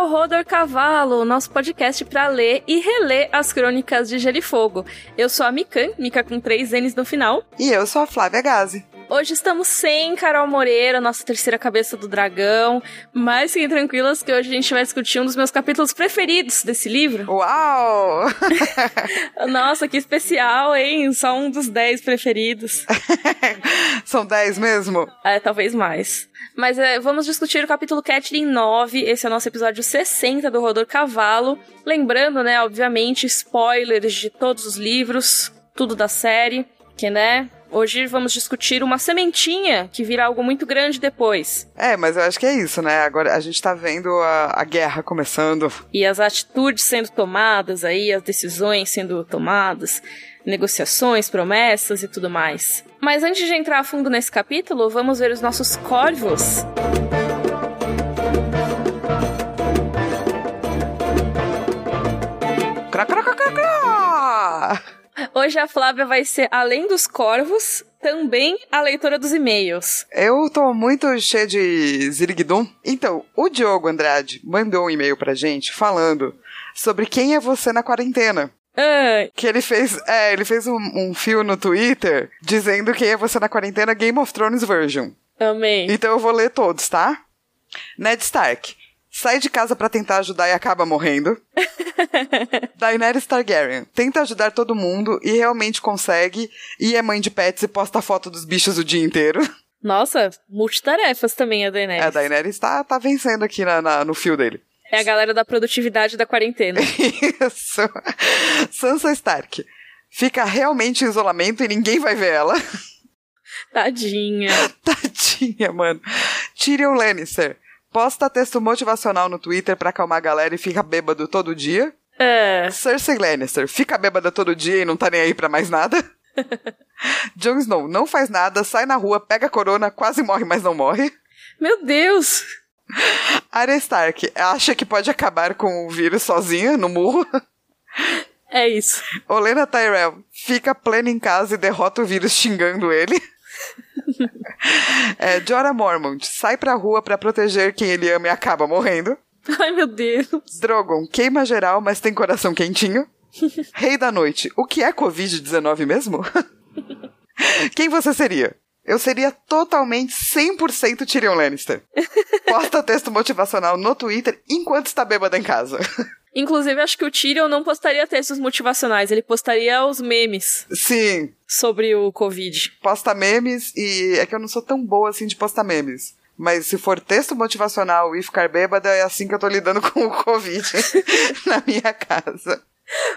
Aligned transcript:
ao 0.00 0.08
Rodor 0.08 0.46
Cavalo, 0.46 1.26
nosso 1.26 1.50
podcast 1.50 2.06
para 2.06 2.26
ler 2.28 2.62
e 2.66 2.80
reler 2.80 3.28
as 3.32 3.52
crônicas 3.52 4.08
de 4.08 4.18
Gelo 4.18 4.38
e 4.38 4.42
Fogo. 4.42 4.86
Eu 5.16 5.28
sou 5.28 5.44
a 5.44 5.52
Mikan, 5.52 5.90
Mika 5.98 6.24
com 6.24 6.40
três 6.40 6.70
N's 6.70 6.94
no 6.94 7.04
final. 7.04 7.42
E 7.58 7.68
eu 7.70 7.86
sou 7.86 8.00
a 8.00 8.06
Flávia 8.06 8.40
Gazi. 8.40 8.82
Hoje 9.12 9.34
estamos 9.34 9.66
sem 9.66 10.14
Carol 10.14 10.46
Moreira, 10.46 11.00
nossa 11.00 11.24
terceira 11.24 11.58
cabeça 11.58 11.96
do 11.96 12.06
dragão, 12.06 12.80
mas 13.12 13.52
fiquem 13.52 13.68
tranquilas 13.68 14.22
que 14.22 14.32
hoje 14.32 14.48
a 14.48 14.52
gente 14.52 14.72
vai 14.72 14.84
discutir 14.84 15.18
um 15.18 15.24
dos 15.24 15.34
meus 15.34 15.50
capítulos 15.50 15.92
preferidos 15.92 16.62
desse 16.62 16.88
livro. 16.88 17.28
Uau! 17.28 18.28
nossa, 19.50 19.88
que 19.88 19.96
especial, 19.96 20.76
hein? 20.76 21.12
Só 21.12 21.36
um 21.36 21.50
dos 21.50 21.68
dez 21.68 22.00
preferidos. 22.00 22.86
São 24.06 24.24
dez 24.24 24.56
mesmo? 24.56 25.10
É, 25.24 25.40
talvez 25.40 25.74
mais. 25.74 26.28
Mas 26.56 26.78
é, 26.78 27.00
vamos 27.00 27.26
discutir 27.26 27.64
o 27.64 27.68
capítulo 27.68 28.04
Catlin 28.04 28.46
9. 28.46 29.00
Esse 29.02 29.26
é 29.26 29.28
o 29.28 29.32
nosso 29.32 29.48
episódio 29.48 29.82
60 29.82 30.48
do 30.52 30.60
Rodor 30.60 30.86
Cavalo. 30.86 31.58
Lembrando, 31.84 32.44
né, 32.44 32.62
obviamente, 32.62 33.26
spoilers 33.26 34.14
de 34.14 34.30
todos 34.30 34.64
os 34.64 34.76
livros, 34.76 35.52
tudo 35.74 35.96
da 35.96 36.06
série, 36.06 36.64
que, 36.96 37.10
né, 37.10 37.50
Hoje 37.70 38.06
vamos 38.06 38.32
discutir 38.32 38.82
uma 38.82 38.98
sementinha 38.98 39.88
que 39.92 40.02
vira 40.02 40.24
algo 40.24 40.42
muito 40.42 40.66
grande 40.66 40.98
depois. 40.98 41.68
É, 41.76 41.96
mas 41.96 42.16
eu 42.16 42.22
acho 42.22 42.38
que 42.38 42.46
é 42.46 42.54
isso, 42.54 42.82
né? 42.82 43.02
Agora 43.02 43.34
a 43.34 43.40
gente 43.40 43.60
tá 43.62 43.74
vendo 43.74 44.08
a, 44.08 44.60
a 44.60 44.64
guerra 44.64 45.02
começando. 45.02 45.72
E 45.92 46.04
as 46.04 46.18
atitudes 46.18 46.84
sendo 46.84 47.10
tomadas 47.10 47.84
aí, 47.84 48.12
as 48.12 48.22
decisões 48.22 48.90
sendo 48.90 49.24
tomadas, 49.24 50.02
negociações, 50.44 51.30
promessas 51.30 52.02
e 52.02 52.08
tudo 52.08 52.28
mais. 52.28 52.84
Mas 53.00 53.22
antes 53.22 53.46
de 53.46 53.54
entrar 53.54 53.78
a 53.78 53.84
fundo 53.84 54.10
nesse 54.10 54.30
capítulo, 54.30 54.90
vamos 54.90 55.18
ver 55.18 55.30
os 55.30 55.40
nossos 55.40 55.76
corvos. 55.76 56.64
Hoje 65.34 65.58
a 65.58 65.68
Flávia 65.68 66.06
vai 66.06 66.24
ser, 66.24 66.48
além 66.50 66.88
dos 66.88 67.06
corvos, 67.06 67.84
também 68.00 68.58
a 68.70 68.80
leitora 68.82 69.18
dos 69.18 69.32
e-mails. 69.32 70.06
Eu 70.12 70.50
tô 70.50 70.72
muito 70.74 71.18
cheia 71.20 71.46
de 71.46 72.10
ziriguidum. 72.10 72.66
Então, 72.84 73.24
o 73.36 73.48
Diogo 73.48 73.88
Andrade 73.88 74.40
mandou 74.44 74.86
um 74.86 74.90
e-mail 74.90 75.16
pra 75.16 75.34
gente 75.34 75.72
falando 75.72 76.34
sobre 76.74 77.06
quem 77.06 77.34
é 77.34 77.40
você 77.40 77.72
na 77.72 77.82
quarentena. 77.82 78.50
Ah, 78.76 79.28
Que 79.34 79.46
ele 79.46 79.60
fez, 79.60 79.98
é, 80.06 80.32
ele 80.32 80.44
fez 80.44 80.66
um, 80.66 80.76
um 80.76 81.12
fio 81.14 81.42
no 81.42 81.56
Twitter 81.56 82.30
dizendo 82.40 82.92
quem 82.94 83.08
é 83.08 83.16
você 83.16 83.38
na 83.38 83.48
quarentena 83.48 83.92
Game 83.94 84.18
of 84.18 84.32
Thrones 84.32 84.64
version. 84.64 85.10
amei. 85.38 85.86
Então 85.90 86.12
eu 86.12 86.18
vou 86.18 86.32
ler 86.32 86.50
todos, 86.50 86.88
tá? 86.88 87.22
Ned 87.98 88.22
Stark. 88.22 88.74
Sai 89.12 89.38
de 89.40 89.50
casa 89.50 89.74
pra 89.74 89.88
tentar 89.88 90.18
ajudar 90.18 90.48
e 90.48 90.52
acaba 90.52 90.86
morrendo. 90.86 91.36
Daenerys 92.76 93.26
Targaryen. 93.26 93.84
Tenta 93.94 94.22
ajudar 94.22 94.52
todo 94.52 94.74
mundo 94.74 95.18
e 95.22 95.32
realmente 95.32 95.80
consegue. 95.80 96.48
E 96.78 96.94
é 96.94 97.02
mãe 97.02 97.20
de 97.20 97.30
pets 97.30 97.62
e 97.64 97.68
posta 97.68 98.00
foto 98.00 98.30
dos 98.30 98.44
bichos 98.44 98.78
o 98.78 98.84
dia 98.84 99.02
inteiro. 99.04 99.40
Nossa, 99.82 100.30
multitarefas 100.48 101.34
também 101.34 101.66
a 101.66 101.70
Daenerys. 101.70 102.04
É, 102.04 102.06
a 102.06 102.10
Daenerys 102.10 102.58
tá, 102.58 102.84
tá 102.84 102.98
vencendo 102.98 103.42
aqui 103.44 103.64
na, 103.64 103.80
na- 103.82 104.04
no 104.04 104.14
fio 104.14 104.36
dele. 104.36 104.60
É 104.92 105.00
a 105.00 105.04
galera 105.04 105.32
da 105.32 105.44
produtividade 105.44 106.16
da 106.16 106.26
quarentena. 106.26 106.80
Isso. 107.46 107.82
Sansa 108.70 109.12
Stark. 109.12 109.64
Fica 110.10 110.44
realmente 110.44 111.04
em 111.04 111.08
isolamento 111.08 111.62
e 111.64 111.68
ninguém 111.68 111.98
vai 112.00 112.14
ver 112.14 112.32
ela. 112.32 112.54
Tadinha. 113.72 114.50
Tadinha, 114.84 115.72
mano. 115.72 116.00
Tyrion 116.56 116.94
Lannister. 116.94 117.56
Posta 117.92 118.30
texto 118.30 118.60
motivacional 118.60 119.28
no 119.28 119.38
Twitter 119.38 119.76
pra 119.76 119.90
acalmar 119.90 120.18
a 120.18 120.20
galera 120.20 120.54
e 120.54 120.58
fica 120.58 120.82
bêbado 120.82 121.26
todo 121.26 121.54
dia. 121.54 121.92
É. 122.18 122.70
Cersei 122.70 123.18
Lannister. 123.18 123.66
Fica 123.66 123.98
bêbada 123.98 124.30
todo 124.30 124.54
dia 124.54 124.82
e 124.82 124.84
não 124.84 124.96
tá 124.96 125.10
nem 125.10 125.22
aí 125.22 125.34
pra 125.34 125.48
mais 125.48 125.68
nada. 125.68 126.04
Jon 127.34 127.58
Snow. 127.58 127.88
Não 127.88 128.06
faz 128.06 128.28
nada, 128.28 128.62
sai 128.62 128.86
na 128.86 128.96
rua, 128.96 129.18
pega 129.18 129.46
a 129.46 129.50
corona, 129.50 129.90
quase 129.90 130.22
morre, 130.22 130.44
mas 130.44 130.62
não 130.62 130.74
morre. 130.74 131.12
Meu 131.60 131.84
Deus! 131.84 132.44
Arya 133.50 133.76
Stark. 133.76 134.32
Acha 134.34 134.74
que 134.74 134.84
pode 134.84 135.10
acabar 135.10 135.54
com 135.54 135.86
o 135.86 135.90
vírus 135.90 136.22
sozinha, 136.22 136.76
no 136.76 136.88
murro. 136.88 137.26
É 138.50 138.68
isso. 138.68 139.02
Olena 139.28 139.66
Tyrell. 139.66 140.24
Fica 140.32 140.74
plena 140.74 141.08
em 141.08 141.18
casa 141.18 141.54
e 141.54 141.58
derrota 141.58 142.02
o 142.02 142.04
vírus 142.04 142.32
xingando 142.32 142.92
ele. 142.92 143.20
é, 145.18 145.40
Jorah 145.40 145.72
Mormont. 145.72 146.26
Sai 146.26 146.56
pra 146.56 146.74
rua 146.74 147.02
pra 147.02 147.18
proteger 147.18 147.74
quem 147.74 147.90
ele 147.90 148.10
ama 148.10 148.26
e 148.26 148.30
acaba 148.30 148.66
morrendo. 148.66 149.16
Ai, 149.60 149.70
meu 149.72 149.86
Deus. 149.86 150.28
Drogon 150.60 151.06
queima 151.06 151.44
geral, 151.44 151.80
mas 151.80 152.00
tem 152.00 152.12
coração 152.12 152.54
quentinho. 152.54 153.06
Rei 153.74 153.96
da 153.96 154.10
Noite, 154.10 154.50
o 154.56 154.66
que 154.66 154.82
é 154.82 154.92
Covid-19 154.92 155.86
mesmo? 155.86 156.24
Quem 157.74 157.88
você 157.88 158.12
seria? 158.12 158.56
Eu 158.84 158.98
seria 158.98 159.30
totalmente 159.30 160.12
100% 160.12 161.06
Tyrion 161.06 161.34
Lannister. 161.34 161.82
Posta 162.46 162.82
texto 162.82 163.10
motivacional 163.10 163.76
no 163.76 163.94
Twitter 163.94 164.42
enquanto 164.48 164.86
está 164.86 165.04
bêbada 165.04 165.38
em 165.38 165.42
casa. 165.42 165.78
Inclusive, 166.34 166.80
acho 166.80 166.96
que 166.96 167.04
o 167.04 167.10
Tyrion 167.10 167.48
não 167.48 167.64
postaria 167.64 168.06
textos 168.06 168.38
motivacionais, 168.38 169.10
ele 169.10 169.22
postaria 169.22 169.84
os 169.84 170.00
memes 170.00 170.64
Sim, 170.72 171.34
sobre 171.46 171.94
o 171.94 172.12
Covid. 172.12 172.70
posta 172.82 173.12
memes 173.14 173.72
e 173.76 174.16
é 174.18 174.24
que 174.26 174.34
eu 174.34 174.38
não 174.38 174.46
sou 174.48 174.62
tão 174.62 174.80
boa 174.84 175.10
assim 175.10 175.26
de 175.26 175.34
postar 175.36 175.64
memes. 175.64 176.14
Mas 176.38 176.66
se 176.66 176.78
for 176.78 176.98
texto 177.00 177.34
motivacional 177.34 178.16
e 178.16 178.22
ficar 178.22 178.48
bêbada, 178.48 178.88
é 178.88 179.02
assim 179.02 179.28
que 179.28 179.34
eu 179.34 179.38
tô 179.38 179.48
lidando 179.48 179.80
com 179.92 180.06
o 180.06 180.24
Covid 180.24 180.62
na 181.46 181.62
minha 181.66 181.92
casa. 181.92 182.62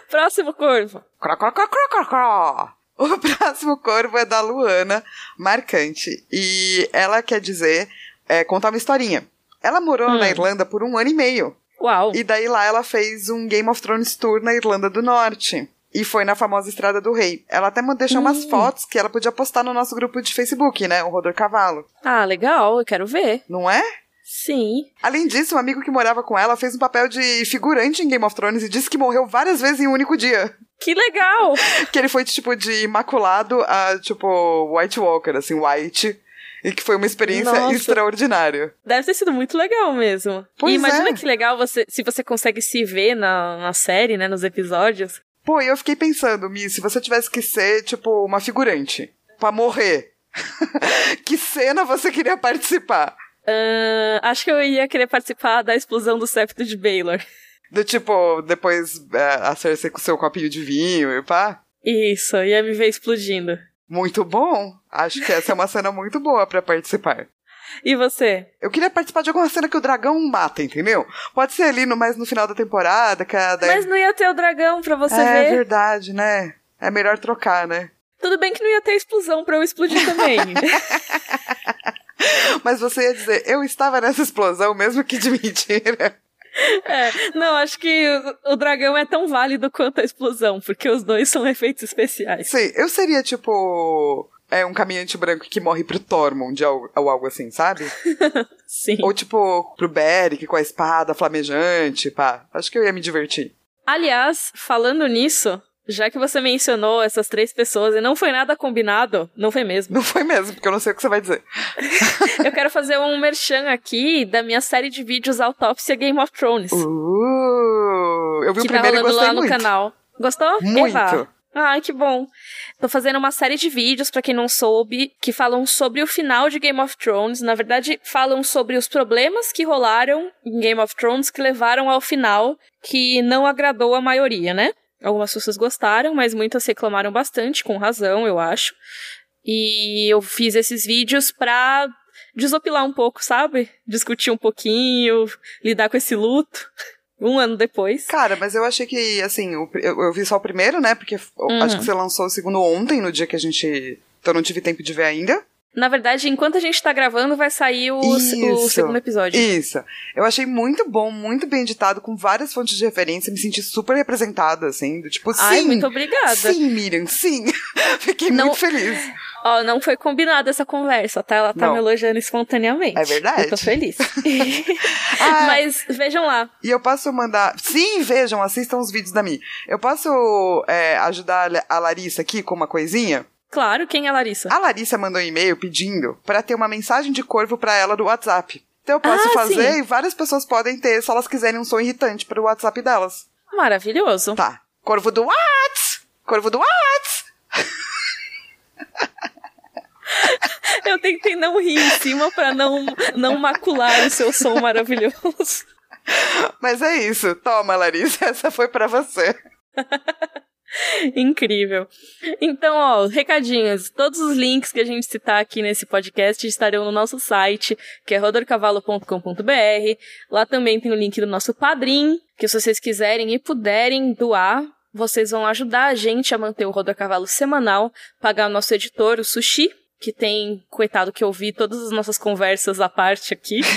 Próximo 0.09 0.53
corvo. 0.53 1.03
Cró, 1.21 1.35
cró, 1.37 1.51
cró, 1.51 1.67
cró, 1.67 2.05
cró. 2.05 2.69
O 2.97 3.17
próximo 3.17 3.77
corvo 3.77 4.17
é 4.17 4.25
da 4.25 4.41
Luana 4.41 5.03
Marcante. 5.37 6.25
E 6.31 6.89
ela 6.91 7.21
quer 7.21 7.39
dizer, 7.39 7.87
é, 8.27 8.43
contar 8.43 8.69
uma 8.69 8.77
historinha. 8.77 9.25
Ela 9.61 9.79
morou 9.79 10.09
Hum. 10.09 10.17
na 10.19 10.29
Irlanda 10.29 10.65
por 10.65 10.83
um 10.83 10.97
ano 10.97 11.09
e 11.09 11.13
meio. 11.13 11.55
Uau. 11.83 12.11
E 12.15 12.23
daí 12.23 12.47
lá 12.47 12.63
ela 12.63 12.81
fez 12.83 13.29
um 13.29 13.45
Game 13.47 13.67
of 13.69 13.81
Thrones 13.81 14.15
Tour 14.15 14.41
na 14.41 14.53
Irlanda 14.53 14.89
do 14.89 15.01
Norte. 15.01 15.69
E 15.93 16.03
foi 16.03 16.23
na 16.25 16.33
famosa 16.33 16.69
Estrada 16.69 16.99
do 16.99 17.11
Rei. 17.13 17.43
Ela 17.47 17.67
até 17.67 17.81
deixou 17.95 18.19
umas 18.21 18.45
Hum. 18.45 18.49
fotos 18.49 18.85
que 18.85 18.97
ela 18.97 19.09
podia 19.09 19.31
postar 19.31 19.63
no 19.63 19.73
nosso 19.73 19.93
grupo 19.93 20.21
de 20.21 20.33
Facebook, 20.33 20.87
né? 20.87 21.03
O 21.03 21.09
Rodor 21.09 21.33
Cavalo. 21.33 21.85
Ah, 22.03 22.25
legal, 22.25 22.79
eu 22.79 22.85
quero 22.85 23.05
ver. 23.05 23.43
Não 23.47 23.69
é? 23.69 23.83
Sim. 24.23 24.85
Além 25.03 25.27
disso, 25.27 25.53
um 25.55 25.59
amigo 25.59 25.81
que 25.81 25.91
morava 25.91 26.23
com 26.23 26.39
ela 26.39 26.55
fez 26.55 26.73
um 26.73 26.79
papel 26.79 27.07
de 27.07 27.45
figurante 27.45 28.01
em 28.01 28.07
Game 28.07 28.23
of 28.25 28.33
Thrones 28.35 28.63
e 28.63 28.69
disse 28.69 28.89
que 28.89 28.97
morreu 28.97 29.27
várias 29.27 29.61
vezes 29.61 29.81
em 29.81 29.87
um 29.87 29.91
único 29.91 30.17
dia. 30.17 30.55
Que 30.79 30.95
legal! 30.95 31.53
Que 31.91 31.99
ele 31.99 32.07
foi, 32.09 32.23
tipo, 32.23 32.55
de 32.55 32.83
imaculado 32.83 33.61
a, 33.67 33.99
tipo, 34.01 34.75
White 34.75 34.99
Walker, 34.99 35.37
assim, 35.37 35.53
White. 35.59 36.19
E 36.63 36.71
que 36.71 36.81
foi 36.81 36.95
uma 36.95 37.05
experiência 37.05 37.51
Nossa. 37.51 37.75
extraordinária. 37.75 38.73
Deve 38.85 39.05
ter 39.05 39.13
sido 39.13 39.31
muito 39.31 39.57
legal 39.57 39.93
mesmo. 39.93 40.47
Pois 40.57 40.73
e 40.73 40.75
imagina 40.75 41.09
é. 41.09 41.13
que 41.13 41.25
legal 41.25 41.57
você, 41.57 41.85
se 41.89 42.03
você 42.03 42.23
consegue 42.23 42.61
se 42.61 42.85
ver 42.85 43.15
na, 43.15 43.57
na 43.57 43.73
série, 43.73 44.15
né, 44.15 44.27
nos 44.27 44.43
episódios. 44.43 45.21
Pô, 45.43 45.61
eu 45.61 45.75
fiquei 45.75 45.95
pensando, 45.95 46.49
Mi, 46.49 46.69
se 46.69 46.79
você 46.79 47.01
tivesse 47.01 47.29
que 47.29 47.41
ser, 47.41 47.83
tipo, 47.83 48.25
uma 48.25 48.39
figurante 48.39 49.13
pra 49.37 49.51
morrer, 49.51 50.13
que 51.25 51.37
cena 51.37 51.83
você 51.83 52.11
queria 52.11 52.37
participar? 52.37 53.13
Ahn, 53.45 54.19
acho 54.21 54.45
que 54.45 54.51
eu 54.51 54.63
ia 54.63 54.87
querer 54.87 55.07
participar 55.07 55.61
da 55.63 55.75
explosão 55.75 56.17
do 56.17 56.25
septo 56.25 56.63
de 56.63 56.77
Baylor. 56.77 57.19
Do 57.69 57.83
tipo, 57.83 58.41
depois 58.43 59.01
é, 59.13 59.33
a 59.41 59.55
Cersei 59.55 59.89
com 59.89 59.99
seu 59.99 60.17
copinho 60.17 60.49
de 60.49 60.63
vinho 60.63 61.11
e 61.11 61.21
pá? 61.23 61.61
Isso, 61.83 62.37
ia 62.37 62.63
me 62.63 62.71
ver 62.71 62.87
explodindo. 62.87 63.57
Muito 63.89 64.23
bom. 64.23 64.73
Acho 64.91 65.21
que 65.23 65.31
essa 65.31 65.51
é 65.51 65.55
uma 65.55 65.67
cena 65.67 65.91
muito 65.91 66.19
boa 66.19 66.45
pra 66.47 66.61
participar. 66.61 67.27
E 67.83 67.95
você? 67.95 68.47
Eu 68.61 68.69
queria 68.69 68.89
participar 68.89 69.21
de 69.23 69.29
alguma 69.29 69.49
cena 69.49 69.67
que 69.69 69.77
o 69.77 69.81
dragão 69.81 70.19
mata, 70.27 70.61
entendeu? 70.61 71.05
Pode 71.33 71.53
ser 71.53 71.63
ali 71.63 71.85
no 71.85 71.95
mais 71.97 72.15
no 72.17 72.25
final 72.25 72.47
da 72.47 72.53
temporada, 72.53 73.25
que 73.25 73.35
a 73.35 73.57
Mas 73.61 73.85
não 73.85 73.97
ia 73.97 74.13
ter 74.13 74.29
o 74.29 74.33
dragão 74.33 74.81
pra 74.81 74.95
você 74.95 75.15
É 75.15 75.43
ver. 75.43 75.55
verdade, 75.55 76.13
né? 76.13 76.53
É 76.79 76.91
melhor 76.91 77.17
trocar, 77.17 77.67
né? 77.67 77.89
Tudo 78.21 78.37
bem 78.37 78.53
que 78.53 78.63
não 78.63 78.69
ia 78.69 78.81
ter 78.81 78.93
explosão 78.93 79.43
pra 79.43 79.57
eu 79.57 79.63
explodir 79.63 80.05
também. 80.05 80.37
Mas 82.63 82.79
você 82.79 83.01
ia 83.03 83.13
dizer, 83.13 83.43
eu 83.45 83.63
estava 83.63 83.99
nessa 83.99 84.21
explosão, 84.21 84.73
mesmo 84.73 85.03
que 85.03 85.17
de 85.17 85.29
mentira. 85.43 86.15
É, 86.85 87.11
não, 87.35 87.55
acho 87.55 87.79
que 87.79 88.07
o, 88.45 88.53
o 88.53 88.55
dragão 88.55 88.95
é 88.95 89.05
tão 89.05 89.27
válido 89.27 89.71
quanto 89.71 89.99
a 89.99 90.03
explosão, 90.03 90.59
porque 90.61 90.89
os 90.89 91.03
dois 91.03 91.29
são 91.29 91.47
efeitos 91.47 91.83
especiais. 91.83 92.49
Sei, 92.49 92.73
eu 92.75 92.87
seria 92.89 93.23
tipo. 93.23 94.29
É 94.51 94.63
um 94.63 94.73
caminhante 94.73 95.17
branco 95.17 95.47
que 95.49 95.59
morre 95.59 95.83
pro 95.83 95.97
Tormund 95.97 96.63
ou, 96.63 96.87
ou 96.95 97.09
algo 97.09 97.25
assim, 97.25 97.49
sabe? 97.49 97.85
Sim. 98.67 98.97
Ou 99.01 99.11
tipo, 99.11 99.73
pro 99.75 99.89
Beric 99.89 100.45
com 100.45 100.55
a 100.55 100.61
espada 100.61 101.15
flamejante, 101.15 102.11
pá. 102.11 102.45
Acho 102.53 102.71
que 102.71 102.77
eu 102.77 102.83
ia 102.83 102.93
me 102.93 103.01
divertir. 103.01 103.55
Aliás, 103.85 104.51
falando 104.53 105.07
nisso, 105.07 105.59
já 105.87 106.09
que 106.09 106.17
você 106.17 106.39
mencionou 106.39 107.01
essas 107.01 107.27
três 107.27 107.51
pessoas 107.51 107.95
e 107.95 108.01
não 108.01 108.15
foi 108.15 108.31
nada 108.31 108.55
combinado, 108.55 109.29
não 109.35 109.51
foi 109.51 109.63
mesmo. 109.63 109.93
Não 109.95 110.01
foi 110.01 110.23
mesmo, 110.23 110.53
porque 110.53 110.67
eu 110.67 110.71
não 110.71 110.79
sei 110.79 110.93
o 110.93 110.95
que 110.95 111.01
você 111.01 111.09
vai 111.09 111.21
dizer. 111.21 111.43
eu 112.43 112.51
quero 112.51 112.69
fazer 112.69 112.97
um 112.99 113.19
merchan 113.19 113.67
aqui 113.69 114.25
da 114.25 114.41
minha 114.41 114.61
série 114.61 114.89
de 114.89 115.03
vídeos 115.03 115.41
Autópsia 115.41 115.95
Game 115.95 116.19
of 116.19 116.31
Thrones. 116.31 116.71
Uh, 116.71 118.43
eu 118.45 118.53
vi 118.53 118.61
que 118.61 118.67
o 118.67 118.71
primeiro 118.71 118.97
tá 118.97 119.01
e 119.01 119.03
gostei 119.03 119.27
lá 119.27 119.33
muito. 119.33 119.51
no 119.51 119.57
canal. 119.57 119.93
Gostou? 120.19 120.61
Muito. 120.61 120.97
Eva? 120.97 121.27
Ai, 121.55 121.81
que 121.81 121.93
bom. 121.93 122.25
Tô 122.81 122.89
fazendo 122.89 123.17
uma 123.19 123.31
série 123.31 123.57
de 123.57 123.69
vídeos, 123.69 124.09
para 124.09 124.23
quem 124.23 124.33
não 124.33 124.49
soube, 124.49 125.13
que 125.21 125.31
falam 125.31 125.67
sobre 125.67 126.01
o 126.01 126.07
final 126.07 126.49
de 126.49 126.57
Game 126.57 126.79
of 126.81 126.97
Thrones. 126.97 127.41
Na 127.41 127.53
verdade, 127.53 127.99
falam 128.03 128.41
sobre 128.41 128.75
os 128.75 128.87
problemas 128.87 129.51
que 129.51 129.63
rolaram 129.63 130.31
em 130.43 130.59
Game 130.59 130.81
of 130.81 130.95
Thrones 130.95 131.29
que 131.29 131.41
levaram 131.41 131.91
ao 131.91 132.01
final, 132.01 132.57
que 132.81 133.21
não 133.21 133.45
agradou 133.45 133.93
a 133.93 134.01
maioria, 134.01 134.53
né? 134.53 134.73
Algumas 135.03 135.33
pessoas 135.33 135.57
gostaram, 135.57 136.15
mas 136.15 136.33
muitas 136.33 136.65
reclamaram 136.65 137.11
bastante, 137.11 137.63
com 137.63 137.77
razão, 137.77 138.25
eu 138.25 138.39
acho. 138.39 138.73
E 139.45 140.11
eu 140.11 140.21
fiz 140.21 140.55
esses 140.55 140.85
vídeos 140.85 141.31
pra 141.31 141.87
desopilar 142.35 142.85
um 142.85 142.93
pouco, 142.93 143.23
sabe? 143.23 143.69
Discutir 143.85 144.31
um 144.31 144.37
pouquinho, 144.37 145.25
lidar 145.63 145.89
com 145.89 145.97
esse 145.97 146.15
luto. 146.15 146.69
Um 147.21 147.39
ano 147.39 147.55
depois. 147.55 148.05
Cara, 148.07 148.35
mas 148.35 148.53
eu 148.53 148.65
achei 148.65 148.85
que, 148.85 149.21
assim, 149.21 149.53
eu, 149.53 149.69
eu 149.81 150.11
vi 150.11 150.25
só 150.25 150.35
o 150.35 150.41
primeiro, 150.41 150.81
né? 150.81 150.93
Porque 150.93 151.15
Uhum. 151.37 151.63
acho 151.63 151.77
que 151.77 151.85
você 151.85 151.93
lançou 151.93 152.25
o 152.25 152.29
segundo 152.29 152.59
ontem, 152.61 152.99
no 152.99 153.13
dia 153.13 153.25
que 153.25 153.35
a 153.35 153.39
gente. 153.39 153.97
Então 154.19 154.31
eu 154.31 154.33
não 154.33 154.41
tive 154.41 154.59
tempo 154.59 154.83
de 154.83 154.91
ver 154.91 155.05
ainda. 155.05 155.41
Na 155.75 155.87
verdade, 155.87 156.29
enquanto 156.29 156.55
a 156.57 156.59
gente 156.59 156.81
tá 156.81 156.93
gravando, 156.93 157.35
vai 157.35 157.49
sair 157.49 157.91
o, 157.91 157.99
o 157.99 158.17
Isso. 158.17 158.69
segundo 158.69 158.95
episódio. 158.97 159.39
Isso. 159.39 159.83
Eu 160.15 160.23
achei 160.23 160.45
muito 160.45 160.87
bom, 160.89 161.09
muito 161.09 161.47
bem 161.47 161.61
editado, 161.61 161.99
com 161.99 162.15
várias 162.15 162.53
fontes 162.53 162.77
de 162.77 162.85
referência. 162.85 163.31
Me 163.31 163.39
senti 163.39 163.61
super 163.63 163.95
representada, 163.95 164.67
assim. 164.67 165.01
Do 165.01 165.09
tipo, 165.09 165.33
sim. 165.33 165.41
Ai, 165.43 165.61
muito 165.63 165.87
obrigada. 165.87 166.35
Sim, 166.35 166.69
Miriam, 166.69 167.07
sim. 167.07 167.45
Fiquei 167.99 168.29
Não- 168.29 168.45
muito 168.47 168.59
feliz. 168.59 168.97
Ó, 169.45 169.61
não 169.63 169.81
foi 169.81 169.97
combinada 169.97 170.49
essa 170.49 170.65
conversa, 170.65 171.21
tá? 171.21 171.35
Ela 171.35 171.53
tá 171.53 171.65
Não. 171.65 171.73
me 171.73 171.79
elogiando 171.79 172.17
espontaneamente. 172.17 172.97
É 172.97 173.03
verdade. 173.03 173.43
Eu 173.43 173.49
tô 173.49 173.57
feliz. 173.57 173.97
Ah, 175.19 175.45
Mas 175.47 175.85
vejam 175.89 176.25
lá. 176.25 176.49
E 176.63 176.69
eu 176.69 176.79
posso 176.79 177.11
mandar. 177.13 177.55
Sim, 177.57 178.01
vejam, 178.01 178.41
assistam 178.41 178.77
os 178.79 178.91
vídeos 178.91 179.13
da 179.13 179.23
Mi. 179.23 179.39
Eu 179.67 179.79
posso 179.79 180.09
é, 180.67 180.97
ajudar 180.97 181.49
a 181.69 181.79
Larissa 181.79 182.21
aqui 182.21 182.41
com 182.43 182.55
uma 182.55 182.67
coisinha? 182.67 183.25
Claro, 183.53 183.85
quem 183.87 184.07
é 184.07 184.09
a 184.09 184.13
Larissa? 184.13 184.49
A 184.51 184.57
Larissa 184.57 184.97
mandou 184.97 185.21
um 185.21 185.25
e-mail 185.25 185.55
pedindo 185.55 186.17
pra 186.25 186.41
ter 186.41 186.55
uma 186.55 186.67
mensagem 186.67 187.11
de 187.11 187.23
corvo 187.23 187.57
pra 187.57 187.75
ela 187.75 187.95
do 187.95 188.05
WhatsApp. 188.05 188.65
Então 188.81 188.95
eu 188.95 188.99
posso 188.99 189.29
Ah, 189.29 189.33
fazer 189.33 189.73
sim. 189.73 189.79
e 189.79 189.83
várias 189.83 190.13
pessoas 190.13 190.45
podem 190.45 190.79
ter 190.79 191.01
se 191.03 191.11
elas 191.11 191.27
quiserem 191.27 191.59
um 191.59 191.63
som 191.63 191.79
irritante 191.79 192.25
pro 192.25 192.43
WhatsApp 192.43 192.81
delas. 192.81 193.27
Maravilhoso. 193.53 194.35
Tá. 194.35 194.61
Corvo 194.83 195.11
do 195.11 195.23
Whats! 195.23 196.01
Corvo 196.25 196.49
do 196.49 196.59
Whats! 196.59 197.25
Eu 200.85 200.99
tentei 200.99 201.35
não 201.35 201.59
rir 201.61 201.77
em 201.79 201.89
cima 201.91 202.29
pra 202.31 202.53
não, 202.53 202.85
não 203.15 203.37
macular 203.37 204.05
o 204.05 204.09
seu 204.09 204.33
som 204.33 204.59
maravilhoso. 204.59 205.65
Mas 206.61 206.81
é 206.81 206.95
isso. 207.07 207.33
Toma, 207.35 207.75
Larissa, 207.75 208.25
essa 208.25 208.51
foi 208.51 208.67
pra 208.67 208.87
você. 208.87 209.35
Incrível. 211.15 211.87
Então, 212.41 212.75
ó, 212.75 213.05
recadinhos. 213.05 213.89
Todos 213.89 214.19
os 214.19 214.37
links 214.37 214.71
que 214.71 214.79
a 214.79 214.85
gente 214.85 215.05
citar 215.05 215.41
aqui 215.41 215.61
nesse 215.61 215.85
podcast 215.85 216.45
estarão 216.45 216.85
no 216.85 216.91
nosso 216.91 217.19
site, 217.19 217.77
que 218.05 218.15
é 218.15 218.17
rodorcavalo.com.br. 218.17 219.97
Lá 220.31 220.45
também 220.45 220.79
tem 220.79 220.91
o 220.91 220.95
link 220.95 221.19
do 221.19 221.27
nosso 221.27 221.53
Padrim, 221.53 222.19
que 222.37 222.47
se 222.47 222.59
vocês 222.59 222.79
quiserem 222.79 223.33
e 223.33 223.39
puderem 223.39 224.13
doar, 224.13 224.63
vocês 224.93 225.31
vão 225.31 225.45
ajudar 225.47 225.87
a 225.87 225.95
gente 225.95 226.35
a 226.35 226.37
manter 226.37 226.65
o 226.65 226.71
Rodor 226.71 226.95
Cavalo 226.95 227.27
semanal, 227.27 227.91
pagar 228.21 228.49
o 228.49 228.53
nosso 228.53 228.73
editor, 228.73 229.19
o 229.19 229.23
Sushi, 229.23 229.71
que 229.99 230.11
tem, 230.11 230.61
coitado, 230.69 231.13
que 231.13 231.23
ouvir 231.23 231.53
todas 231.53 231.81
as 231.81 231.91
nossas 231.91 232.17
conversas 232.17 232.79
à 232.79 232.89
parte 232.89 233.33
aqui. 233.33 233.61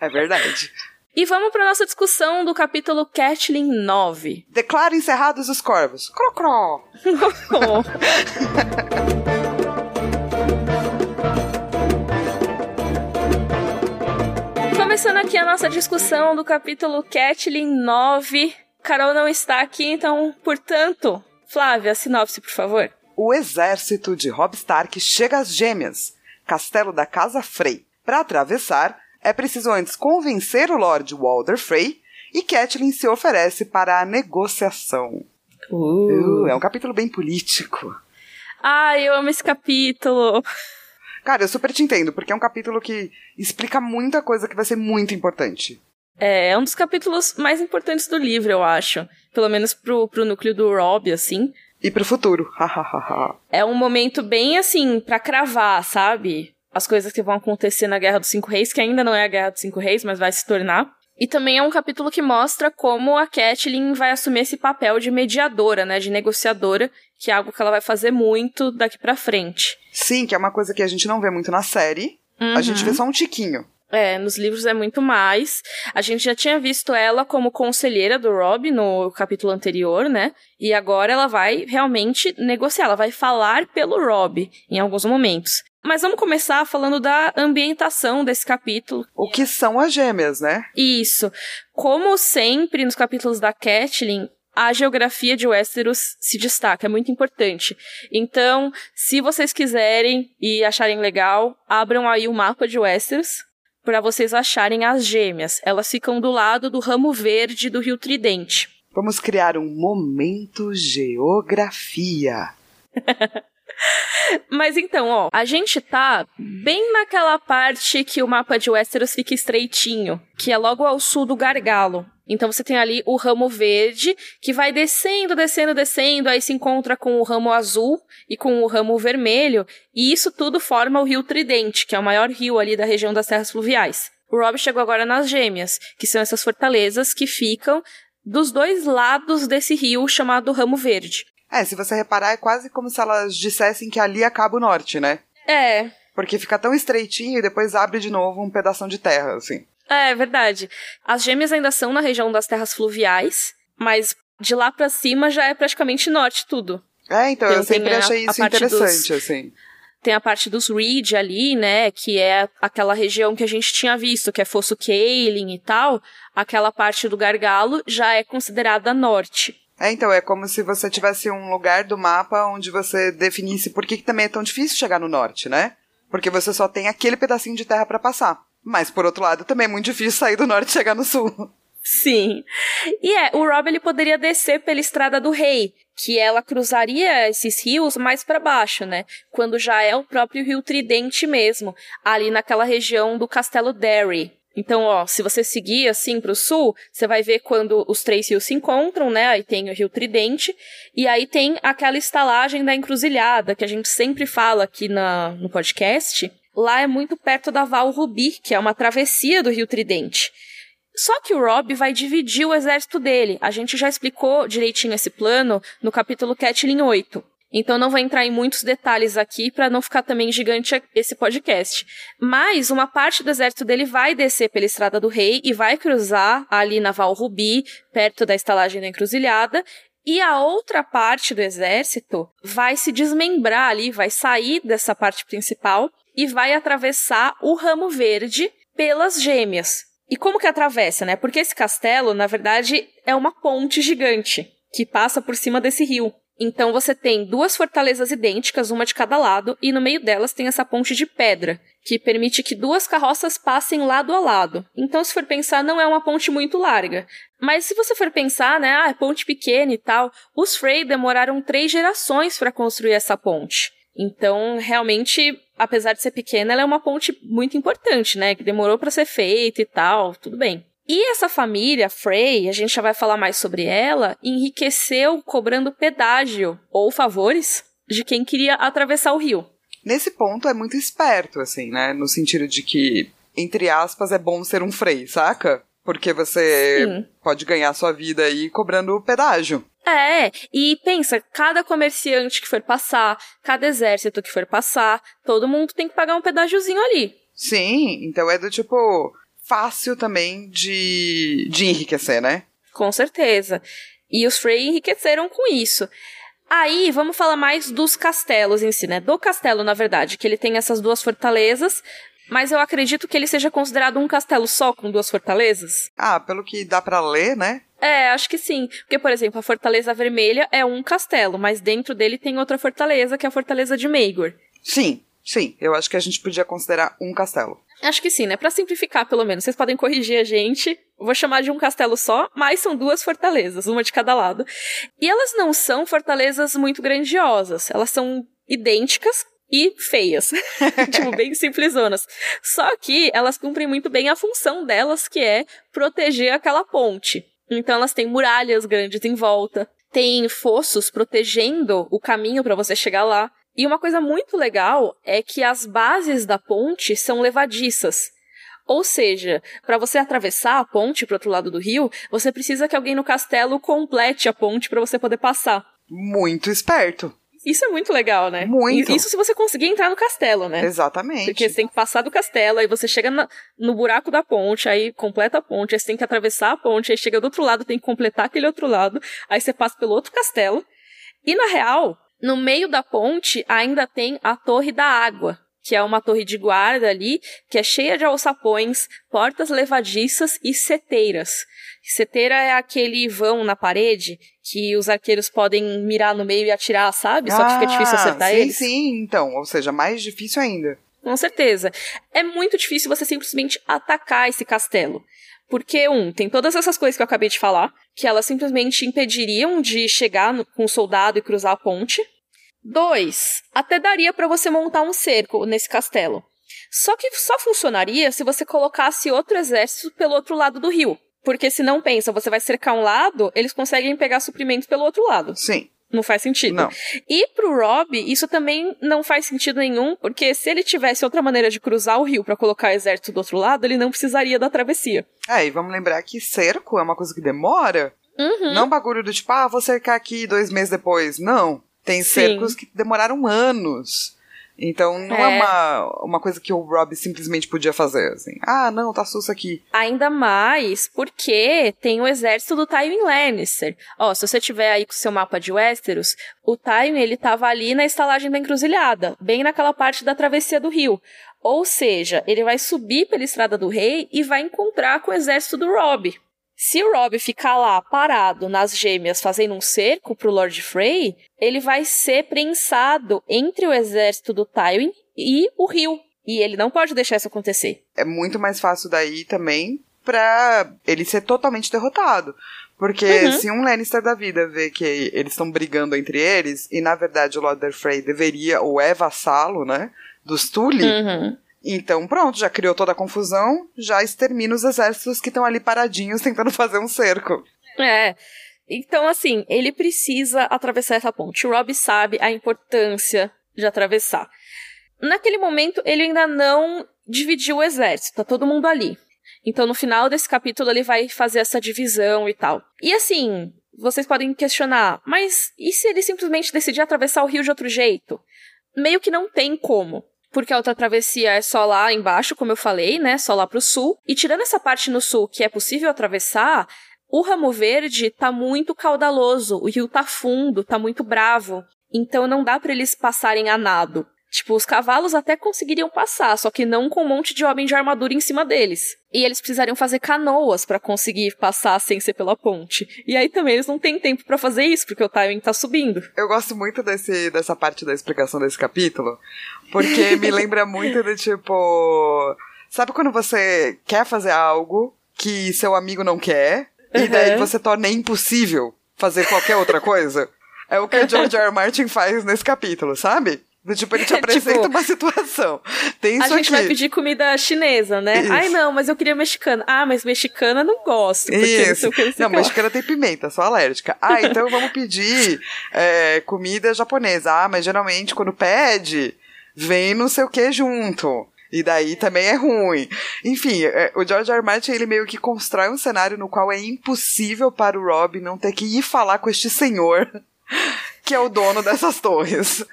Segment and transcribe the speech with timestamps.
[0.00, 0.70] É verdade.
[1.18, 4.46] E vamos para nossa discussão do capítulo Catlin 9.
[4.54, 6.08] Declaro encerrados os corvos.
[6.10, 6.84] Cro, cro.
[14.76, 18.54] Começando aqui a nossa discussão do capítulo Catlin 9.
[18.80, 22.92] Carol não está aqui, então, portanto, Flávia, sinopse, por favor.
[23.16, 26.14] O exército de Robb Stark chega às Gêmeas,
[26.46, 27.84] castelo da Casa Frey.
[28.04, 28.96] Para atravessar,
[29.28, 32.00] é preciso antes convencer o Lord Walder Frey
[32.32, 35.24] e Catelyn se oferece para a negociação.
[35.70, 37.94] Uh, é um capítulo bem político.
[38.62, 40.42] Ai, eu amo esse capítulo.
[41.24, 44.64] Cara, eu super te entendo, porque é um capítulo que explica muita coisa que vai
[44.64, 45.80] ser muito importante.
[46.18, 49.06] É, é um dos capítulos mais importantes do livro, eu acho.
[49.32, 51.52] Pelo menos pro, pro núcleo do Rob, assim.
[51.82, 52.50] E pro futuro.
[53.50, 56.54] É um momento bem assim, pra cravar, sabe?
[56.72, 59.28] As coisas que vão acontecer na Guerra dos Cinco Reis, que ainda não é a
[59.28, 60.90] Guerra dos Cinco Reis, mas vai se tornar.
[61.18, 65.10] E também é um capítulo que mostra como a Catelyn vai assumir esse papel de
[65.10, 65.98] mediadora, né?
[65.98, 69.76] De negociadora, que é algo que ela vai fazer muito daqui pra frente.
[69.92, 72.18] Sim, que é uma coisa que a gente não vê muito na série.
[72.38, 73.66] A gente vê só um tiquinho.
[73.90, 75.62] É, nos livros é muito mais.
[75.94, 80.32] A gente já tinha visto ela como conselheira do Rob no capítulo anterior, né?
[80.60, 85.62] E agora ela vai realmente negociar, ela vai falar pelo Rob em alguns momentos.
[85.84, 89.06] Mas vamos começar falando da ambientação desse capítulo.
[89.14, 90.64] O que são as gêmeas, né?
[90.76, 91.32] Isso.
[91.72, 97.76] Como sempre nos capítulos da Catelyn, a geografia de Westeros se destaca, é muito importante.
[98.12, 103.44] Então, se vocês quiserem e acharem legal, abram aí o mapa de Westeros
[103.84, 105.60] para vocês acharem as gêmeas.
[105.64, 108.68] Elas ficam do lado do ramo verde do Rio Tridente.
[108.92, 112.50] Vamos criar um momento geografia.
[114.50, 119.34] Mas então, ó, a gente tá bem naquela parte que o mapa de Westeros fica
[119.34, 122.06] estreitinho, que é logo ao sul do Gargalo.
[122.28, 126.96] Então você tem ali o ramo verde, que vai descendo, descendo, descendo, aí se encontra
[126.96, 131.22] com o ramo azul e com o ramo vermelho, e isso tudo forma o Rio
[131.22, 134.10] Tridente, que é o maior rio ali da região das terras fluviais.
[134.30, 137.82] O Rob chegou agora nas Gêmeas, que são essas fortalezas que ficam
[138.22, 141.24] dos dois lados desse rio chamado Ramo Verde.
[141.50, 145.00] É, se você reparar, é quase como se elas dissessem que ali acaba o norte,
[145.00, 145.20] né?
[145.46, 149.64] É, Porque fica tão estreitinho e depois abre de novo um pedaço de terra, assim.
[149.88, 150.68] É verdade.
[151.04, 155.44] As gêmeas ainda são na região das terras fluviais, mas de lá pra cima já
[155.46, 156.82] é praticamente norte tudo.
[157.08, 159.52] É, então, Tem- eu sempre a- achei a isso parte interessante, dos- assim.
[160.02, 163.96] Tem a parte dos Reed ali, né, que é aquela região que a gente tinha
[163.96, 166.00] visto, que é Fosso Kaelin e tal.
[166.36, 169.56] Aquela parte do Gargalo já é considerada norte.
[169.80, 173.86] É, então, é como se você tivesse um lugar do mapa onde você definisse por
[173.86, 175.76] que, que também é tão difícil chegar no norte, né?
[176.10, 178.40] Porque você só tem aquele pedacinho de terra para passar.
[178.64, 181.50] Mas, por outro lado, também é muito difícil sair do norte e chegar no sul.
[181.82, 182.44] Sim.
[183.02, 187.64] E é, o Rob ele poderia descer pela Estrada do Rei, que ela cruzaria esses
[187.64, 189.04] rios mais para baixo, né?
[189.30, 194.37] Quando já é o próprio Rio Tridente mesmo, ali naquela região do Castelo Derry.
[194.58, 198.28] Então, ó, se você seguir assim para o sul, você vai ver quando os três
[198.28, 199.28] rios se encontram, né?
[199.28, 200.52] Aí tem o Rio Tridente,
[200.96, 205.48] e aí tem aquela estalagem da encruzilhada, que a gente sempre fala aqui na, no
[205.48, 206.28] podcast.
[206.56, 210.32] Lá é muito perto da Val Rubi, que é uma travessia do Rio Tridente.
[210.96, 213.38] Só que o Rob vai dividir o exército dele.
[213.40, 217.22] A gente já explicou direitinho esse plano no capítulo Catlin 8.
[217.52, 221.86] Então não vou entrar em muitos detalhes aqui para não ficar também gigante esse podcast.
[222.20, 226.46] Mas uma parte do exército dele vai descer pela Estrada do Rei e vai cruzar
[226.50, 229.64] ali na Val Rubi, perto da estalagem da Encruzilhada,
[230.04, 235.90] e a outra parte do exército vai se desmembrar ali, vai sair dessa parte principal
[236.16, 239.84] e vai atravessar o Ramo Verde pelas Gêmeas.
[240.10, 241.14] E como que atravessa, né?
[241.14, 246.12] Porque esse castelo, na verdade, é uma ponte gigante que passa por cima desse rio.
[246.40, 250.46] Então você tem duas fortalezas idênticas, uma de cada lado, e no meio delas tem
[250.46, 254.64] essa ponte de pedra, que permite que duas carroças passem lado a lado.
[254.76, 257.06] Então, se for pensar, não é uma ponte muito larga.
[257.40, 261.42] Mas se você for pensar, né, ah, é ponte pequena e tal, os Frey demoraram
[261.42, 263.72] três gerações para construir essa ponte.
[263.96, 268.36] Então, realmente, apesar de ser pequena, ela é uma ponte muito importante, né?
[268.36, 270.64] Que demorou para ser feita e tal, tudo bem.
[270.88, 276.58] E essa família, Frey, a gente já vai falar mais sobre ela, enriqueceu cobrando pedágio
[276.70, 279.44] ou favores de quem queria atravessar o rio.
[279.84, 281.92] Nesse ponto é muito esperto, assim, né?
[281.92, 285.62] No sentido de que, entre aspas, é bom ser um Frey, saca?
[285.84, 287.06] Porque você Sim.
[287.22, 289.64] pode ganhar sua vida aí cobrando pedágio.
[289.86, 295.72] É, e pensa, cada comerciante que for passar, cada exército que for passar, todo mundo
[295.72, 297.14] tem que pagar um pedágiozinho ali.
[297.34, 299.12] Sim, então é do tipo
[299.48, 302.44] fácil também de, de enriquecer, né?
[302.72, 303.62] Com certeza.
[304.10, 305.88] E os Frey enriqueceram com isso.
[306.48, 309.00] Aí, vamos falar mais dos castelos em si, né?
[309.00, 311.82] Do castelo, na verdade, que ele tem essas duas fortalezas,
[312.30, 315.90] mas eu acredito que ele seja considerado um castelo só com duas fortalezas.
[315.96, 317.62] Ah, pelo que dá para ler, né?
[317.80, 318.66] É, acho que sim.
[318.66, 323.16] Porque, por exemplo, a Fortaleza Vermelha é um castelo, mas dentro dele tem outra fortaleza,
[323.16, 324.32] que é a Fortaleza de Meigor.
[324.62, 325.56] Sim, sim.
[325.60, 327.60] Eu acho que a gente podia considerar um castelo.
[327.82, 328.36] Acho que sim, né?
[328.36, 329.44] Para simplificar, pelo menos.
[329.44, 330.78] Vocês podem corrigir a gente.
[330.98, 334.44] Vou chamar de um castelo só, mas são duas fortalezas, uma de cada lado.
[335.00, 337.70] E elas não são fortalezas muito grandiosas.
[337.70, 340.30] Elas são idênticas, e feias.
[340.92, 342.06] tipo, bem simplesonas.
[342.42, 347.24] Só que elas cumprem muito bem a função delas, que é proteger aquela ponte.
[347.50, 353.04] Então elas têm muralhas grandes em volta, tem fossos protegendo o caminho para você chegar
[353.04, 353.30] lá.
[353.58, 358.12] E uma coisa muito legal é que as bases da ponte são levadiças.
[358.64, 362.76] Ou seja, para você atravessar a ponte para outro lado do rio, você precisa que
[362.76, 365.66] alguém no castelo complete a ponte para você poder passar.
[365.90, 367.12] Muito esperto.
[367.44, 368.44] Isso é muito legal, né?
[368.44, 368.92] Muito.
[368.92, 370.64] Isso se você conseguir entrar no castelo, né?
[370.64, 371.24] Exatamente.
[371.24, 374.68] Porque você tem que passar do castelo, aí você chega na, no buraco da ponte,
[374.68, 377.42] aí completa a ponte, aí você tem que atravessar a ponte, aí chega do outro
[377.42, 380.64] lado, tem que completar aquele outro lado, aí você passa pelo outro castelo.
[381.24, 385.82] E na real, no meio da ponte ainda tem a Torre da Água, que é
[385.82, 387.20] uma torre de guarda ali,
[387.50, 391.44] que é cheia de alçapões, portas levadiças e seteiras.
[391.82, 396.92] Seteira é aquele vão na parede que os arqueiros podem mirar no meio e atirar,
[396.92, 397.30] sabe?
[397.30, 398.56] Só que fica difícil ah, acertar sim, eles.
[398.56, 399.34] Sim, sim, então.
[399.34, 400.78] Ou seja, mais difícil ainda.
[401.02, 401.72] Com certeza.
[402.12, 405.02] É muito difícil você simplesmente atacar esse castelo.
[405.48, 409.60] Porque, um, tem todas essas coisas que eu acabei de falar, que elas simplesmente impediriam
[409.60, 412.00] de chegar no, com o soldado e cruzar a ponte.
[412.62, 416.22] Dois, até daria para você montar um cerco nesse castelo.
[416.70, 420.96] Só que só funcionaria se você colocasse outro exército pelo outro lado do rio.
[421.24, 425.04] Porque se não pensa, você vai cercar um lado, eles conseguem pegar suprimentos pelo outro
[425.04, 425.34] lado.
[425.34, 425.68] Sim.
[425.90, 426.54] Não faz sentido.
[426.54, 426.68] Não.
[427.08, 431.48] E pro Rob, isso também não faz sentido nenhum, porque se ele tivesse outra maneira
[431.48, 434.50] de cruzar o rio para colocar o exército do outro lado, ele não precisaria da
[434.50, 435.06] travessia.
[435.28, 437.94] É, e vamos lembrar que cerco é uma coisa que demora.
[438.18, 438.52] Uhum.
[438.52, 441.18] Não bagulho do tipo, ah, vou cercar aqui dois meses depois.
[441.18, 441.62] Não.
[441.84, 444.17] Tem cercos que demoraram anos.
[444.58, 445.22] Então não é.
[445.22, 448.32] é, uma, uma coisa que o Rob simplesmente podia fazer, assim.
[448.42, 449.62] Ah, não, tá sus aqui.
[449.72, 453.76] Ainda mais porque tem o exército do Tywin Lannister.
[453.98, 457.46] Ó, se você tiver aí com o seu mapa de Westeros, o Tywin, ele tava
[457.46, 461.00] ali na estalagem da encruzilhada, bem naquela parte da travessia do rio.
[461.40, 465.56] Ou seja, ele vai subir pela Estrada do Rei e vai encontrar com o exército
[465.56, 466.18] do Rob.
[466.60, 471.60] Se o Rob ficar lá parado nas gêmeas fazendo um cerco pro Lord Frey, ele
[471.60, 476.00] vai ser prensado entre o exército do Tywin e o rio.
[476.26, 477.84] E ele não pode deixar isso acontecer.
[477.96, 482.34] É muito mais fácil daí também pra ele ser totalmente derrotado.
[482.76, 483.32] Porque uhum.
[483.32, 487.38] se um Lannister da vida vê que eles estão brigando entre eles, e na verdade
[487.38, 489.92] o Lord Frey deveria, ou é vassalo, né,
[490.24, 491.36] dos Tully, uhum.
[491.70, 496.22] Então, pronto, já criou toda a confusão, já extermina os exércitos que estão ali paradinhos
[496.22, 497.44] tentando fazer um cerco.
[497.78, 498.16] É.
[498.66, 501.46] Então, assim, ele precisa atravessar essa ponte.
[501.46, 504.30] O Rob sabe a importância de atravessar.
[504.98, 508.96] Naquele momento, ele ainda não dividiu o exército, tá todo mundo ali.
[509.44, 512.62] Então, no final desse capítulo, ele vai fazer essa divisão e tal.
[512.82, 517.50] E assim, vocês podem questionar, mas e se ele simplesmente decidir atravessar o rio de
[517.50, 518.18] outro jeito?
[518.74, 522.56] Meio que não tem como porque a outra travessia é só lá embaixo, como eu
[522.56, 523.18] falei, né?
[523.18, 523.98] Só lá pro sul.
[524.06, 526.66] E tirando essa parte no sul que é possível atravessar,
[527.08, 531.64] o Ramo Verde tá muito caudaloso, o rio tá fundo, tá muito bravo.
[531.92, 534.06] Então não dá para eles passarem a nado.
[534.30, 537.74] Tipo, os cavalos até conseguiriam passar, só que não com um monte de homem de
[537.74, 538.96] armadura em cima deles.
[539.10, 542.86] E eles precisariam fazer canoas para conseguir passar sem ser pela ponte.
[543.06, 546.02] E aí também eles não têm tempo para fazer isso, porque o timing tá subindo.
[546.14, 549.18] Eu gosto muito desse, dessa parte da explicação desse capítulo,
[549.72, 552.36] porque me lembra muito de tipo.
[552.68, 557.02] Sabe quando você quer fazer algo que seu amigo não quer, uhum.
[557.02, 560.28] e daí você torna impossível fazer qualquer outra coisa?
[560.68, 561.46] É o que o George R.
[561.46, 561.50] R.
[561.50, 563.42] Martin faz nesse capítulo, sabe?
[563.74, 565.60] Tipo, ele te apresenta tipo, uma situação.
[566.00, 566.50] Tem isso A gente aqui.
[566.50, 568.22] vai pedir comida chinesa, né?
[568.22, 568.32] Isso.
[568.32, 569.64] Ai, não, mas eu queria mexicana.
[569.66, 571.32] Ah, mas mexicana não gosto.
[571.32, 571.90] Isso.
[572.18, 573.96] Não, não mexicana tem pimenta, sou alérgica.
[574.00, 575.40] Ah, então vamos pedir
[575.72, 577.32] é, comida japonesa.
[577.32, 579.14] Ah, mas geralmente quando pede,
[579.54, 581.26] vem não sei o que junto.
[581.50, 582.88] E daí também é ruim.
[583.24, 584.38] Enfim, é, o George R.
[584.38, 584.44] R.
[584.44, 588.36] Martin, ele meio que constrói um cenário no qual é impossível para o Rob não
[588.36, 590.10] ter que ir falar com este senhor
[591.04, 592.64] que é o dono dessas torres.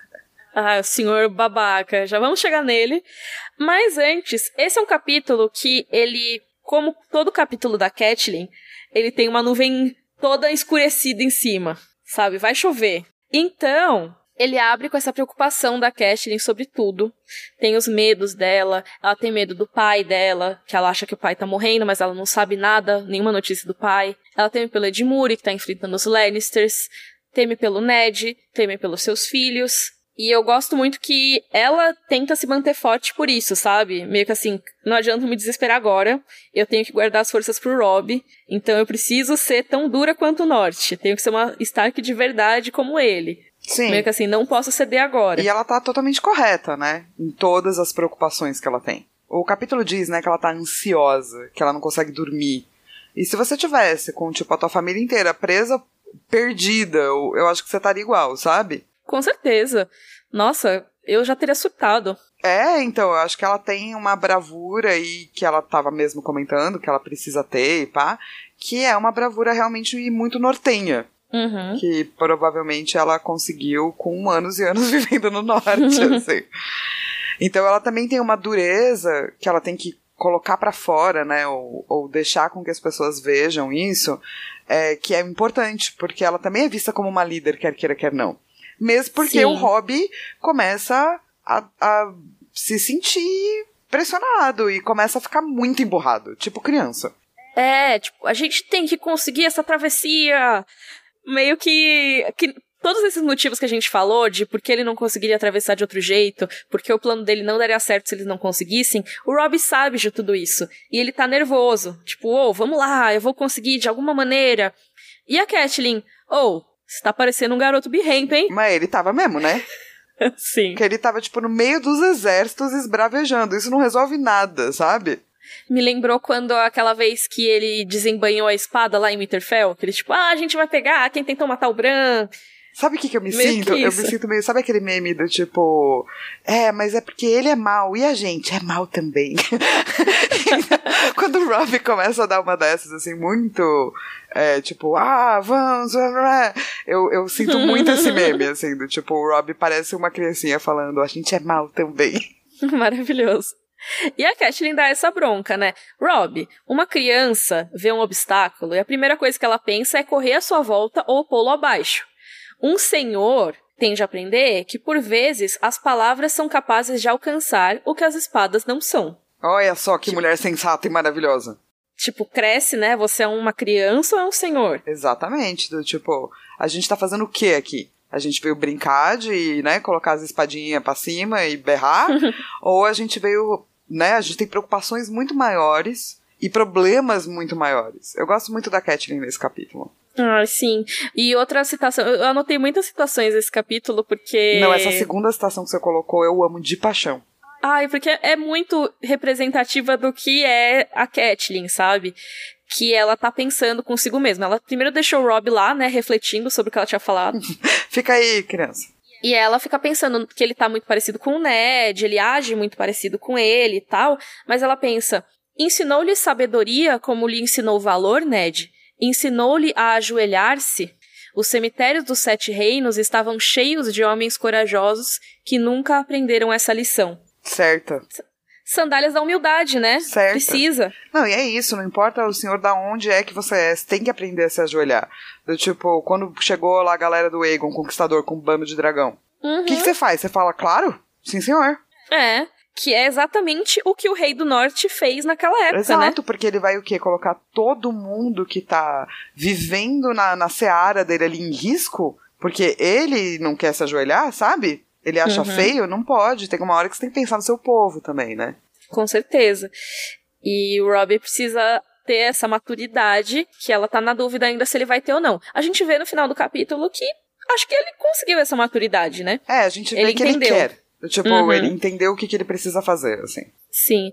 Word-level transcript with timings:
Ah, 0.58 0.80
o 0.80 0.84
senhor 0.84 1.28
babaca. 1.28 2.08
Já 2.08 2.18
vamos 2.18 2.40
chegar 2.40 2.64
nele. 2.64 3.04
Mas 3.60 3.98
antes, 3.98 4.50
esse 4.58 4.80
é 4.80 4.82
um 4.82 4.86
capítulo 4.86 5.50
que 5.50 5.86
ele, 5.92 6.42
como 6.62 6.96
todo 7.12 7.30
capítulo 7.30 7.78
da 7.78 7.90
Catelyn, 7.90 8.48
ele 8.94 9.12
tem 9.12 9.28
uma 9.28 9.44
nuvem 9.44 9.94
toda 10.22 10.50
escurecida 10.50 11.22
em 11.22 11.30
cima, 11.30 11.78
sabe? 12.06 12.38
Vai 12.38 12.56
chover. 12.56 13.04
Então, 13.34 14.16
ele 14.38 14.58
abre 14.58 14.90
com 14.90 14.96
essa 14.96 15.12
preocupação 15.12 15.78
da 15.78 15.92
Catelyn 15.92 16.40
sobre 16.40 16.66
tudo. 16.66 17.14
Tem 17.60 17.76
os 17.76 17.86
medos 17.86 18.34
dela, 18.34 18.82
ela 19.04 19.16
tem 19.18 19.34
medo 19.34 19.54
do 19.54 19.68
pai 19.68 20.06
dela, 20.06 20.62
que 20.66 20.78
ela 20.78 20.90
acha 20.90 21.06
que 21.06 21.14
o 21.14 21.18
pai 21.18 21.36
tá 21.36 21.46
morrendo, 21.46 21.86
mas 21.86 22.00
ela 22.00 22.14
não 22.14 22.26
sabe 22.26 22.56
nada, 22.56 23.02
nenhuma 23.02 23.34
notícia 23.34 23.68
do 23.68 23.76
pai. 23.76 24.16
Ela 24.38 24.50
teme 24.50 24.70
pelo 24.70 24.86
Edmure, 24.86 25.36
que 25.36 25.44
tá 25.44 25.52
enfrentando 25.52 25.98
os 25.98 26.06
Lannisters. 26.06 26.88
Teme 27.34 27.58
pelo 27.58 27.82
Ned, 27.82 28.38
teme 28.54 28.78
pelos 28.78 29.02
seus 29.02 29.28
filhos. 29.28 29.94
E 30.18 30.34
eu 30.34 30.42
gosto 30.44 30.78
muito 30.78 31.00
que 31.00 31.44
ela 31.52 31.94
tenta 32.08 32.36
se 32.36 32.48
manter 32.48 32.74
forte 32.74 33.14
por 33.14 33.30
isso, 33.30 33.56
sabe? 33.56 34.06
Meio 34.06 34.26
que 34.26 34.32
assim, 34.32 34.62
não 34.86 34.96
adianta 34.96 35.28
me 35.28 35.36
desesperar 35.36 35.76
agora, 35.76 36.22
eu 36.54 36.66
tenho 36.66 36.86
que 36.86 36.94
guardar 36.94 37.22
as 37.22 37.30
forças 37.30 37.60
pro 37.60 37.78
Rob, 37.78 38.24
então 38.48 38.78
eu 38.78 38.86
preciso 38.86 39.36
ser 39.36 39.64
tão 39.64 39.90
dura 39.90 40.16
quanto 40.16 40.44
o 40.44 40.46
Norte. 40.46 40.96
Tenho 40.96 41.18
que 41.18 41.22
ser 41.22 41.32
uma 41.32 41.56
Stark 41.60 42.02
de 42.02 42.14
verdade 42.14 42.72
como 42.72 42.98
ele. 42.98 43.44
Sim. 43.60 43.90
Meio 43.90 44.04
que 44.04 44.10
assim, 44.10 44.28
não 44.28 44.46
posso 44.46 44.72
ceder 44.72 45.02
agora. 45.02 45.42
E 45.42 45.48
ela 45.48 45.64
tá 45.64 45.82
totalmente 45.82 46.22
correta, 46.22 46.78
né? 46.78 47.06
Em 47.20 47.32
todas 47.32 47.78
as 47.78 47.92
preocupações 47.92 48.60
que 48.60 48.68
ela 48.68 48.80
tem. 48.80 49.06
O 49.28 49.44
capítulo 49.44 49.84
diz, 49.84 50.08
né, 50.08 50.22
que 50.22 50.28
ela 50.28 50.38
tá 50.38 50.52
ansiosa, 50.52 51.50
que 51.54 51.62
ela 51.62 51.74
não 51.74 51.82
consegue 51.82 52.12
dormir. 52.12 52.66
E 53.16 53.26
se 53.26 53.36
você 53.36 53.58
tivesse 53.58 54.14
com, 54.14 54.32
tipo, 54.32 54.54
a 54.54 54.58
tua 54.58 54.70
família 54.70 55.02
inteira 55.02 55.34
presa, 55.34 55.82
perdida, 56.30 57.00
eu 57.00 57.48
acho 57.48 57.64
que 57.64 57.70
você 57.70 57.78
estaria 57.78 58.04
igual, 58.04 58.38
sabe? 58.38 58.86
Com 59.06 59.22
certeza. 59.22 59.90
Nossa, 60.32 60.86
eu 61.04 61.24
já 61.24 61.36
teria 61.36 61.56
surtado. 61.56 62.18
É, 62.44 62.82
então, 62.84 63.10
eu 63.10 63.16
acho 63.16 63.38
que 63.38 63.46
ela 63.46 63.58
tem 63.58 63.96
uma 63.96 64.16
bravura 64.16 64.92
aí 64.92 65.28
que 65.34 65.46
ela 65.46 65.62
tava 65.62 65.90
mesmo 65.90 66.22
comentando, 66.22 66.80
que 66.80 66.90
ela 66.90 67.00
precisa 67.00 67.44
ter 67.44 67.84
e 67.84 67.88
pá, 67.88 68.20
que 68.58 68.84
é 68.84 68.96
uma 68.96 69.12
bravura 69.12 69.54
realmente 69.54 70.10
muito 70.12 70.38
nortenha. 70.38 71.08
Uhum. 71.34 71.78
Que 71.80 72.04
provavelmente 72.18 72.98
ela 72.98 73.20
conseguiu 73.20 73.92
com 73.94 74.30
anos 74.30 74.60
e 74.60 74.64
anos 74.64 74.90
vivendo 74.92 75.32
no 75.32 75.42
norte, 75.42 76.02
assim. 76.14 76.44
Então 77.42 77.66
ela 77.66 77.80
também 77.80 78.08
tem 78.08 78.20
uma 78.20 78.36
dureza 78.36 79.34
que 79.40 79.50
ela 79.50 79.60
tem 79.60 79.76
que 79.76 79.98
colocar 80.16 80.56
para 80.56 80.72
fora, 80.72 81.26
né, 81.26 81.46
ou, 81.46 81.84
ou, 81.90 82.08
deixar 82.08 82.50
com 82.50 82.64
que 82.64 82.72
as 82.72 82.80
pessoas 82.80 83.20
vejam 83.20 83.74
isso, 83.74 84.18
é, 84.66 84.96
que 84.96 85.14
é 85.14 85.20
importante, 85.20 85.94
porque 86.00 86.24
ela 86.24 86.40
também 86.40 86.64
é 86.64 86.70
vista 86.70 86.94
como 86.94 87.10
uma 87.10 87.24
líder, 87.24 87.58
quer 87.58 87.76
queira, 87.76 87.94
quer 87.94 88.14
não. 88.14 88.38
Mesmo 88.80 89.14
porque 89.14 89.40
Sim. 89.40 89.46
o 89.46 89.54
Rob 89.54 89.94
começa 90.40 91.20
a, 91.46 91.64
a 91.80 92.14
se 92.54 92.80
sentir 92.80 93.66
pressionado 93.90 94.70
e 94.70 94.82
começa 94.82 95.18
a 95.18 95.22
ficar 95.22 95.42
muito 95.42 95.82
emburrado, 95.82 96.36
tipo 96.36 96.60
criança. 96.60 97.14
É, 97.56 98.00
tipo, 98.00 98.28
a 98.28 98.34
gente 98.34 98.64
tem 98.64 98.86
que 98.86 98.98
conseguir 98.98 99.46
essa 99.46 99.64
travessia. 99.64 100.66
Meio 101.26 101.58
que, 101.58 102.26
que 102.38 102.54
todos 102.86 103.02
esses 103.04 103.24
motivos 103.24 103.58
que 103.58 103.66
a 103.66 103.70
gente 103.70 103.90
falou, 103.90 104.30
de 104.30 104.46
por 104.46 104.62
que 104.62 104.72
ele 104.72 104.84
não 104.84 104.96
conseguiria 104.96 105.38
atravessar 105.38 105.74
de 105.74 105.84
outro 105.84 106.00
jeito, 106.00 106.48
porque 106.70 106.94
o 106.94 107.00
plano 107.00 107.24
dele 107.24 107.42
não 107.42 107.58
daria 107.58 107.80
certo 107.80 108.08
se 108.10 108.14
eles 108.14 108.28
não 108.28 108.38
conseguissem, 108.38 109.04
o 109.26 109.34
Rob 109.34 109.58
sabe 109.58 109.98
de 109.98 110.12
tudo 110.12 110.36
isso. 110.36 110.68
E 110.92 111.00
ele 111.00 111.12
tá 111.12 111.26
nervoso. 111.26 112.00
Tipo, 112.06 112.30
oh, 112.30 112.54
vamos 112.54 112.78
lá, 112.78 113.12
eu 113.12 113.22
vou 113.22 113.34
conseguir 113.34 113.80
de 113.80 113.90
alguma 113.90 114.14
maneira. 114.14 114.72
E 115.28 115.40
a 115.40 115.48
Kathleen, 115.48 116.04
oh, 116.30 116.62
você 116.88 117.02
tá 117.02 117.12
parecendo 117.12 117.56
um 117.56 117.58
garoto 117.58 117.90
birrento, 117.90 118.36
hein? 118.36 118.48
Mas 118.52 118.74
ele 118.74 118.88
tava 118.88 119.12
mesmo, 119.12 119.40
né? 119.40 119.64
Sim. 120.38 120.70
Porque 120.70 120.84
ele 120.84 120.98
tava, 120.98 121.20
tipo, 121.20 121.42
no 121.42 121.50
meio 121.50 121.82
dos 121.82 122.02
exércitos 122.02 122.72
esbravejando. 122.74 123.56
Isso 123.56 123.70
não 123.70 123.80
resolve 123.80 124.18
nada, 124.18 124.72
sabe? 124.72 125.20
Me 125.70 125.82
lembrou 125.82 126.20
quando 126.20 126.52
aquela 126.54 126.94
vez 126.94 127.28
que 127.28 127.46
ele 127.46 127.86
desembanhou 127.86 128.48
a 128.48 128.54
espada 128.54 128.98
lá 128.98 129.12
em 129.12 129.18
Winterfell, 129.18 129.76
que 129.76 129.86
ele, 129.86 129.94
tipo, 129.94 130.14
ah, 130.14 130.30
a 130.30 130.36
gente 130.36 130.56
vai 130.56 130.68
pegar 130.68 131.10
quem 131.10 131.24
tentou 131.24 131.48
matar 131.48 131.70
o 131.70 131.74
Bran. 131.74 132.28
Sabe 132.76 132.98
o 132.98 133.00
que, 133.00 133.08
que 133.08 133.16
eu 133.16 133.22
me 133.22 133.34
meio 133.34 133.54
sinto? 133.54 133.70
Eu 133.72 133.86
me 133.86 133.92
sinto 133.92 134.28
meio. 134.28 134.44
Sabe 134.44 134.60
aquele 134.60 134.82
meme 134.82 135.14
do 135.14 135.30
tipo. 135.30 136.06
É, 136.44 136.74
mas 136.74 136.94
é 136.94 137.00
porque 137.00 137.26
ele 137.26 137.48
é 137.48 137.56
mal 137.56 137.96
e 137.96 138.04
a 138.04 138.14
gente 138.14 138.54
é 138.54 138.60
mal 138.60 138.86
também. 138.86 139.34
Quando 141.16 141.38
o 141.38 141.48
Rob 141.48 141.80
começa 141.80 142.24
a 142.24 142.26
dar 142.26 142.42
uma 142.42 142.58
dessas, 142.58 142.92
assim, 142.92 143.14
muito. 143.16 143.94
É, 144.30 144.60
tipo, 144.60 144.98
ah, 144.98 145.40
vamos. 145.40 145.94
Eu, 146.86 147.10
eu 147.14 147.30
sinto 147.30 147.58
muito 147.60 147.92
esse 147.92 148.12
meme, 148.12 148.44
assim, 148.44 148.78
do 148.78 148.90
tipo, 148.90 149.16
o 149.16 149.34
Rob 149.34 149.54
parece 149.54 149.96
uma 149.96 150.12
criancinha 150.12 150.60
falando, 150.60 151.00
a 151.00 151.08
gente 151.08 151.34
é 151.34 151.40
mal 151.40 151.70
também. 151.70 152.20
Maravilhoso. 152.74 153.56
E 154.18 154.26
a 154.26 154.36
Catelyn 154.36 154.76
dá 154.76 154.90
essa 154.90 155.10
bronca, 155.12 155.56
né? 155.56 155.74
Rob, 155.98 156.46
uma 156.68 156.86
criança 156.86 157.70
vê 157.74 157.94
um 157.94 158.00
obstáculo 158.00 158.76
e 158.76 158.80
a 158.80 158.86
primeira 158.86 159.16
coisa 159.16 159.40
que 159.40 159.46
ela 159.46 159.60
pensa 159.60 159.98
é 159.98 160.04
correr 160.04 160.34
à 160.34 160.42
sua 160.42 160.62
volta 160.62 161.06
ou 161.08 161.24
pô-lo 161.24 161.52
abaixo. 161.52 162.06
Um 162.62 162.78
senhor 162.78 163.56
tende 163.78 164.02
a 164.02 164.06
aprender 164.06 164.64
que, 164.66 164.80
por 164.80 165.00
vezes, 165.00 165.58
as 165.62 165.78
palavras 165.78 166.32
são 166.32 166.48
capazes 166.48 167.02
de 167.02 167.08
alcançar 167.08 167.82
o 167.86 167.94
que 167.94 168.04
as 168.04 168.16
espadas 168.16 168.66
não 168.66 168.80
são. 168.80 169.18
Olha 169.42 169.76
só 169.76 169.98
que 169.98 170.06
tipo... 170.06 170.16
mulher 170.16 170.38
sensata 170.38 170.88
e 170.88 170.90
maravilhosa. 170.90 171.60
Tipo, 171.96 172.26
cresce, 172.26 172.76
né? 172.76 172.96
Você 172.98 173.24
é 173.24 173.28
uma 173.28 173.54
criança 173.54 174.16
ou 174.16 174.22
é 174.22 174.26
um 174.26 174.32
senhor? 174.32 174.82
Exatamente. 174.86 175.70
Do 175.70 175.84
tipo, 175.84 176.32
a 176.60 176.68
gente 176.68 176.90
tá 176.90 176.96
fazendo 176.96 177.24
o 177.24 177.30
que 177.30 177.54
aqui? 177.54 177.90
A 178.12 178.20
gente 178.20 178.42
veio 178.42 178.56
brincar 178.56 179.18
de, 179.18 179.62
né, 179.62 179.80
colocar 179.80 180.14
as 180.14 180.22
espadinhas 180.22 180.82
pra 180.84 180.96
cima 180.96 181.46
e 181.46 181.58
berrar? 181.58 182.08
ou 182.62 182.86
a 182.86 182.94
gente 182.94 183.20
veio, 183.20 183.66
né, 183.90 184.14
a 184.14 184.22
gente 184.22 184.38
tem 184.38 184.48
preocupações 184.48 185.10
muito 185.10 185.34
maiores 185.34 186.22
e 186.42 186.50
problemas 186.50 187.26
muito 187.28 187.56
maiores. 187.56 188.16
Eu 188.16 188.26
gosto 188.26 188.52
muito 188.52 188.70
da 188.70 188.82
Catelyn 188.82 189.20
nesse 189.20 189.40
capítulo. 189.40 189.92
Ah, 190.18 190.46
sim. 190.46 190.86
E 191.16 191.36
outra 191.36 191.64
citação, 191.64 192.06
eu 192.06 192.24
anotei 192.24 192.58
muitas 192.58 192.86
citações 192.86 193.34
nesse 193.34 193.52
capítulo 193.52 194.04
porque. 194.04 194.60
Não, 194.62 194.74
essa 194.74 194.92
segunda 194.92 195.32
citação 195.32 195.64
que 195.64 195.70
você 195.70 195.80
colocou 195.80 196.24
eu 196.24 196.44
amo 196.44 196.60
de 196.62 196.78
paixão. 196.78 197.22
Ai, 197.62 197.88
porque 197.88 198.18
é 198.22 198.36
muito 198.36 198.94
representativa 199.02 199.98
do 199.98 200.14
que 200.14 200.46
é 200.46 200.88
a 200.94 201.08
Catelyn, 201.08 201.68
sabe? 201.68 202.14
Que 202.70 202.94
ela 202.94 203.18
tá 203.18 203.32
pensando 203.32 203.82
consigo 203.82 204.20
mesma. 204.20 204.46
Ela 204.46 204.60
primeiro 204.60 204.92
deixou 204.92 205.22
o 205.24 205.28
Rob 205.28 205.50
lá, 205.50 205.74
né, 205.74 205.88
refletindo 205.88 206.50
sobre 206.52 206.70
o 206.70 206.72
que 206.72 206.78
ela 206.78 206.86
tinha 206.86 207.00
falado. 207.00 207.40
fica 207.90 208.14
aí, 208.14 208.44
criança. 208.44 208.88
E 209.24 209.34
ela 209.34 209.58
fica 209.58 209.80
pensando 209.80 210.28
que 210.28 210.44
ele 210.44 210.54
tá 210.54 210.70
muito 210.70 210.86
parecido 210.86 211.18
com 211.18 211.38
o 211.38 211.40
Ned, 211.40 212.06
ele 212.06 212.20
age 212.20 212.56
muito 212.56 212.78
parecido 212.78 213.18
com 213.18 213.38
ele 213.38 213.78
e 213.78 213.82
tal, 213.82 214.18
mas 214.48 214.62
ela 214.62 214.78
pensa: 214.78 215.26
ensinou-lhe 215.58 216.16
sabedoria 216.16 217.00
como 217.00 217.28
lhe 217.28 217.42
ensinou 217.42 217.80
valor, 217.80 218.22
Ned? 218.22 218.72
Ensinou-lhe 219.00 219.74
a 219.76 219.94
ajoelhar-se? 219.94 220.94
Os 221.36 221.48
cemitérios 221.48 222.06
dos 222.06 222.20
Sete 222.20 222.52
Reinos 222.52 222.98
estavam 222.98 223.40
cheios 223.40 223.94
de 223.94 224.04
homens 224.04 224.38
corajosos 224.38 225.20
que 225.44 225.60
nunca 225.60 226.00
aprenderam 226.00 226.52
essa 226.52 226.72
lição. 226.74 227.20
Certa. 227.44 228.02
Sandálias 228.64 229.14
da 229.14 229.22
humildade, 229.22 229.80
né? 229.80 230.00
Certo. 230.00 230.32
Precisa. 230.32 230.92
Não, 231.14 231.28
e 231.28 231.34
é 231.34 231.48
isso, 231.48 231.76
não 231.76 231.84
importa 231.86 232.26
o 232.26 232.34
senhor 232.34 232.60
da 232.60 232.74
onde 232.74 233.12
é 233.12 233.22
que 233.22 233.34
você 233.34 233.54
é, 233.56 233.76
você 233.76 233.86
tem 233.86 234.04
que 234.04 234.10
aprender 234.10 234.46
a 234.46 234.50
se 234.50 234.60
ajoelhar. 234.62 235.08
Do 235.46 235.56
tipo, 235.56 236.02
quando 236.02 236.34
chegou 236.42 236.82
lá 236.82 236.94
a 236.94 236.98
galera 236.98 237.30
do 237.30 237.44
Aegon, 237.44 237.72
conquistador, 237.72 238.24
com 238.24 238.36
um 238.36 238.40
bando 238.40 238.66
de 238.66 238.76
dragão. 238.76 239.18
O 239.44 239.48
Uhum. 239.48 239.66
que, 239.66 239.76
que 239.76 239.84
você 239.84 239.94
faz? 239.94 240.22
Você 240.22 240.30
fala, 240.30 240.52
claro? 240.54 241.00
Sim, 241.24 241.40
senhor. 241.42 241.78
É. 242.10 242.48
Que 242.76 242.94
é 242.94 243.06
exatamente 243.08 243.80
o 243.86 243.96
que 243.96 244.10
o 244.10 244.14
Rei 244.14 244.34
do 244.34 244.44
Norte 244.44 244.90
fez 244.90 245.24
naquela 245.24 245.58
época, 245.68 245.76
né? 245.98 246.08
Exato, 246.08 246.22
porque 246.22 246.46
ele 246.46 246.60
vai 246.60 246.78
o 246.78 246.84
quê? 246.84 247.00
Colocar 247.00 247.40
todo 247.54 247.92
mundo 247.94 248.46
que 248.46 248.60
tá 248.62 249.08
vivendo 249.34 250.14
na, 250.14 250.36
na 250.36 250.50
seara 250.50 251.06
dele 251.06 251.24
ali 251.24 251.40
em 251.42 251.52
risco, 251.52 252.20
porque 252.40 252.76
ele 252.78 253.40
não 253.40 253.56
quer 253.56 253.74
se 253.74 253.82
ajoelhar, 253.84 254.32
sabe? 254.34 254.84
Ele 255.06 255.20
acha 255.20 255.40
Uhum. 255.42 255.46
feio? 255.56 255.88
Não 255.88 256.04
pode. 256.04 256.50
Tem 256.50 256.60
uma 256.60 256.76
hora 256.76 256.90
que 256.90 256.96
você 256.96 257.02
tem 257.02 257.10
que 257.10 257.20
pensar 257.20 257.38
no 257.38 257.44
seu 257.44 257.58
povo 257.58 258.02
também, 258.02 258.36
né? 258.36 258.56
Com 258.90 259.08
certeza. 259.08 259.72
E 260.44 260.82
o 260.82 260.92
Robbie 260.92 261.20
precisa 261.20 261.82
ter 262.06 262.18
essa 262.18 262.48
maturidade, 262.48 263.48
que 263.60 263.72
ela 263.72 263.88
tá 263.88 264.00
na 264.02 264.14
dúvida 264.14 264.46
ainda 264.46 264.66
se 264.66 264.78
ele 264.78 264.86
vai 264.86 265.02
ter 265.02 265.14
ou 265.14 265.20
não. 265.22 265.40
A 265.54 265.62
gente 265.62 265.84
vê 265.84 265.98
no 265.98 266.06
final 266.06 266.28
do 266.28 266.36
capítulo 266.36 266.90
que 266.90 267.06
acho 267.54 267.68
que 267.68 267.74
ele 267.74 267.92
conseguiu 267.98 268.38
essa 268.40 268.56
maturidade, 268.56 269.24
né? 269.24 269.40
É, 269.48 269.60
a 269.62 269.70
gente 269.70 269.96
vê 269.96 270.02
Ele 270.02 270.14
que 270.14 270.24
entendeu. 270.24 270.50
ele 270.56 270.70
quer. 270.70 270.85
Tipo, 271.10 271.30
Uhum. 271.30 271.54
ele 271.54 271.68
entendeu 271.68 272.14
o 272.14 272.16
que, 272.16 272.28
que 272.28 272.36
ele 272.36 272.44
precisa 272.46 272.82
fazer, 272.82 273.20
assim. 273.22 273.44
Sim. 273.72 274.12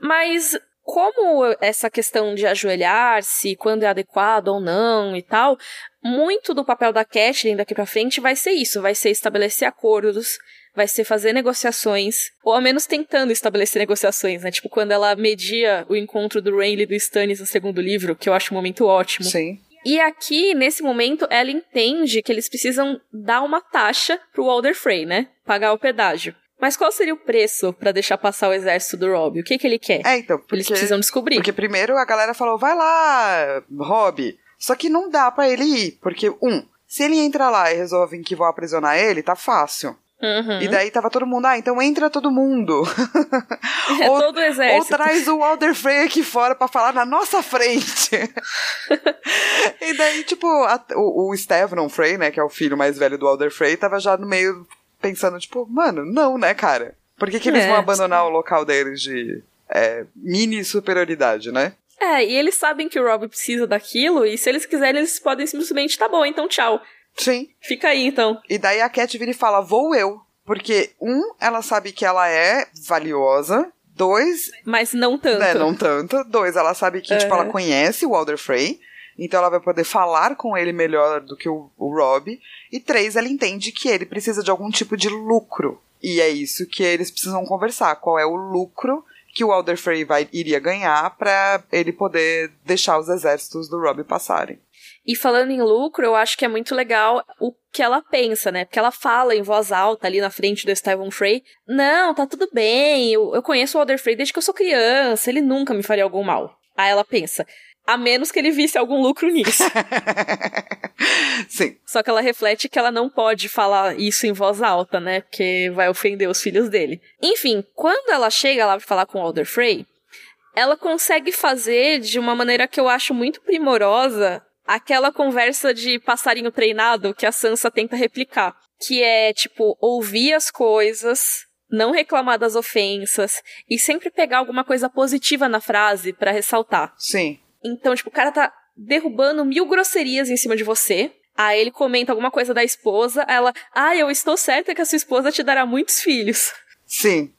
Mas 0.00 0.58
como 0.82 1.44
essa 1.60 1.90
questão 1.90 2.34
de 2.34 2.46
ajoelhar-se, 2.46 3.56
quando 3.56 3.82
é 3.82 3.86
adequado 3.88 4.48
ou 4.48 4.60
não 4.60 5.16
e 5.16 5.22
tal, 5.22 5.58
muito 6.02 6.54
do 6.54 6.64
papel 6.64 6.92
da 6.92 7.04
Catelyn 7.04 7.56
daqui 7.56 7.74
pra 7.74 7.86
frente 7.86 8.20
vai 8.20 8.36
ser 8.36 8.52
isso, 8.52 8.80
vai 8.80 8.94
ser 8.94 9.10
estabelecer 9.10 9.66
acordos, 9.66 10.38
vai 10.76 10.86
ser 10.86 11.04
fazer 11.04 11.32
negociações, 11.32 12.30
ou 12.44 12.52
ao 12.52 12.60
menos 12.60 12.86
tentando 12.86 13.32
estabelecer 13.32 13.80
negociações, 13.80 14.42
né? 14.42 14.50
Tipo, 14.50 14.68
quando 14.68 14.92
ela 14.92 15.16
media 15.16 15.84
o 15.88 15.96
encontro 15.96 16.40
do 16.42 16.56
Renly 16.56 16.82
e 16.82 16.86
do 16.86 16.94
Stannis 16.94 17.40
no 17.40 17.46
segundo 17.46 17.80
livro, 17.80 18.14
que 18.14 18.28
eu 18.28 18.34
acho 18.34 18.52
um 18.52 18.56
momento 18.56 18.84
ótimo. 18.84 19.24
Sim. 19.26 19.58
E 19.86 20.00
aqui, 20.00 20.52
nesse 20.52 20.82
momento, 20.82 21.28
ela 21.30 21.48
entende 21.48 22.20
que 22.20 22.32
eles 22.32 22.48
precisam 22.48 23.00
dar 23.12 23.42
uma 23.42 23.60
taxa 23.60 24.18
pro 24.32 24.44
Walder 24.44 24.74
Frey, 24.74 25.06
né? 25.06 25.28
Pagar 25.44 25.72
o 25.72 25.78
pedágio. 25.78 26.34
Mas 26.60 26.76
qual 26.76 26.90
seria 26.90 27.14
o 27.14 27.18
preço 27.18 27.72
pra 27.72 27.92
deixar 27.92 28.18
passar 28.18 28.48
o 28.48 28.52
exército 28.52 28.96
do 28.96 29.12
Robb? 29.12 29.38
O 29.38 29.44
que 29.44 29.56
que 29.56 29.64
ele 29.64 29.78
quer? 29.78 30.04
É, 30.04 30.18
então, 30.18 30.38
porque, 30.38 30.56
Eles 30.56 30.66
precisam 30.66 30.98
descobrir. 30.98 31.36
porque 31.36 31.52
primeiro 31.52 31.96
a 31.96 32.04
galera 32.04 32.34
falou, 32.34 32.58
vai 32.58 32.74
lá, 32.74 33.62
Rob. 33.78 34.36
Só 34.58 34.74
que 34.74 34.88
não 34.88 35.08
dá 35.08 35.30
pra 35.30 35.48
ele 35.48 35.62
ir, 35.62 35.98
porque, 36.02 36.30
um, 36.42 36.66
se 36.88 37.04
ele 37.04 37.20
entra 37.20 37.48
lá 37.48 37.72
e 37.72 37.76
resolvem 37.76 38.22
que 38.22 38.34
vão 38.34 38.48
aprisionar 38.48 38.98
ele, 38.98 39.22
tá 39.22 39.36
fácil. 39.36 39.96
Uhum. 40.22 40.62
E 40.62 40.68
daí 40.68 40.90
tava 40.90 41.10
todo 41.10 41.26
mundo, 41.26 41.44
ah, 41.46 41.58
então 41.58 41.80
entra 41.80 42.08
todo 42.08 42.30
mundo. 42.30 42.82
É 44.00 44.10
ou, 44.10 44.20
todo 44.20 44.40
o 44.40 44.74
ou 44.74 44.84
traz 44.84 45.28
o 45.28 45.38
Walder 45.38 45.72
Frey 45.74 46.04
aqui 46.04 46.24
fora 46.24 46.56
pra 46.56 46.66
falar 46.66 46.92
na 46.92 47.06
nossa 47.06 47.40
frente. 47.40 48.10
e 49.80 49.92
daí, 49.94 50.24
tipo, 50.24 50.46
a- 50.64 50.84
o, 50.96 51.30
o 51.30 51.36
Stevnon 51.36 51.88
Frey, 51.88 52.18
né, 52.18 52.30
que 52.30 52.40
é 52.40 52.42
o 52.42 52.48
filho 52.48 52.76
mais 52.76 52.98
velho 52.98 53.16
do 53.16 53.26
Walder 53.26 53.50
Frey, 53.50 53.76
tava 53.76 54.00
já 54.00 54.16
no 54.16 54.26
meio 54.26 54.66
pensando, 55.00 55.38
tipo, 55.38 55.66
mano, 55.70 56.04
não, 56.04 56.36
né, 56.36 56.52
cara? 56.54 56.94
Por 57.16 57.30
que, 57.30 57.38
que 57.40 57.48
eles 57.48 57.64
É, 57.64 57.68
vão 57.68 57.76
abandonar 57.76 58.26
o 58.26 58.30
local 58.30 58.64
deles 58.64 59.00
de 59.00 59.42
é, 59.70 60.04
mini 60.16 60.64
superioridade, 60.64 61.52
né? 61.52 61.72
É, 62.00 62.24
e 62.24 62.34
eles 62.34 62.54
sabem 62.56 62.88
que 62.88 62.98
o 63.00 63.04
Robb 63.06 63.28
precisa 63.28 63.66
daquilo, 63.66 64.26
e 64.26 64.36
se 64.36 64.48
eles 64.50 64.66
quiserem, 64.66 64.98
eles 64.98 65.18
podem 65.18 65.46
simplesmente, 65.46 65.96
tá 65.98 66.08
bom, 66.08 66.26
então 66.26 66.46
tchau. 66.48 66.80
Sim. 67.18 67.48
Fica 67.60 67.88
aí, 67.88 68.06
então. 68.06 68.40
E 68.48 68.58
daí 68.58 68.80
a 68.80 68.88
Cat 68.88 69.16
vira 69.18 69.30
e 69.30 69.34
fala, 69.34 69.60
vou 69.60 69.94
eu. 69.94 70.20
Porque, 70.44 70.90
um, 71.00 71.34
ela 71.40 71.60
sabe 71.62 71.90
que 71.92 72.04
ela 72.04 72.28
é 72.28 72.66
valiosa. 72.86 73.72
Dois, 73.94 74.50
Mas 74.64 74.92
não 74.92 75.18
tanto. 75.18 75.38
né, 75.38 75.54
não 75.54 75.74
tanto. 75.74 76.22
Dois, 76.24 76.54
ela 76.54 76.74
sabe 76.74 77.00
que, 77.00 77.16
tipo, 77.16 77.32
É. 77.34 77.38
ela 77.38 77.46
conhece 77.46 78.04
o 78.04 78.10
Walder 78.10 78.36
Frey. 78.36 78.78
Então 79.18 79.40
ela 79.40 79.48
vai 79.48 79.60
poder 79.60 79.84
falar 79.84 80.36
com 80.36 80.56
ele 80.56 80.72
melhor 80.72 81.22
do 81.22 81.34
que 81.34 81.48
o, 81.48 81.70
o 81.78 81.94
Rob. 81.94 82.38
E 82.70 82.78
três, 82.78 83.16
ela 83.16 83.26
entende 83.26 83.72
que 83.72 83.88
ele 83.88 84.04
precisa 84.04 84.42
de 84.42 84.50
algum 84.50 84.70
tipo 84.70 84.94
de 84.96 85.08
lucro. 85.08 85.80
E 86.02 86.20
é 86.20 86.28
isso 86.28 86.66
que 86.66 86.82
eles 86.82 87.10
precisam 87.10 87.46
conversar. 87.46 87.96
Qual 87.96 88.18
é 88.18 88.26
o 88.26 88.36
lucro 88.36 89.02
que 89.32 89.42
o 89.44 89.48
Walder 89.48 89.76
Frey 89.78 90.04
vai, 90.04 90.28
iria 90.32 90.58
ganhar 90.58 91.14
pra 91.16 91.62
ele 91.72 91.92
poder 91.92 92.52
deixar 92.64 92.98
os 92.98 93.08
exércitos 93.08 93.68
do 93.68 93.78
Rob 93.78 94.02
passarem. 94.04 94.58
E 95.06 95.14
falando 95.14 95.52
em 95.52 95.62
lucro, 95.62 96.04
eu 96.04 96.16
acho 96.16 96.36
que 96.36 96.44
é 96.44 96.48
muito 96.48 96.74
legal 96.74 97.24
o 97.40 97.52
que 97.72 97.80
ela 97.80 98.02
pensa, 98.02 98.50
né? 98.50 98.64
Porque 98.64 98.78
ela 98.78 98.90
fala 98.90 99.36
em 99.36 99.42
voz 99.42 99.70
alta 99.70 100.06
ali 100.08 100.20
na 100.20 100.30
frente 100.30 100.66
do 100.66 100.74
Stephen 100.74 101.10
Frey: 101.12 101.44
Não, 101.66 102.12
tá 102.12 102.26
tudo 102.26 102.48
bem, 102.52 103.12
eu, 103.12 103.32
eu 103.34 103.42
conheço 103.42 103.76
o 103.76 103.78
Walder 103.78 103.98
Frey 103.98 104.16
desde 104.16 104.32
que 104.32 104.38
eu 104.38 104.42
sou 104.42 104.52
criança, 104.52 105.30
ele 105.30 105.40
nunca 105.40 105.72
me 105.72 105.82
faria 105.82 106.02
algum 106.02 106.24
mal. 106.24 106.58
Aí 106.76 106.90
ela 106.90 107.04
pensa: 107.04 107.46
A 107.86 107.96
menos 107.96 108.32
que 108.32 108.38
ele 108.40 108.50
visse 108.50 108.76
algum 108.76 109.00
lucro 109.00 109.28
nisso. 109.28 109.62
Sim. 111.48 111.76
Só 111.86 112.02
que 112.02 112.10
ela 112.10 112.20
reflete 112.20 112.68
que 112.68 112.78
ela 112.78 112.90
não 112.90 113.08
pode 113.08 113.48
falar 113.48 113.98
isso 114.00 114.26
em 114.26 114.32
voz 114.32 114.60
alta, 114.60 114.98
né? 114.98 115.20
Porque 115.20 115.70
vai 115.72 115.88
ofender 115.88 116.28
os 116.28 116.42
filhos 116.42 116.68
dele. 116.68 117.00
Enfim, 117.22 117.64
quando 117.74 118.10
ela 118.10 118.28
chega 118.28 118.66
lá 118.66 118.76
pra 118.76 118.86
falar 118.86 119.06
com 119.06 119.20
o 119.20 119.22
Alder 119.22 119.46
Frey, 119.46 119.86
ela 120.56 120.76
consegue 120.76 121.30
fazer 121.30 122.00
de 122.00 122.18
uma 122.18 122.34
maneira 122.34 122.66
que 122.66 122.80
eu 122.80 122.88
acho 122.88 123.12
muito 123.12 123.40
primorosa 123.42 124.42
aquela 124.66 125.12
conversa 125.12 125.72
de 125.72 125.98
passarinho 125.98 126.50
treinado 126.50 127.14
que 127.14 127.26
a 127.26 127.32
Sansa 127.32 127.70
tenta 127.70 127.96
replicar. 127.96 128.56
Que 128.78 129.02
é, 129.02 129.32
tipo, 129.32 129.76
ouvir 129.80 130.34
as 130.34 130.50
coisas, 130.50 131.46
não 131.70 131.92
reclamar 131.92 132.38
das 132.38 132.54
ofensas 132.54 133.42
e 133.68 133.78
sempre 133.78 134.10
pegar 134.10 134.38
alguma 134.38 134.64
coisa 134.64 134.88
positiva 134.88 135.48
na 135.48 135.60
frase 135.60 136.12
pra 136.12 136.30
ressaltar. 136.30 136.94
Sim. 136.98 137.38
Então, 137.64 137.94
tipo, 137.94 138.10
o 138.10 138.12
cara 138.12 138.30
tá 138.30 138.52
derrubando 138.76 139.44
mil 139.44 139.66
grosserias 139.66 140.28
em 140.28 140.36
cima 140.36 140.56
de 140.56 140.64
você. 140.64 141.12
Aí 141.36 141.60
ele 141.60 141.70
comenta 141.70 142.12
alguma 142.12 142.30
coisa 142.30 142.52
da 142.52 142.64
esposa. 142.64 143.24
aí 143.26 143.36
Ela, 143.36 143.52
ah, 143.74 143.96
eu 143.96 144.10
estou 144.10 144.36
certa 144.36 144.74
que 144.74 144.80
a 144.80 144.84
sua 144.84 144.96
esposa 144.96 145.32
te 145.32 145.42
dará 145.42 145.66
muitos 145.66 146.00
filhos. 146.00 146.52
Sim. 146.86 147.32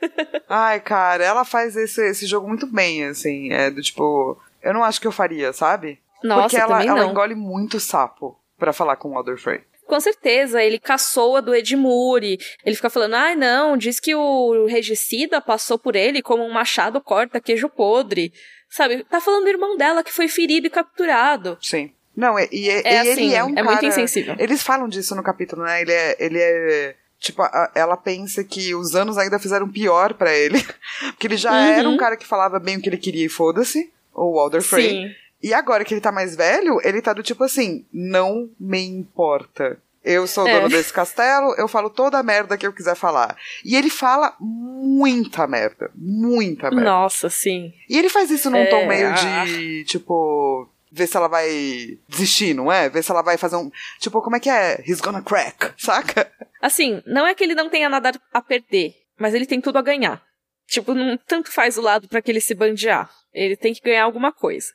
Ai, 0.48 0.80
cara, 0.80 1.24
ela 1.24 1.44
faz 1.44 1.76
esse, 1.76 2.04
esse 2.08 2.26
jogo 2.26 2.48
muito 2.48 2.66
bem, 2.66 3.04
assim. 3.04 3.52
É 3.52 3.70
do 3.70 3.82
tipo. 3.82 4.40
Eu 4.62 4.72
não 4.72 4.84
acho 4.84 5.00
que 5.00 5.06
eu 5.06 5.12
faria, 5.12 5.52
sabe? 5.52 6.00
Nossa, 6.24 6.42
Porque 6.42 6.56
ela, 6.56 6.84
ela 6.84 7.04
engole 7.06 7.34
muito 7.34 7.78
sapo 7.80 8.38
pra 8.58 8.72
falar 8.72 8.96
com 8.96 9.10
o 9.12 9.16
Alder 9.16 9.38
Frey. 9.38 9.60
Com 9.86 9.98
certeza, 10.00 10.62
ele 10.62 10.78
caçoa 10.78 11.42
do 11.42 11.54
Edmure. 11.54 12.38
Ele 12.64 12.76
fica 12.76 12.88
falando, 12.88 13.14
ai 13.14 13.34
não, 13.34 13.76
diz 13.76 13.98
que 14.00 14.14
o 14.14 14.66
regicida 14.66 15.40
passou 15.40 15.78
por 15.78 15.96
ele 15.96 16.22
como 16.22 16.44
um 16.44 16.52
machado 16.52 17.00
corta 17.00 17.40
queijo 17.40 17.68
podre. 17.68 18.32
Sabe, 18.70 19.04
tá 19.04 19.20
falando 19.20 19.42
do 19.44 19.50
irmão 19.50 19.76
dela 19.76 20.02
que 20.02 20.12
foi 20.12 20.28
ferido 20.28 20.66
e 20.66 20.70
capturado. 20.70 21.58
Sim. 21.60 21.92
Não, 22.16 22.38
e, 22.38 22.48
e- 22.52 22.68
É 22.70 22.94
e 22.94 22.98
assim, 22.98 23.10
ele 23.26 23.34
é 23.34 23.44
um 23.44 23.50
é 23.50 23.54
cara... 23.56 23.66
muito 23.66 23.86
insensível. 23.86 24.34
Eles 24.38 24.62
falam 24.62 24.88
disso 24.88 25.14
no 25.14 25.22
capítulo, 25.22 25.62
né? 25.62 25.82
Ele 25.82 25.92
é. 25.92 26.16
Ele 26.18 26.38
é 26.38 26.94
tipo, 27.18 27.42
a- 27.42 27.70
ela 27.74 27.96
pensa 27.96 28.42
que 28.44 28.74
os 28.74 28.94
anos 28.94 29.18
ainda 29.18 29.38
fizeram 29.38 29.68
pior 29.70 30.14
pra 30.14 30.32
ele. 30.32 30.62
Porque 31.12 31.26
ele 31.26 31.36
já 31.36 31.50
Uhum. 31.50 31.56
era 31.58 31.88
um 31.88 31.96
cara 31.96 32.16
que 32.16 32.26
falava 32.26 32.58
bem 32.58 32.76
o 32.78 32.80
que 32.82 32.88
ele 32.88 32.96
queria 32.98 33.26
e 33.26 33.28
foda-se. 33.28 33.92
O 34.14 34.38
Alder 34.38 34.62
Frey. 34.62 34.88
Sim. 34.90 35.14
E 35.42 35.52
agora 35.52 35.84
que 35.84 35.92
ele 35.92 36.00
tá 36.00 36.12
mais 36.12 36.36
velho, 36.36 36.80
ele 36.84 37.02
tá 37.02 37.12
do 37.12 37.22
tipo 37.22 37.42
assim, 37.44 37.84
não 37.92 38.48
me 38.58 38.80
importa. 38.80 39.78
Eu 40.04 40.26
sou 40.26 40.44
dono 40.44 40.66
é. 40.66 40.68
desse 40.68 40.92
castelo, 40.92 41.54
eu 41.56 41.68
falo 41.68 41.88
toda 41.88 42.18
a 42.18 42.22
merda 42.22 42.58
que 42.58 42.66
eu 42.66 42.72
quiser 42.72 42.96
falar. 42.96 43.36
E 43.64 43.76
ele 43.76 43.88
fala 43.88 44.34
muita 44.40 45.46
merda. 45.46 45.90
Muita 45.94 46.70
merda. 46.70 46.84
Nossa, 46.84 47.30
sim. 47.30 47.72
E 47.88 47.96
ele 47.96 48.08
faz 48.08 48.30
isso 48.30 48.50
num 48.50 48.58
é, 48.58 48.66
tom 48.66 48.86
meio 48.86 49.14
de, 49.14 49.84
tipo, 49.84 50.68
ver 50.90 51.06
se 51.06 51.16
ela 51.16 51.28
vai 51.28 51.48
desistir, 52.08 52.52
não 52.52 52.70
é? 52.70 52.88
Ver 52.88 53.02
se 53.02 53.12
ela 53.12 53.22
vai 53.22 53.38
fazer 53.38 53.56
um. 53.56 53.70
Tipo, 54.00 54.20
como 54.20 54.36
é 54.36 54.40
que 54.40 54.50
é? 54.50 54.82
He's 54.86 55.00
gonna 55.00 55.22
crack, 55.22 55.72
saca? 55.78 56.30
Assim, 56.60 57.00
não 57.06 57.26
é 57.26 57.34
que 57.34 57.44
ele 57.44 57.54
não 57.54 57.70
tenha 57.70 57.88
nada 57.88 58.12
a 58.32 58.42
perder, 58.42 58.94
mas 59.16 59.34
ele 59.34 59.46
tem 59.46 59.60
tudo 59.60 59.78
a 59.78 59.82
ganhar. 59.82 60.20
Tipo, 60.66 60.94
não 60.94 61.16
tanto 61.16 61.52
faz 61.52 61.78
o 61.78 61.82
lado 61.82 62.08
para 62.08 62.20
que 62.20 62.30
ele 62.30 62.40
se 62.40 62.54
bandear. 62.54 63.08
Ele 63.32 63.56
tem 63.56 63.72
que 63.72 63.80
ganhar 63.80 64.04
alguma 64.04 64.32
coisa. 64.32 64.72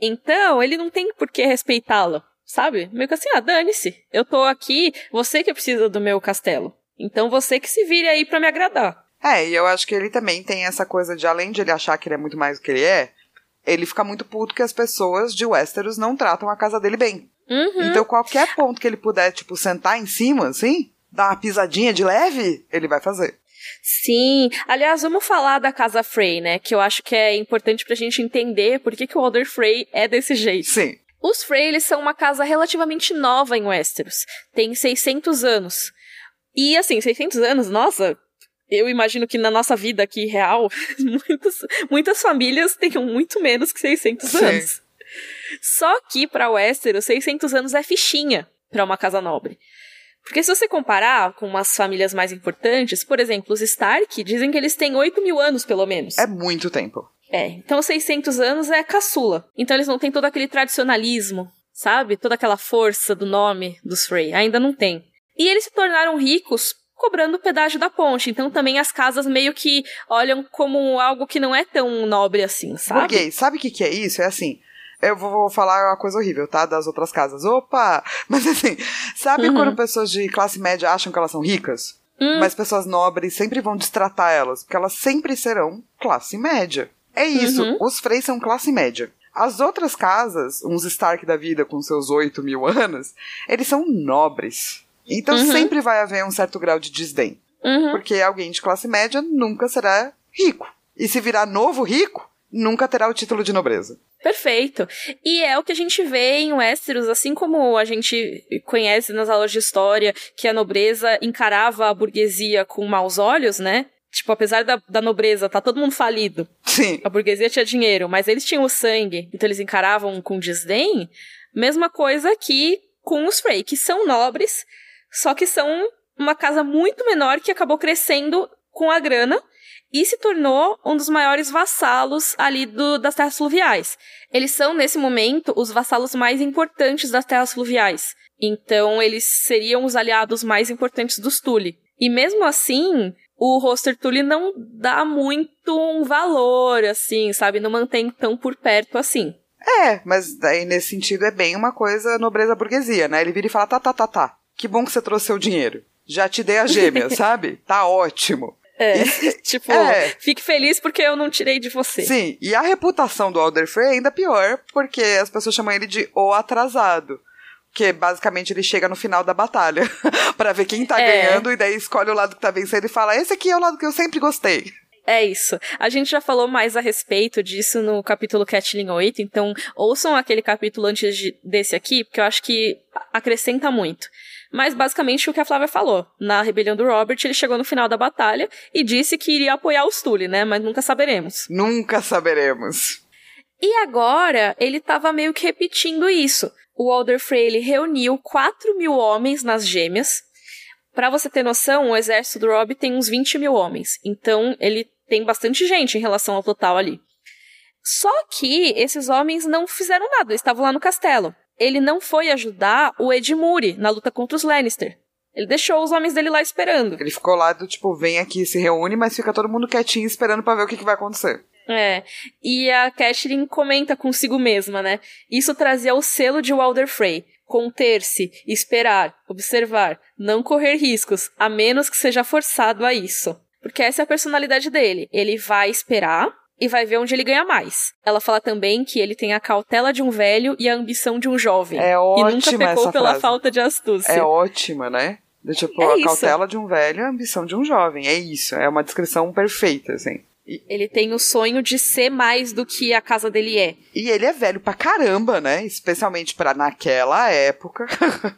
Então, 0.00 0.62
ele 0.62 0.76
não 0.76 0.90
tem 0.90 1.12
por 1.14 1.30
que 1.30 1.44
respeitá-la 1.44 2.24
sabe? 2.50 2.90
Meio 2.92 3.06
que 3.06 3.14
assim, 3.14 3.28
ah, 3.34 3.40
dane-se. 3.40 3.96
Eu 4.12 4.24
tô 4.24 4.42
aqui, 4.42 4.92
você 5.12 5.42
que 5.44 5.52
precisa 5.52 5.88
do 5.88 6.00
meu 6.00 6.20
castelo. 6.20 6.74
Então 6.98 7.30
você 7.30 7.60
que 7.60 7.70
se 7.70 7.84
vire 7.84 8.08
aí 8.08 8.24
para 8.24 8.40
me 8.40 8.46
agradar. 8.46 9.04
É, 9.22 9.46
e 9.46 9.54
eu 9.54 9.66
acho 9.66 9.86
que 9.86 9.94
ele 9.94 10.10
também 10.10 10.42
tem 10.42 10.66
essa 10.66 10.84
coisa 10.84 11.14
de, 11.14 11.26
além 11.26 11.52
de 11.52 11.60
ele 11.60 11.70
achar 11.70 11.96
que 11.96 12.08
ele 12.08 12.14
é 12.14 12.18
muito 12.18 12.36
mais 12.36 12.58
do 12.58 12.62
que 12.62 12.70
ele 12.70 12.82
é, 12.82 13.10
ele 13.66 13.86
fica 13.86 14.02
muito 14.02 14.24
puto 14.24 14.54
que 14.54 14.62
as 14.62 14.72
pessoas 14.72 15.34
de 15.34 15.46
Westeros 15.46 15.96
não 15.96 16.16
tratam 16.16 16.48
a 16.48 16.56
casa 16.56 16.80
dele 16.80 16.96
bem. 16.96 17.30
Uhum. 17.48 17.82
Então 17.82 18.04
qualquer 18.04 18.54
ponto 18.54 18.80
que 18.80 18.86
ele 18.86 18.96
puder, 18.96 19.30
tipo, 19.32 19.56
sentar 19.56 19.98
em 19.98 20.06
cima, 20.06 20.48
assim, 20.48 20.90
dar 21.12 21.28
uma 21.28 21.36
pisadinha 21.36 21.92
de 21.92 22.02
leve, 22.02 22.66
ele 22.72 22.88
vai 22.88 23.00
fazer. 23.00 23.38
Sim. 23.82 24.50
Aliás, 24.66 25.02
vamos 25.02 25.24
falar 25.24 25.58
da 25.58 25.72
Casa 25.72 26.02
Frey, 26.02 26.40
né? 26.40 26.58
Que 26.58 26.74
eu 26.74 26.80
acho 26.80 27.02
que 27.02 27.14
é 27.14 27.36
importante 27.36 27.84
pra 27.84 27.94
gente 27.94 28.22
entender 28.22 28.80
por 28.80 28.94
que, 28.94 29.06
que 29.06 29.16
o 29.16 29.20
Alder 29.20 29.46
Frey 29.46 29.88
é 29.92 30.08
desse 30.08 30.34
jeito. 30.34 30.68
Sim. 30.68 30.96
Os 31.22 31.42
Frey 31.42 31.78
são 31.80 32.00
uma 32.00 32.14
casa 32.14 32.44
relativamente 32.44 33.12
nova 33.12 33.56
em 33.56 33.66
Westeros. 33.66 34.24
Tem 34.54 34.74
600 34.74 35.44
anos. 35.44 35.92
E 36.56 36.76
assim, 36.76 37.00
600 37.00 37.38
anos, 37.38 37.68
nossa, 37.68 38.18
eu 38.70 38.88
imagino 38.88 39.26
que 39.26 39.36
na 39.36 39.50
nossa 39.50 39.76
vida 39.76 40.02
aqui 40.02 40.26
real, 40.26 40.70
muitas, 40.98 41.58
muitas 41.90 42.22
famílias 42.22 42.74
tenham 42.74 43.04
muito 43.04 43.40
menos 43.40 43.72
que 43.72 43.80
600 43.80 44.28
Sim. 44.28 44.44
anos. 44.44 44.82
Só 45.60 46.00
que 46.02 46.26
para 46.26 46.50
Westeros, 46.50 47.04
600 47.04 47.52
anos 47.52 47.74
é 47.74 47.82
fichinha 47.82 48.48
para 48.70 48.84
uma 48.84 48.96
casa 48.96 49.20
nobre. 49.20 49.58
Porque 50.30 50.44
se 50.44 50.54
você 50.54 50.68
comparar 50.68 51.32
com 51.32 51.44
umas 51.44 51.74
famílias 51.74 52.14
mais 52.14 52.30
importantes, 52.30 53.02
por 53.02 53.18
exemplo, 53.18 53.52
os 53.52 53.60
Stark 53.60 54.22
dizem 54.22 54.52
que 54.52 54.56
eles 54.56 54.76
têm 54.76 54.94
8 54.94 55.20
mil 55.20 55.40
anos, 55.40 55.64
pelo 55.64 55.84
menos. 55.84 56.16
É 56.18 56.26
muito 56.26 56.70
tempo. 56.70 57.04
É, 57.32 57.48
então 57.48 57.82
600 57.82 58.38
anos 58.38 58.70
é 58.70 58.84
caçula. 58.84 59.44
Então 59.58 59.76
eles 59.76 59.88
não 59.88 59.98
têm 59.98 60.12
todo 60.12 60.24
aquele 60.24 60.46
tradicionalismo, 60.46 61.50
sabe? 61.72 62.16
Toda 62.16 62.36
aquela 62.36 62.56
força 62.56 63.12
do 63.12 63.26
nome 63.26 63.76
dos 63.84 64.06
Frey. 64.06 64.32
Ainda 64.32 64.60
não 64.60 64.72
tem. 64.72 65.04
E 65.36 65.48
eles 65.48 65.64
se 65.64 65.72
tornaram 65.72 66.16
ricos 66.16 66.76
cobrando 66.94 67.36
o 67.36 67.40
pedágio 67.40 67.80
da 67.80 67.90
ponte. 67.90 68.30
Então 68.30 68.52
também 68.52 68.78
as 68.78 68.92
casas 68.92 69.26
meio 69.26 69.52
que 69.52 69.82
olham 70.08 70.44
como 70.52 71.00
algo 71.00 71.26
que 71.26 71.40
não 71.40 71.52
é 71.52 71.64
tão 71.64 72.06
nobre 72.06 72.44
assim, 72.44 72.76
sabe? 72.76 73.00
Porque, 73.00 73.32
sabe 73.32 73.56
o 73.56 73.60
que, 73.60 73.72
que 73.72 73.82
é 73.82 73.90
isso? 73.92 74.22
É 74.22 74.26
assim. 74.26 74.60
Eu 75.02 75.16
vou 75.16 75.48
falar 75.48 75.88
uma 75.88 75.96
coisa 75.96 76.18
horrível, 76.18 76.46
tá? 76.46 76.66
Das 76.66 76.86
outras 76.86 77.10
casas. 77.10 77.44
Opa! 77.44 78.04
Mas 78.28 78.46
assim, 78.46 78.76
sabe 79.16 79.48
uhum. 79.48 79.54
quando 79.54 79.76
pessoas 79.76 80.10
de 80.10 80.28
classe 80.28 80.58
média 80.58 80.90
acham 80.92 81.12
que 81.12 81.18
elas 81.18 81.30
são 81.30 81.40
ricas? 81.40 81.98
Hum. 82.20 82.38
Mas 82.38 82.54
pessoas 82.54 82.84
nobres 82.84 83.34
sempre 83.34 83.60
vão 83.60 83.76
destratar 83.76 84.32
elas, 84.32 84.62
porque 84.62 84.76
elas 84.76 84.92
sempre 84.92 85.34
serão 85.36 85.82
classe 85.98 86.36
média. 86.36 86.90
É 87.16 87.24
isso, 87.26 87.62
uhum. 87.62 87.78
os 87.80 87.98
Frey 87.98 88.20
são 88.20 88.38
classe 88.38 88.70
média. 88.70 89.10
As 89.34 89.60
outras 89.60 89.96
casas, 89.96 90.62
uns 90.64 90.84
Stark 90.84 91.24
da 91.24 91.36
vida 91.36 91.64
com 91.64 91.80
seus 91.80 92.10
8 92.10 92.42
mil 92.42 92.66
anos, 92.66 93.14
eles 93.48 93.66
são 93.66 93.86
nobres. 93.86 94.84
Então 95.06 95.36
uhum. 95.36 95.50
sempre 95.50 95.80
vai 95.80 96.00
haver 96.00 96.24
um 96.24 96.30
certo 96.30 96.58
grau 96.58 96.78
de 96.78 96.90
desdém. 96.90 97.40
Uhum. 97.64 97.92
Porque 97.92 98.20
alguém 98.20 98.50
de 98.50 98.60
classe 98.60 98.86
média 98.86 99.22
nunca 99.22 99.68
será 99.68 100.12
rico. 100.30 100.66
E 100.96 101.08
se 101.08 101.20
virar 101.20 101.46
novo 101.46 101.82
rico, 101.82 102.29
nunca 102.52 102.88
terá 102.88 103.08
o 103.08 103.14
título 103.14 103.44
de 103.44 103.52
nobreza. 103.52 103.98
Perfeito. 104.22 104.88
E 105.24 105.42
é 105.42 105.58
o 105.58 105.62
que 105.62 105.72
a 105.72 105.76
gente 105.76 106.02
vê 106.02 106.38
em 106.38 106.52
Westeros, 106.52 107.08
assim 107.08 107.34
como 107.34 107.76
a 107.76 107.84
gente 107.84 108.44
conhece 108.64 109.12
nas 109.12 109.28
aulas 109.28 109.52
de 109.52 109.58
história 109.58 110.14
que 110.36 110.48
a 110.48 110.52
nobreza 110.52 111.18
encarava 111.22 111.88
a 111.88 111.94
burguesia 111.94 112.64
com 112.64 112.86
maus 112.86 113.18
olhos, 113.18 113.58
né? 113.58 113.86
Tipo, 114.10 114.32
apesar 114.32 114.64
da, 114.64 114.82
da 114.88 115.00
nobreza, 115.00 115.48
tá 115.48 115.60
todo 115.60 115.78
mundo 115.78 115.92
falido. 115.92 116.46
Sim. 116.66 117.00
A 117.04 117.08
burguesia 117.08 117.48
tinha 117.48 117.64
dinheiro, 117.64 118.08
mas 118.08 118.26
eles 118.26 118.44
tinham 118.44 118.64
o 118.64 118.68
sangue, 118.68 119.28
então 119.32 119.46
eles 119.46 119.60
encaravam 119.60 120.20
com 120.20 120.38
desdém. 120.38 121.08
Mesma 121.54 121.88
coisa 121.88 122.34
que 122.36 122.80
com 123.02 123.26
os 123.26 123.40
Frey, 123.40 123.62
que 123.62 123.76
são 123.76 124.06
nobres, 124.06 124.66
só 125.10 125.32
que 125.32 125.46
são 125.46 125.88
uma 126.18 126.34
casa 126.34 126.62
muito 126.62 127.04
menor 127.06 127.40
que 127.40 127.50
acabou 127.50 127.78
crescendo 127.78 128.48
com 128.70 128.90
a 128.90 128.98
grana 128.98 129.42
e 129.92 130.04
se 130.04 130.16
tornou 130.16 130.78
um 130.84 130.96
dos 130.96 131.08
maiores 131.08 131.50
vassalos 131.50 132.34
ali 132.38 132.66
do, 132.66 132.98
das 132.98 133.14
terras 133.14 133.36
fluviais. 133.36 133.98
Eles 134.32 134.52
são, 134.52 134.74
nesse 134.74 134.98
momento, 134.98 135.52
os 135.56 135.72
vassalos 135.72 136.14
mais 136.14 136.40
importantes 136.40 137.10
das 137.10 137.24
terras 137.24 137.52
fluviais. 137.52 138.14
Então, 138.40 139.02
eles 139.02 139.24
seriam 139.24 139.84
os 139.84 139.96
aliados 139.96 140.44
mais 140.44 140.70
importantes 140.70 141.18
dos 141.18 141.40
Tully. 141.40 141.78
E 141.98 142.08
mesmo 142.08 142.44
assim, 142.44 143.12
o 143.36 143.58
roster 143.58 143.96
Tully 143.96 144.22
não 144.22 144.52
dá 144.56 145.04
muito 145.04 145.78
um 145.78 146.04
valor, 146.04 146.84
assim, 146.84 147.32
sabe? 147.32 147.60
Não 147.60 147.70
mantém 147.70 148.10
tão 148.10 148.36
por 148.36 148.56
perto 148.56 148.96
assim. 148.96 149.34
É, 149.82 150.00
mas 150.04 150.38
daí 150.38 150.64
nesse 150.64 150.88
sentido 150.88 151.24
é 151.24 151.30
bem 151.30 151.54
uma 151.54 151.72
coisa 151.72 152.18
nobreza 152.18 152.54
burguesia, 152.54 153.08
né? 153.08 153.20
Ele 153.20 153.32
vira 153.32 153.46
e 153.46 153.50
fala: 153.50 153.66
tá, 153.66 153.78
tá, 153.78 153.92
tá, 153.92 154.06
tá. 154.06 154.36
Que 154.56 154.66
bom 154.66 154.84
que 154.84 154.92
você 154.92 155.02
trouxe 155.02 155.26
seu 155.26 155.38
dinheiro. 155.38 155.84
Já 156.06 156.28
te 156.28 156.42
dei 156.42 156.58
a 156.58 156.66
gêmea, 156.66 157.08
sabe? 157.14 157.60
Tá 157.66 157.86
ótimo. 157.86 158.56
É, 158.80 159.04
tipo, 159.44 159.70
é. 159.70 160.16
fique 160.18 160.42
feliz 160.42 160.80
porque 160.80 161.02
eu 161.02 161.14
não 161.14 161.28
tirei 161.28 161.60
de 161.60 161.68
você. 161.68 162.00
Sim, 162.00 162.38
e 162.40 162.54
a 162.54 162.62
reputação 162.62 163.30
do 163.30 163.38
Alder 163.38 163.66
Frey 163.66 163.88
é 163.88 163.90
ainda 163.90 164.10
pior, 164.10 164.58
porque 164.72 165.02
as 165.02 165.28
pessoas 165.28 165.54
chamam 165.54 165.74
ele 165.74 165.86
de 165.86 166.08
o 166.14 166.32
atrasado 166.32 167.20
que 167.72 167.92
basicamente 167.92 168.52
ele 168.52 168.64
chega 168.64 168.88
no 168.88 168.96
final 168.96 169.22
da 169.22 169.32
batalha 169.32 169.82
para 170.36 170.52
ver 170.52 170.64
quem 170.64 170.84
tá 170.84 171.00
é. 171.00 171.06
ganhando 171.06 171.52
e 171.52 171.56
daí 171.56 171.76
escolhe 171.76 172.10
o 172.10 172.14
lado 172.14 172.34
que 172.34 172.40
tá 172.40 172.50
vencendo 172.50 172.86
e 172.86 172.88
fala: 172.88 173.14
esse 173.14 173.34
aqui 173.34 173.50
é 173.50 173.56
o 173.56 173.60
lado 173.60 173.78
que 173.78 173.86
eu 173.86 173.92
sempre 173.92 174.18
gostei. 174.18 174.72
É 175.06 175.24
isso. 175.24 175.58
A 175.78 175.88
gente 175.88 176.10
já 176.10 176.20
falou 176.20 176.46
mais 176.46 176.76
a 176.76 176.80
respeito 176.80 177.42
disso 177.42 177.82
no 177.82 178.02
capítulo 178.02 178.46
Catlin 178.46 178.88
8, 178.88 179.20
então 179.22 179.52
ouçam 179.74 180.14
aquele 180.14 180.42
capítulo 180.42 180.86
antes 180.86 181.16
de, 181.16 181.36
desse 181.42 181.74
aqui, 181.74 182.04
porque 182.04 182.20
eu 182.20 182.24
acho 182.24 182.42
que 182.42 182.78
acrescenta 183.12 183.70
muito. 183.70 184.08
Mas 184.52 184.74
basicamente 184.74 185.30
o 185.30 185.32
que 185.32 185.40
a 185.40 185.44
Flávia 185.44 185.68
falou. 185.68 186.06
Na 186.18 186.42
rebelião 186.42 186.74
do 186.74 186.84
Robert, 186.84 187.18
ele 187.24 187.34
chegou 187.34 187.56
no 187.56 187.64
final 187.64 187.88
da 187.88 187.96
batalha 187.96 188.48
e 188.74 188.82
disse 188.82 189.16
que 189.16 189.32
iria 189.32 189.54
apoiar 189.54 189.86
os 189.86 190.02
Tully, 190.02 190.26
né? 190.26 190.44
Mas 190.44 190.62
nunca 190.62 190.82
saberemos. 190.82 191.46
Nunca 191.48 192.02
saberemos. 192.02 193.06
E 193.62 193.72
agora 193.82 194.56
ele 194.58 194.78
estava 194.78 195.12
meio 195.12 195.32
que 195.32 195.46
repetindo 195.46 196.08
isso 196.08 196.50
o 196.82 196.90
Alder 196.90 197.20
Frey 197.20 197.58
reuniu 197.58 198.16
4 198.16 198.74
mil 198.78 198.94
homens 198.94 199.42
nas 199.42 199.66
gêmeas. 199.66 200.22
Para 200.94 201.10
você 201.10 201.28
ter 201.28 201.42
noção, 201.42 201.90
o 201.90 201.96
exército 201.96 202.38
do 202.38 202.46
Robb 202.46 202.74
tem 202.74 202.96
uns 202.96 203.06
20 203.06 203.36
mil 203.36 203.52
homens. 203.52 203.98
Então, 204.02 204.56
ele 204.58 204.88
tem 205.06 205.22
bastante 205.22 205.66
gente 205.66 205.98
em 205.98 206.00
relação 206.00 206.34
ao 206.34 206.42
total 206.42 206.78
ali. 206.78 206.98
Só 207.84 208.10
que 208.30 208.72
esses 208.76 209.10
homens 209.10 209.44
não 209.44 209.66
fizeram 209.66 210.08
nada, 210.10 210.32
eles 210.32 210.40
estavam 210.40 210.64
lá 210.64 210.72
no 210.72 210.80
castelo. 210.80 211.34
Ele 211.60 211.78
não 211.78 212.00
foi 212.00 212.30
ajudar 212.30 212.94
o 212.98 213.12
Edmure 213.12 213.74
na 213.74 213.90
luta 213.90 214.10
contra 214.10 214.34
os 214.34 214.42
Lannister. 214.42 214.98
Ele 215.34 215.46
deixou 215.46 215.84
os 215.84 215.92
homens 215.92 216.14
dele 216.14 216.30
lá 216.30 216.40
esperando. 216.40 216.96
Ele 216.98 217.10
ficou 217.10 217.34
lá 217.34 217.52
do 217.52 217.66
tipo, 217.66 217.94
vem 217.94 218.18
aqui, 218.18 218.44
se 218.46 218.58
reúne, 218.58 218.96
mas 218.96 219.14
fica 219.14 219.32
todo 219.32 219.48
mundo 219.48 219.68
quietinho 219.68 220.06
esperando 220.06 220.42
para 220.42 220.56
ver 220.56 220.62
o 220.64 220.66
que, 220.66 220.76
que 220.76 220.84
vai 220.84 220.94
acontecer. 220.94 221.44
É. 221.68 222.02
E 222.42 222.68
a 222.70 222.90
Catelyn 222.90 223.46
comenta 223.46 223.94
consigo 223.94 224.38
mesma, 224.38 224.82
né? 224.82 224.98
Isso 225.30 225.54
trazia 225.54 225.94
o 225.94 226.02
selo 226.02 226.42
de 226.42 226.52
Walder 226.52 226.88
Frey. 226.88 227.24
Conter-se, 227.44 228.30
esperar, 228.46 229.14
observar, 229.28 230.00
não 230.18 230.42
correr 230.42 230.76
riscos, 230.76 231.30
a 231.36 231.48
menos 231.48 231.90
que 231.90 231.96
seja 231.96 232.24
forçado 232.24 232.84
a 232.84 232.94
isso. 232.94 233.38
Porque 233.60 233.82
essa 233.82 234.02
é 234.02 234.04
a 234.04 234.06
personalidade 234.06 234.70
dele. 234.70 235.08
Ele 235.12 235.36
vai 235.36 235.68
esperar 235.68 236.32
e 236.60 236.68
vai 236.68 236.84
ver 236.84 236.98
onde 236.98 237.14
ele 237.14 237.24
ganha 237.24 237.44
mais. 237.44 237.92
Ela 238.04 238.20
fala 238.20 238.40
também 238.40 238.84
que 238.84 239.00
ele 239.00 239.14
tem 239.14 239.32
a 239.32 239.40
cautela 239.40 239.92
de 239.92 240.02
um 240.02 240.10
velho 240.10 240.54
e 240.58 240.68
a 240.68 240.74
ambição 240.74 241.18
de 241.18 241.28
um 241.28 241.38
jovem. 241.38 241.78
É 241.80 241.98
ótima 241.98 242.30
E 242.30 242.34
nunca 242.34 242.58
pecou 242.58 242.92
pela 242.92 243.08
frase. 243.10 243.20
falta 243.20 243.50
de 243.50 243.60
astúcia. 243.60 244.12
É 244.12 244.22
ótima, 244.22 244.90
né? 244.90 245.18
Tipo, 245.54 245.82
é 245.82 246.02
a 246.02 246.04
cautela 246.04 246.46
de 246.46 246.58
um 246.58 246.66
velho 246.66 247.00
e 247.00 247.02
a 247.04 247.08
ambição 247.08 247.46
de 247.46 247.56
um 247.56 247.64
jovem. 247.64 248.06
É 248.06 248.14
isso. 248.14 248.54
É 248.54 248.68
uma 248.68 248.84
descrição 248.84 249.32
perfeita, 249.32 249.94
assim. 249.94 250.20
Ele 250.68 250.88
tem 250.88 251.12
o 251.12 251.18
sonho 251.18 251.62
de 251.62 251.78
ser 251.78 252.10
mais 252.10 252.52
do 252.52 252.66
que 252.66 252.92
a 252.92 253.00
casa 253.00 253.30
dele 253.30 253.56
é. 253.56 253.76
E 253.94 254.10
ele 254.10 254.26
é 254.26 254.32
velho 254.32 254.60
pra 254.60 254.74
caramba, 254.74 255.40
né? 255.40 255.64
Especialmente 255.64 256.34
para 256.34 256.52
naquela 256.54 257.30
época. 257.30 257.86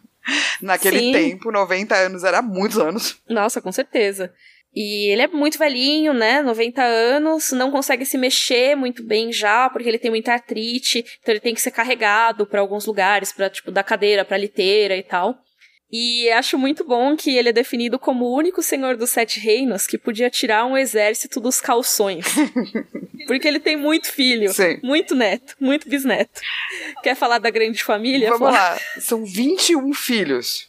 Naquele 0.61 1.01
Sim. 1.01 1.13
tempo, 1.13 1.51
90 1.51 1.97
anos 1.97 2.23
era 2.23 2.41
muitos 2.41 2.79
anos. 2.79 3.21
Nossa, 3.29 3.61
com 3.61 3.73
certeza. 3.73 4.33
E 4.75 5.11
ele 5.11 5.23
é 5.23 5.29
muito 5.29 5.59
velhinho, 5.59 6.15
né? 6.15 6.41
90 6.41 6.83
anos, 6.83 7.53
não 7.53 7.71
consegue 7.71 8.07
se 8.07 8.17
mexer 8.17 8.75
muito 8.75 9.03
bem 9.03 9.31
já, 9.31 9.69
porque 9.69 9.87
ele 9.87 9.99
tem 9.99 10.11
muita 10.11 10.33
artrite, 10.33 11.05
então 11.21 11.33
ele 11.33 11.41
tem 11.41 11.55
que 11.55 11.61
ser 11.61 11.71
carregado 11.71 12.47
para 12.47 12.61
alguns 12.61 12.87
lugares, 12.87 13.33
para 13.33 13.51
tipo 13.51 13.71
da 13.71 13.83
cadeira 13.83 14.25
para 14.25 14.39
liteira 14.39 14.97
e 14.97 15.03
tal. 15.03 15.39
E 15.91 16.31
acho 16.31 16.57
muito 16.57 16.85
bom 16.85 17.15
que 17.15 17.37
ele 17.37 17.51
é 17.51 17.53
definido 17.53 17.99
como 17.99 18.25
o 18.25 18.35
único 18.35 18.63
senhor 18.63 18.97
dos 18.97 19.11
sete 19.11 19.39
reinos 19.39 19.87
que 19.87 19.99
podia 19.99 20.31
tirar 20.31 20.65
um 20.65 20.79
exército 20.79 21.39
dos 21.39 21.61
calções. 21.61 22.25
Porque 23.29 23.47
ele 23.47 23.61
tem 23.61 23.77
muito 23.77 24.11
filho, 24.11 24.51
Sim. 24.55 24.81
muito 24.83 25.15
neto, 25.15 25.55
muito 25.61 25.87
bisneto. 25.87 26.41
Quer 27.03 27.15
falar 27.15 27.39
da 27.39 27.51
grande 27.51 27.85
família? 27.85 28.31
Vamos 28.31 28.49
Flá? 28.49 28.71
lá. 28.71 28.79
São 29.01 29.23
21 29.23 29.93
filhos, 29.93 30.67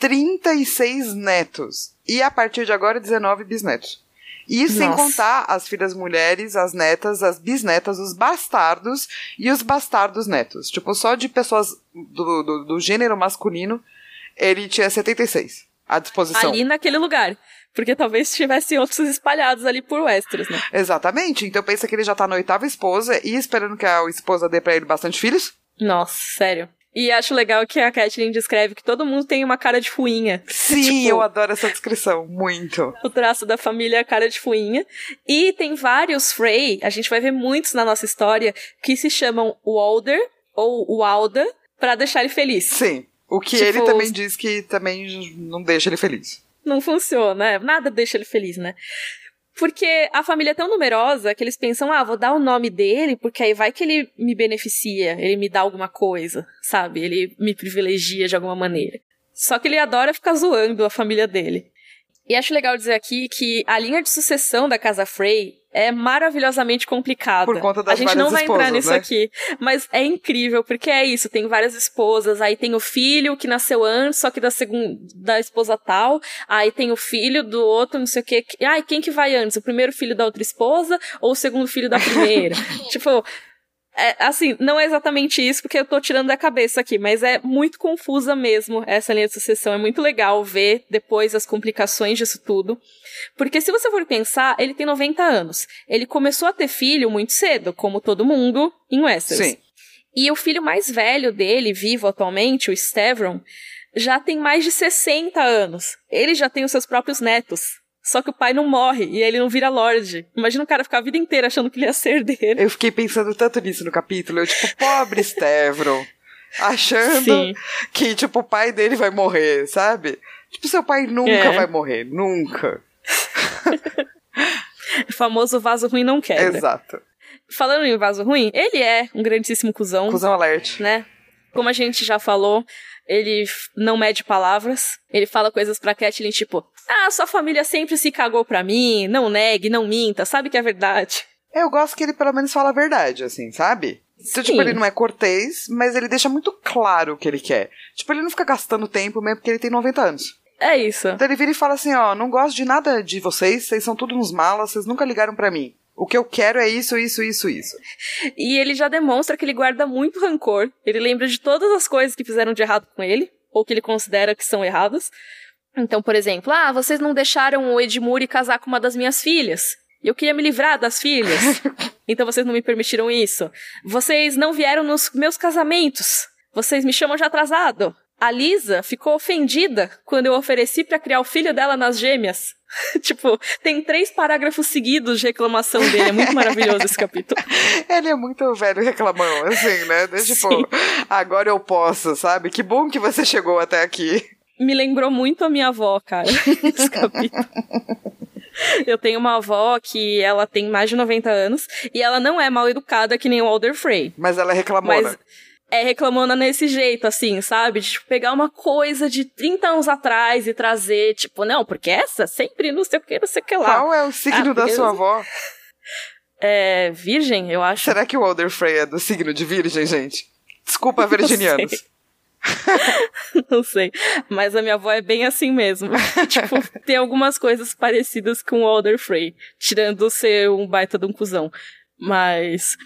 36 0.00 1.14
netos 1.14 1.93
e 2.06 2.22
a 2.22 2.30
partir 2.30 2.64
de 2.66 2.72
agora 2.72 3.00
19 3.00 3.44
bisnetos. 3.44 4.02
Sem 4.46 4.88
Nossa. 4.88 5.02
contar 5.02 5.44
as 5.48 5.66
filhas 5.66 5.94
mulheres, 5.94 6.54
as 6.54 6.74
netas, 6.74 7.22
as 7.22 7.38
bisnetas, 7.38 7.98
os 7.98 8.12
bastardos 8.14 9.08
e 9.38 9.50
os 9.50 9.62
bastardos 9.62 10.26
netos. 10.26 10.68
Tipo, 10.68 10.94
só 10.94 11.14
de 11.14 11.28
pessoas 11.28 11.68
do, 11.94 12.42
do, 12.42 12.64
do 12.64 12.80
gênero 12.80 13.16
masculino, 13.16 13.82
ele 14.36 14.68
tinha 14.68 14.90
76 14.90 15.64
à 15.88 15.98
disposição. 15.98 16.50
Ali 16.50 16.64
naquele 16.64 16.98
lugar. 16.98 17.36
Porque 17.74 17.96
talvez 17.96 18.32
tivessem 18.32 18.78
outros 18.78 19.00
espalhados 19.00 19.66
ali 19.66 19.82
por 19.82 20.00
Westeros, 20.02 20.48
né? 20.48 20.62
Exatamente. 20.72 21.44
Então 21.44 21.62
pensa 21.62 21.88
que 21.88 21.94
ele 21.94 22.04
já 22.04 22.14
tá 22.14 22.28
na 22.28 22.36
oitava 22.36 22.66
esposa 22.66 23.20
e 23.26 23.34
esperando 23.34 23.76
que 23.76 23.86
a 23.86 24.04
esposa 24.08 24.48
dê 24.48 24.60
pra 24.60 24.76
ele 24.76 24.84
bastante 24.84 25.18
filhos. 25.18 25.54
Nossa, 25.80 26.14
sério. 26.36 26.68
E 26.94 27.10
acho 27.10 27.34
legal 27.34 27.66
que 27.66 27.80
a 27.80 27.90
Catelyn 27.90 28.30
descreve 28.30 28.74
que 28.74 28.84
todo 28.84 29.04
mundo 29.04 29.24
tem 29.26 29.44
uma 29.44 29.58
cara 29.58 29.80
de 29.80 29.90
fuinha. 29.90 30.42
Sim, 30.46 30.82
Tipo- 30.82 31.08
eu 31.08 31.20
adoro 31.22 31.52
essa 31.52 31.68
descrição. 31.68 32.26
Muito. 32.26 32.94
O 33.02 33.10
traço 33.10 33.44
da 33.44 33.56
família 33.56 33.96
é 33.96 34.00
a 34.00 34.04
cara 34.04 34.28
de 34.28 34.38
fuinha. 34.38 34.86
E 35.26 35.52
tem 35.54 35.74
vários 35.74 36.32
Frey, 36.32 36.78
a 36.82 36.90
gente 36.90 37.10
vai 37.10 37.20
ver 37.20 37.32
muitos 37.32 37.72
na 37.72 37.84
nossa 37.84 38.04
história, 38.04 38.54
que 38.82 38.96
se 38.96 39.10
chamam 39.10 39.56
Walder 39.66 40.20
ou 40.54 40.98
Walda 40.98 41.44
pra 41.80 41.96
deixar 41.96 42.20
ele 42.20 42.28
feliz. 42.28 42.64
Sim. 42.66 43.06
O 43.28 43.40
que 43.40 43.56
Tipo, 43.56 43.64
ele 43.78 43.80
também 43.82 44.12
diz 44.12 44.36
que 44.36 44.62
também 44.62 45.34
não 45.36 45.62
deixa 45.62 45.88
ele 45.88 45.96
feliz. 45.96 46.44
Não 46.64 46.80
funciona, 46.80 47.34
né? 47.34 47.58
Nada 47.58 47.90
deixa 47.90 48.16
ele 48.16 48.24
feliz, 48.24 48.56
né? 48.56 48.74
Porque 49.58 50.08
a 50.12 50.22
família 50.24 50.50
é 50.50 50.54
tão 50.54 50.68
numerosa 50.68 51.34
que 51.34 51.44
eles 51.44 51.56
pensam, 51.56 51.92
ah, 51.92 52.02
vou 52.02 52.16
dar 52.16 52.32
o 52.32 52.40
nome 52.40 52.70
dele, 52.70 53.16
porque 53.16 53.42
aí 53.42 53.54
vai 53.54 53.70
que 53.70 53.84
ele 53.84 54.10
me 54.18 54.34
beneficia, 54.34 55.16
ele 55.18 55.36
me 55.36 55.48
dá 55.48 55.60
alguma 55.60 55.88
coisa, 55.88 56.46
sabe? 56.62 57.00
Ele 57.00 57.36
me 57.38 57.54
privilegia 57.54 58.26
de 58.26 58.34
alguma 58.34 58.56
maneira. 58.56 59.00
Só 59.32 59.58
que 59.58 59.68
ele 59.68 59.78
adora 59.78 60.14
ficar 60.14 60.34
zoando 60.34 60.84
a 60.84 60.90
família 60.90 61.26
dele. 61.26 61.72
E 62.26 62.34
acho 62.34 62.54
legal 62.54 62.76
dizer 62.76 62.94
aqui 62.94 63.28
que 63.28 63.62
a 63.66 63.78
linha 63.78 64.02
de 64.02 64.08
sucessão 64.08 64.68
da 64.68 64.78
Casa 64.78 65.04
Frey 65.04 65.54
é 65.74 65.90
maravilhosamente 65.90 66.86
complicada. 66.86 67.44
Por 67.44 67.60
conta 67.60 67.82
das 67.82 67.94
A 67.94 67.96
gente 67.96 68.16
não 68.16 68.30
vai 68.30 68.46
várias 68.46 68.48
entrar 68.48 68.64
esposas, 68.64 68.72
nisso 68.72 68.90
né? 68.90 68.96
aqui, 68.96 69.30
mas 69.58 69.88
é 69.92 70.04
incrível 70.04 70.62
porque 70.62 70.88
é 70.88 71.04
isso, 71.04 71.28
tem 71.28 71.48
várias 71.48 71.74
esposas, 71.74 72.40
aí 72.40 72.56
tem 72.56 72.74
o 72.74 72.80
filho 72.80 73.36
que 73.36 73.48
nasceu 73.48 73.82
antes, 73.82 74.20
só 74.20 74.30
que 74.30 74.40
da 74.40 74.50
segunda 74.50 74.96
da 75.16 75.40
esposa 75.40 75.76
tal, 75.76 76.20
aí 76.46 76.70
tem 76.70 76.92
o 76.92 76.96
filho 76.96 77.42
do 77.42 77.60
outro, 77.60 77.98
não 77.98 78.06
sei 78.06 78.22
o 78.22 78.24
quê. 78.24 78.44
Ai, 78.62 78.82
quem 78.82 79.00
que 79.00 79.10
vai 79.10 79.34
antes? 79.34 79.56
O 79.56 79.62
primeiro 79.62 79.92
filho 79.92 80.14
da 80.14 80.24
outra 80.24 80.42
esposa 80.42 80.98
ou 81.20 81.32
o 81.32 81.34
segundo 81.34 81.66
filho 81.66 81.90
da 81.90 81.98
primeira? 81.98 82.54
tipo, 82.88 83.24
é, 83.96 84.16
assim, 84.18 84.56
não 84.58 84.78
é 84.78 84.84
exatamente 84.84 85.40
isso, 85.46 85.62
porque 85.62 85.78
eu 85.78 85.84
tô 85.84 86.00
tirando 86.00 86.26
da 86.26 86.36
cabeça 86.36 86.80
aqui, 86.80 86.98
mas 86.98 87.22
é 87.22 87.38
muito 87.42 87.78
confusa 87.78 88.34
mesmo 88.34 88.82
essa 88.86 89.14
linha 89.14 89.28
de 89.28 89.32
sucessão. 89.32 89.72
É 89.72 89.78
muito 89.78 90.02
legal 90.02 90.42
ver 90.42 90.84
depois 90.90 91.34
as 91.34 91.46
complicações 91.46 92.18
disso 92.18 92.42
tudo. 92.44 92.80
Porque 93.36 93.60
se 93.60 93.70
você 93.70 93.90
for 93.90 94.04
pensar, 94.04 94.56
ele 94.58 94.74
tem 94.74 94.84
90 94.84 95.22
anos. 95.22 95.68
Ele 95.88 96.06
começou 96.06 96.48
a 96.48 96.52
ter 96.52 96.66
filho 96.66 97.08
muito 97.08 97.32
cedo, 97.32 97.72
como 97.72 98.00
todo 98.00 98.24
mundo 98.24 98.72
em 98.90 99.02
Westeros. 99.02 99.46
Sim. 99.46 99.58
E 100.16 100.30
o 100.30 100.36
filho 100.36 100.62
mais 100.62 100.90
velho 100.90 101.32
dele, 101.32 101.72
vivo 101.72 102.08
atualmente, 102.08 102.70
o 102.70 102.72
Stavron, 102.72 103.40
já 103.94 104.18
tem 104.18 104.38
mais 104.38 104.64
de 104.64 104.72
60 104.72 105.40
anos. 105.40 105.96
Ele 106.10 106.34
já 106.34 106.48
tem 106.48 106.64
os 106.64 106.70
seus 106.70 106.86
próprios 106.86 107.20
netos. 107.20 107.83
Só 108.04 108.20
que 108.20 108.28
o 108.28 108.34
pai 108.34 108.52
não 108.52 108.68
morre 108.68 109.06
e 109.06 109.22
ele 109.22 109.38
não 109.38 109.48
vira 109.48 109.68
Lorde. 109.70 110.26
Imagina 110.36 110.62
o 110.62 110.66
cara 110.66 110.84
ficar 110.84 110.98
a 110.98 111.00
vida 111.00 111.16
inteira 111.16 111.46
achando 111.46 111.70
que 111.70 111.78
ele 111.78 111.86
ia 111.86 111.92
ser 111.94 112.22
dele. 112.22 112.62
Eu 112.62 112.68
fiquei 112.68 112.90
pensando 112.90 113.34
tanto 113.34 113.58
nisso 113.60 113.82
no 113.82 113.90
capítulo. 113.90 114.40
Eu, 114.40 114.46
tipo, 114.46 114.76
pobre 114.76 115.22
Stevron. 115.24 116.04
Achando 116.60 117.24
Sim. 117.24 117.54
que, 117.92 118.14
tipo, 118.14 118.40
o 118.40 118.44
pai 118.44 118.70
dele 118.72 118.94
vai 118.94 119.08
morrer, 119.10 119.66
sabe? 119.66 120.18
Tipo, 120.50 120.68
seu 120.68 120.84
pai 120.84 121.06
nunca 121.06 121.30
É. 121.32 121.52
vai 121.52 121.66
morrer. 121.66 122.04
Nunca. 122.04 122.80
O 125.08 125.12
famoso 125.12 125.58
vaso 125.58 125.88
ruim 125.88 126.04
não 126.04 126.20
quebra. 126.20 126.56
Exato. 126.56 127.00
Falando 127.50 127.84
em 127.84 127.96
vaso 127.98 128.22
ruim, 128.22 128.50
ele 128.54 128.80
é 128.80 129.08
um 129.14 129.22
grandíssimo 129.22 129.72
cuzão, 129.72 130.08
Cusão 130.10 130.32
alert. 130.32 130.78
né? 130.80 131.04
Como 131.54 131.68
a 131.68 131.72
gente 131.72 132.04
já 132.04 132.18
falou, 132.18 132.64
ele 133.06 133.44
não 133.76 133.96
mede 133.96 134.24
palavras. 134.24 134.98
Ele 135.10 135.26
fala 135.26 135.50
coisas 135.50 135.78
pra 135.78 135.94
Catelyn 135.94 136.30
tipo: 136.30 136.66
Ah, 136.88 137.10
sua 137.10 137.26
família 137.26 137.64
sempre 137.64 137.96
se 137.96 138.10
cagou 138.10 138.44
pra 138.44 138.62
mim, 138.62 139.08
não 139.08 139.30
negue, 139.30 139.70
não 139.70 139.86
minta, 139.86 140.24
sabe 140.24 140.50
que 140.50 140.58
é 140.58 140.62
verdade. 140.62 141.24
Eu 141.54 141.70
gosto 141.70 141.96
que 141.96 142.02
ele 142.02 142.12
pelo 142.12 142.32
menos 142.32 142.52
fala 142.52 142.70
a 142.70 142.74
verdade, 142.74 143.22
assim, 143.22 143.52
sabe? 143.52 144.02
Se, 144.18 144.42
tipo, 144.42 144.56
Sim. 144.56 144.60
ele 144.60 144.72
não 144.72 144.84
é 144.84 144.90
cortês, 144.90 145.66
mas 145.68 145.94
ele 145.94 146.08
deixa 146.08 146.28
muito 146.28 146.52
claro 146.64 147.14
o 147.14 147.16
que 147.16 147.28
ele 147.28 147.38
quer. 147.38 147.70
Tipo, 147.94 148.12
ele 148.12 148.22
não 148.22 148.30
fica 148.30 148.44
gastando 148.44 148.88
tempo 148.88 149.20
mesmo 149.20 149.36
porque 149.36 149.50
ele 149.50 149.58
tem 149.58 149.70
90 149.70 150.00
anos. 150.02 150.40
É 150.58 150.76
isso. 150.76 151.08
Então 151.08 151.26
ele 151.26 151.36
vira 151.36 151.50
e 151.50 151.54
fala 151.54 151.74
assim, 151.74 151.94
ó, 151.94 152.14
não 152.14 152.30
gosto 152.30 152.56
de 152.56 152.64
nada 152.64 153.02
de 153.02 153.20
vocês, 153.20 153.66
vocês 153.66 153.84
são 153.84 153.94
todos 153.94 154.16
uns 154.16 154.32
malas, 154.32 154.70
vocês 154.70 154.86
nunca 154.86 155.04
ligaram 155.04 155.34
pra 155.34 155.50
mim. 155.50 155.74
O 155.96 156.06
que 156.06 156.16
eu 156.16 156.24
quero 156.24 156.58
é 156.58 156.68
isso, 156.68 156.98
isso, 156.98 157.22
isso, 157.22 157.48
isso. 157.48 157.76
E 158.36 158.58
ele 158.58 158.74
já 158.74 158.88
demonstra 158.88 159.36
que 159.36 159.44
ele 159.44 159.52
guarda 159.52 159.86
muito 159.86 160.20
rancor. 160.20 160.70
Ele 160.84 160.98
lembra 160.98 161.26
de 161.26 161.38
todas 161.38 161.70
as 161.70 161.86
coisas 161.86 162.16
que 162.16 162.24
fizeram 162.24 162.52
de 162.52 162.62
errado 162.62 162.86
com 162.96 163.02
ele, 163.02 163.30
ou 163.52 163.64
que 163.64 163.72
ele 163.72 163.80
considera 163.80 164.34
que 164.34 164.44
são 164.44 164.64
erradas. 164.64 165.10
Então, 165.76 166.02
por 166.02 166.14
exemplo, 166.14 166.52
ah, 166.52 166.72
vocês 166.72 166.98
não 166.98 167.14
deixaram 167.14 167.72
o 167.72 167.80
Edmure 167.80 168.26
casar 168.26 168.58
com 168.58 168.66
uma 168.66 168.80
das 168.80 168.96
minhas 168.96 169.22
filhas. 169.22 169.76
E 170.02 170.08
Eu 170.08 170.14
queria 170.14 170.34
me 170.34 170.42
livrar 170.42 170.78
das 170.78 171.00
filhas. 171.00 171.40
então 172.06 172.26
vocês 172.26 172.44
não 172.44 172.52
me 172.52 172.62
permitiram 172.62 173.10
isso. 173.10 173.50
Vocês 173.84 174.36
não 174.36 174.52
vieram 174.52 174.82
nos 174.82 175.10
meus 175.14 175.36
casamentos. 175.36 176.26
Vocês 176.52 176.84
me 176.84 176.92
chamam 176.92 177.16
de 177.16 177.24
atrasado. 177.24 177.94
A 178.24 178.30
Lisa 178.30 178.82
ficou 178.82 179.16
ofendida 179.16 179.90
quando 180.02 180.24
eu 180.24 180.32
ofereci 180.32 180.82
pra 180.82 180.98
criar 180.98 181.20
o 181.20 181.24
filho 181.24 181.52
dela 181.52 181.76
nas 181.76 181.98
gêmeas. 181.98 182.54
tipo, 183.02 183.38
tem 183.62 183.82
três 183.82 184.10
parágrafos 184.10 184.66
seguidos 184.66 185.20
de 185.20 185.26
reclamação 185.26 185.82
dele. 185.90 186.08
É 186.08 186.12
muito 186.12 186.32
maravilhoso 186.34 186.86
esse 186.86 186.96
capítulo. 186.96 187.38
Ele 187.86 188.08
é 188.08 188.14
muito 188.14 188.54
velho 188.54 188.82
reclamão, 188.82 189.44
assim, 189.44 189.84
né? 189.84 190.06
Tipo, 190.24 190.48
Sim. 190.56 190.64
agora 191.10 191.50
eu 191.50 191.60
posso, 191.60 192.16
sabe? 192.16 192.48
Que 192.48 192.62
bom 192.62 192.88
que 192.88 192.98
você 192.98 193.26
chegou 193.26 193.58
até 193.58 193.82
aqui. 193.82 194.26
me 194.58 194.72
lembrou 194.72 195.10
muito 195.10 195.44
a 195.44 195.50
minha 195.50 195.68
avó, 195.68 196.00
cara, 196.00 196.26
esse 196.26 196.88
capítulo. 196.88 197.44
Eu 198.86 198.96
tenho 198.96 199.18
uma 199.18 199.36
avó 199.36 199.78
que 199.82 200.22
ela 200.22 200.46
tem 200.46 200.70
mais 200.70 200.88
de 200.88 200.96
90 200.96 201.28
anos 201.28 201.66
e 201.92 202.00
ela 202.00 202.18
não 202.18 202.40
é 202.40 202.48
mal 202.48 202.66
educada 202.70 203.18
que 203.18 203.28
nem 203.28 203.42
o 203.42 203.46
Alder 203.46 203.74
Frey. 203.74 204.14
Mas 204.16 204.38
ela 204.38 204.52
é 204.52 204.54
reclamona. 204.54 205.02
Mas 205.02 205.18
é 205.70 205.82
reclamona 205.82 206.36
nesse 206.36 206.68
jeito, 206.68 207.06
assim, 207.06 207.40
sabe? 207.40 207.80
De 207.80 207.90
tipo, 207.92 208.06
pegar 208.06 208.32
uma 208.32 208.48
coisa 208.50 209.08
de 209.10 209.24
30 209.24 209.68
anos 209.68 209.88
atrás 209.88 210.46
e 210.46 210.54
trazer, 210.54 211.14
tipo, 211.14 211.44
não, 211.44 211.64
porque 211.64 211.90
essa 211.90 212.26
sempre 212.26 212.70
não 212.70 212.84
sei 212.84 212.98
o 212.98 213.02
que, 213.02 213.18
não 213.18 213.26
sei 213.26 213.42
o 213.42 213.44
que 213.44 213.56
lá. 213.56 213.80
Qual 213.80 213.92
é 213.94 214.04
o 214.04 214.12
signo 214.12 214.50
Ah, 214.50 214.54
da 214.54 214.68
sua 214.68 214.84
eu- 214.86 214.90
avó? 214.90 215.24
É 216.46 216.90
virgem, 216.90 217.50
eu 217.50 217.62
acho. 217.62 217.84
Será 217.84 218.04
que 218.04 218.16
o 218.18 218.24
Alder 218.24 218.50
Frey 218.50 218.78
é 218.80 218.84
do 218.86 218.98
signo 218.98 219.32
de 219.32 219.44
virgem, 219.46 219.86
gente? 219.86 220.26
Desculpa, 220.66 221.06
virginianos. 221.08 221.70
sei. 221.70 221.80
Não 223.50 223.62
sei. 223.62 223.90
Mas 224.28 224.54
a 224.54 224.60
minha 224.60 224.74
avó 224.74 224.90
é 224.92 225.00
bem 225.00 225.24
assim 225.24 225.50
mesmo. 225.50 225.88
tipo, 226.28 226.56
tem 226.84 226.96
algumas 226.96 227.38
coisas 227.38 227.74
parecidas 227.74 228.42
com 228.42 228.62
o 228.62 228.66
Alder 228.66 228.98
Frey. 228.98 229.34
Tirando 229.58 230.10
ser 230.10 230.50
um 230.50 230.66
baita 230.66 230.98
de 230.98 231.06
um 231.06 231.12
cuzão. 231.12 231.50
Mas 231.98 232.76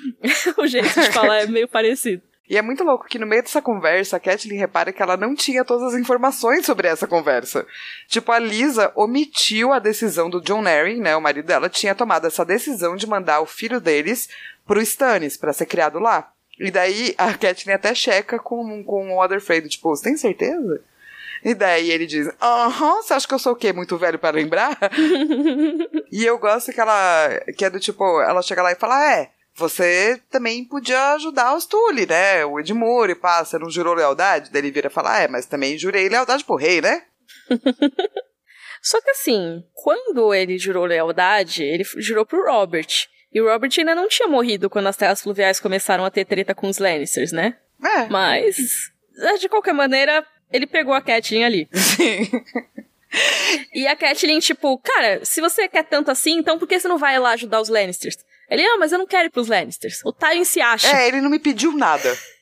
o 0.57 0.67
jeito 0.67 0.89
de 1.01 1.11
falar 1.11 1.39
é 1.39 1.47
meio 1.47 1.67
parecido. 1.67 2.23
E 2.49 2.57
é 2.57 2.63
muito 2.63 2.83
louco 2.83 3.07
que 3.07 3.19
no 3.19 3.27
meio 3.27 3.43
dessa 3.43 3.61
conversa, 3.61 4.17
a 4.17 4.21
Kathleen 4.21 4.59
repara 4.59 4.93
que 4.93 5.03
ela 5.03 5.17
não 5.17 5.35
tinha 5.35 5.65
todas 5.65 5.93
as 5.93 6.01
informações 6.01 6.65
sobre 6.65 6.89
essa 6.89 7.07
conversa. 7.07 7.67
Tipo, 8.09 8.33
a 8.33 8.39
Lisa 8.39 8.91
omitiu 8.95 9.73
a 9.73 9.79
decisão 9.79 10.31
do 10.31 10.41
John 10.41 10.67
Arryn, 10.67 11.01
né, 11.01 11.15
o 11.15 11.21
marido 11.21 11.47
dela, 11.47 11.69
tinha 11.69 11.95
tomado 11.95 12.27
essa 12.27 12.45
decisão 12.45 12.97
de 12.97 13.07
mandar 13.07 13.41
o 13.41 13.47
filho 13.47 13.81
deles 13.81 14.31
pro 14.67 14.81
Stannis, 14.81 15.37
pra 15.37 15.53
ser 15.53 15.67
criado 15.67 15.99
lá. 15.99 16.33
E 16.59 16.71
daí 16.71 17.15
a 17.19 17.35
Kathleen 17.35 17.77
até 17.77 17.95
checa 17.95 18.39
com, 18.39 18.83
com 18.83 19.13
o 19.13 19.23
Otherfrey, 19.23 19.69
tipo, 19.69 19.91
você 19.91 20.05
tem 20.05 20.17
certeza? 20.17 20.81
E 21.45 21.55
daí 21.55 21.91
ele 21.91 22.07
diz, 22.07 22.29
aham, 22.41 23.03
você 23.03 23.15
acha 23.15 23.29
que 23.29 23.35
eu 23.35 23.39
sou 23.39 23.53
o 23.53 23.57
quê? 23.57 23.73
Muito 23.73 23.97
velho 23.97 24.19
pra 24.19 24.31
lembrar? 24.31 24.77
e 26.11 26.25
eu 26.25 26.39
gosto 26.39 26.73
que 26.73 26.81
ela, 26.81 27.29
que 27.57 27.65
é 27.65 27.71
do 27.71 27.79
tipo, 27.79 28.21
ela 28.23 28.43
chega 28.43 28.63
lá 28.63 28.73
e 28.73 28.77
fala, 28.77 29.15
é, 29.15 29.31
você 29.59 30.23
também 30.31 30.65
podia 30.65 31.15
ajudar 31.15 31.55
os 31.55 31.67
Tully, 31.67 32.07
né? 32.07 32.45
O 32.45 32.61
Edmure, 32.61 33.15
pá, 33.15 33.45
você 33.45 33.59
não 33.59 33.69
jurou 33.69 33.95
lealdade? 33.95 34.51
Daí 34.51 34.63
ele 34.63 34.71
vira 34.71 34.87
e 34.87 34.91
fala, 34.91 35.17
ah, 35.17 35.23
é, 35.23 35.29
mas 35.29 35.47
também 35.47 35.77
jurei 35.77 36.09
lealdade 36.09 36.45
pro 36.45 36.57
rei, 36.57 36.81
né? 36.81 37.03
Só 38.81 39.01
que 39.01 39.11
assim, 39.11 39.65
quando 39.75 40.33
ele 40.33 40.57
jurou 40.57 40.85
lealdade, 40.85 41.65
ele 41.65 41.85
jurou 41.97 42.25
pro 42.25 42.45
Robert. 42.45 43.09
E 43.33 43.41
o 43.41 43.51
Robert 43.51 43.71
ainda 43.77 43.95
não 43.95 44.09
tinha 44.09 44.29
morrido 44.29 44.71
quando 44.71 44.87
as 44.87 44.97
terras 44.97 45.21
fluviais 45.21 45.61
começaram 45.61 46.05
a 46.05 46.11
ter 46.11 46.25
treta 46.25 46.55
com 46.55 46.69
os 46.69 46.79
Lannisters, 46.79 47.33
né? 47.33 47.57
É. 47.85 48.07
Mas, 48.07 48.93
é, 49.21 49.35
de 49.35 49.49
qualquer 49.49 49.75
maneira, 49.75 50.25
ele 50.53 50.67
pegou 50.67 50.95
a 50.95 51.03
Catelyn 51.03 51.45
ali. 51.45 51.69
Sim. 51.75 52.31
E 53.75 53.87
a 53.87 53.97
Catelyn, 53.97 54.39
tipo, 54.39 54.79
cara, 54.79 55.25
se 55.25 55.41
você 55.41 55.69
quer 55.69 55.85
tanto 55.85 56.11
assim, 56.11 56.39
então 56.39 56.59
por 56.59 56.69
que 56.69 56.79
você 56.79 56.89
não 56.89 56.99
vai 56.99 57.19
lá 57.19 57.33
ajudar 57.33 57.61
os 57.61 57.69
Lannisters? 57.69 58.17
Ele, 58.49 58.65
ah, 58.65 58.77
mas 58.79 58.93
eu 58.93 58.99
não 58.99 59.07
quero 59.07 59.27
ir 59.27 59.31
pros 59.31 59.49
Lannisters. 59.49 60.01
O 60.05 60.13
Tywin 60.13 60.45
se 60.45 60.61
acha. 60.61 60.89
É, 60.97 61.09
ele 61.09 61.21
não 61.21 61.31
me 61.31 61.39
pediu 61.39 61.73
nada. 61.73 62.17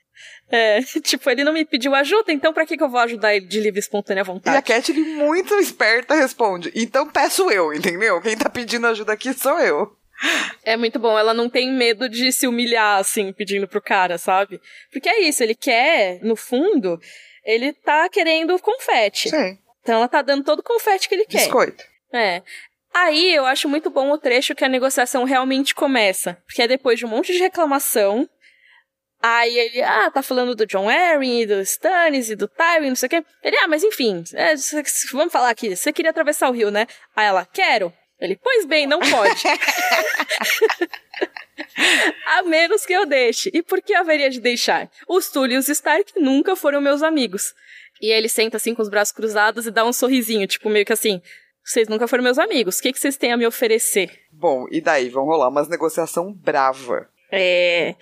É, 0.49 0.81
tipo, 1.03 1.29
ele 1.29 1.43
não 1.43 1.53
me 1.53 1.65
pediu 1.65 1.93
ajuda, 1.93 2.33
então 2.33 2.53
pra 2.53 2.65
que, 2.65 2.77
que 2.77 2.83
eu 2.83 2.89
vou 2.89 3.01
ajudar 3.01 3.35
ele 3.35 3.47
de 3.47 3.59
livre 3.59 3.79
e 3.79 3.81
espontânea 3.81 4.23
vontade? 4.23 4.57
E 4.57 4.59
a 4.59 4.63
Catelyn, 4.63 5.17
muito 5.17 5.53
esperta, 5.59 6.15
responde: 6.15 6.71
então 6.73 7.11
peço 7.11 7.51
eu, 7.51 7.73
entendeu? 7.73 8.21
Quem 8.21 8.37
tá 8.37 8.49
pedindo 8.49 8.87
ajuda 8.87 9.13
aqui 9.13 9.35
sou 9.35 9.59
eu. 9.59 9.91
É 10.63 10.77
muito 10.77 11.01
bom, 11.01 11.19
ela 11.19 11.35
não 11.35 11.51
tem 11.51 11.73
medo 11.73 12.09
de 12.09 12.33
se 12.33 12.47
humilhar, 12.47 13.01
assim, 13.01 13.33
pedindo 13.33 13.67
pro 13.67 13.83
cara, 13.83 14.19
sabe? 14.19 14.61
Porque 14.93 15.09
é 15.09 15.21
isso, 15.23 15.43
ele 15.43 15.55
quer, 15.55 16.21
no 16.23 16.37
fundo, 16.37 16.99
ele 17.45 17.73
tá 17.73 18.09
querendo 18.09 18.57
confete. 18.61 19.29
Sim. 19.29 19.59
Então 19.83 19.97
ela 19.97 20.09
tá 20.09 20.23
dando 20.23 20.45
todo 20.45 20.61
o 20.61 20.65
confete 20.65 21.09
que 21.09 21.15
ele 21.15 21.27
quer. 21.27 21.39
Biscoito. 21.39 21.85
É. 22.13 22.43
Aí 22.99 23.35
eu 23.35 23.45
acho 23.45 23.69
muito 23.69 23.91
bom 23.91 24.11
o 24.11 24.17
trecho 24.17 24.55
que 24.55 24.65
a 24.65 24.71
negociação 24.71 25.25
realmente 25.25 25.75
começa. 25.75 26.39
Porque 26.47 26.63
é 26.63 26.67
depois 26.67 26.99
de 26.99 27.05
um 27.05 27.11
monte 27.11 27.31
de 27.31 27.39
reclamação. 27.39 28.27
Aí 29.23 29.59
ele, 29.59 29.83
ah, 29.83 30.11
tá 30.11 30.23
falando 30.23 30.55
do 30.55 30.65
John 30.65 30.89
Arryn, 30.89 31.43
e 31.43 31.47
do 31.47 31.61
Stannis, 31.61 32.31
e 32.31 32.37
do 32.37 32.49
Tywin, 32.49 32.89
não 32.89 32.97
sei 32.97 33.07
o 33.07 33.11
quê. 33.11 33.23
Ele, 33.43 33.57
ah, 33.59 33.69
mas 33.69 33.85
enfim, 33.85 34.25
é, 34.33 34.55
vamos 35.13 35.31
falar 35.31 35.51
aqui. 35.51 35.77
Você 35.77 35.93
queria 35.93 36.11
atravessar 36.11 36.49
o 36.49 36.53
rio, 36.53 36.71
né? 36.71 36.87
Aí 37.15 37.27
ela, 37.27 37.45
quero. 37.45 37.93
Ele, 38.19 38.35
pois 38.43 38.65
bem, 38.65 38.87
não 38.87 39.01
pode. 39.01 39.43
a 42.25 42.43
menos 42.45 42.87
que 42.87 42.95
eu 42.95 43.05
deixe. 43.05 43.51
E 43.53 43.63
por 43.63 43.83
que 43.83 43.95
haveria 43.95 44.31
de 44.31 44.41
deixar? 44.41 44.91
Os 45.07 45.31
Tully 45.31 45.57
e 45.57 45.59
os 45.59 45.69
Stark 45.69 46.19
nunca 46.19 46.57
foram 46.57 46.81
meus 46.81 47.03
amigos. 47.03 47.53
E 48.01 48.11
ele 48.11 48.31
senta 48.31 48.57
assim 48.57 48.75
com 48.75 48.81
os 48.81 48.89
braços 48.89 49.13
cruzados 49.13 49.67
e 49.67 49.71
dá 49.71 49.85
um 49.85 49.93
sorrisinho, 49.93 50.47
tipo, 50.47 50.71
meio 50.71 50.87
que 50.87 50.95
assim. 50.95 51.21
Vocês 51.67 51.89
nunca 51.89 52.07
foram 52.07 52.23
meus 52.23 52.39
amigos. 52.39 52.79
O 52.79 52.83
que, 52.83 52.93
que 52.93 53.01
vocês 53.01 53.17
têm 53.17 53.33
a 53.33 53.37
me 53.37 53.45
oferecer? 53.45 54.09
Bom, 54.31 54.67
e 54.71 54.81
daí? 54.81 55.09
Vão 55.09 55.25
rolar 55.25 55.49
umas 55.49 55.69
negociação 55.69 56.33
brava. 56.33 57.09
É. 57.33 57.97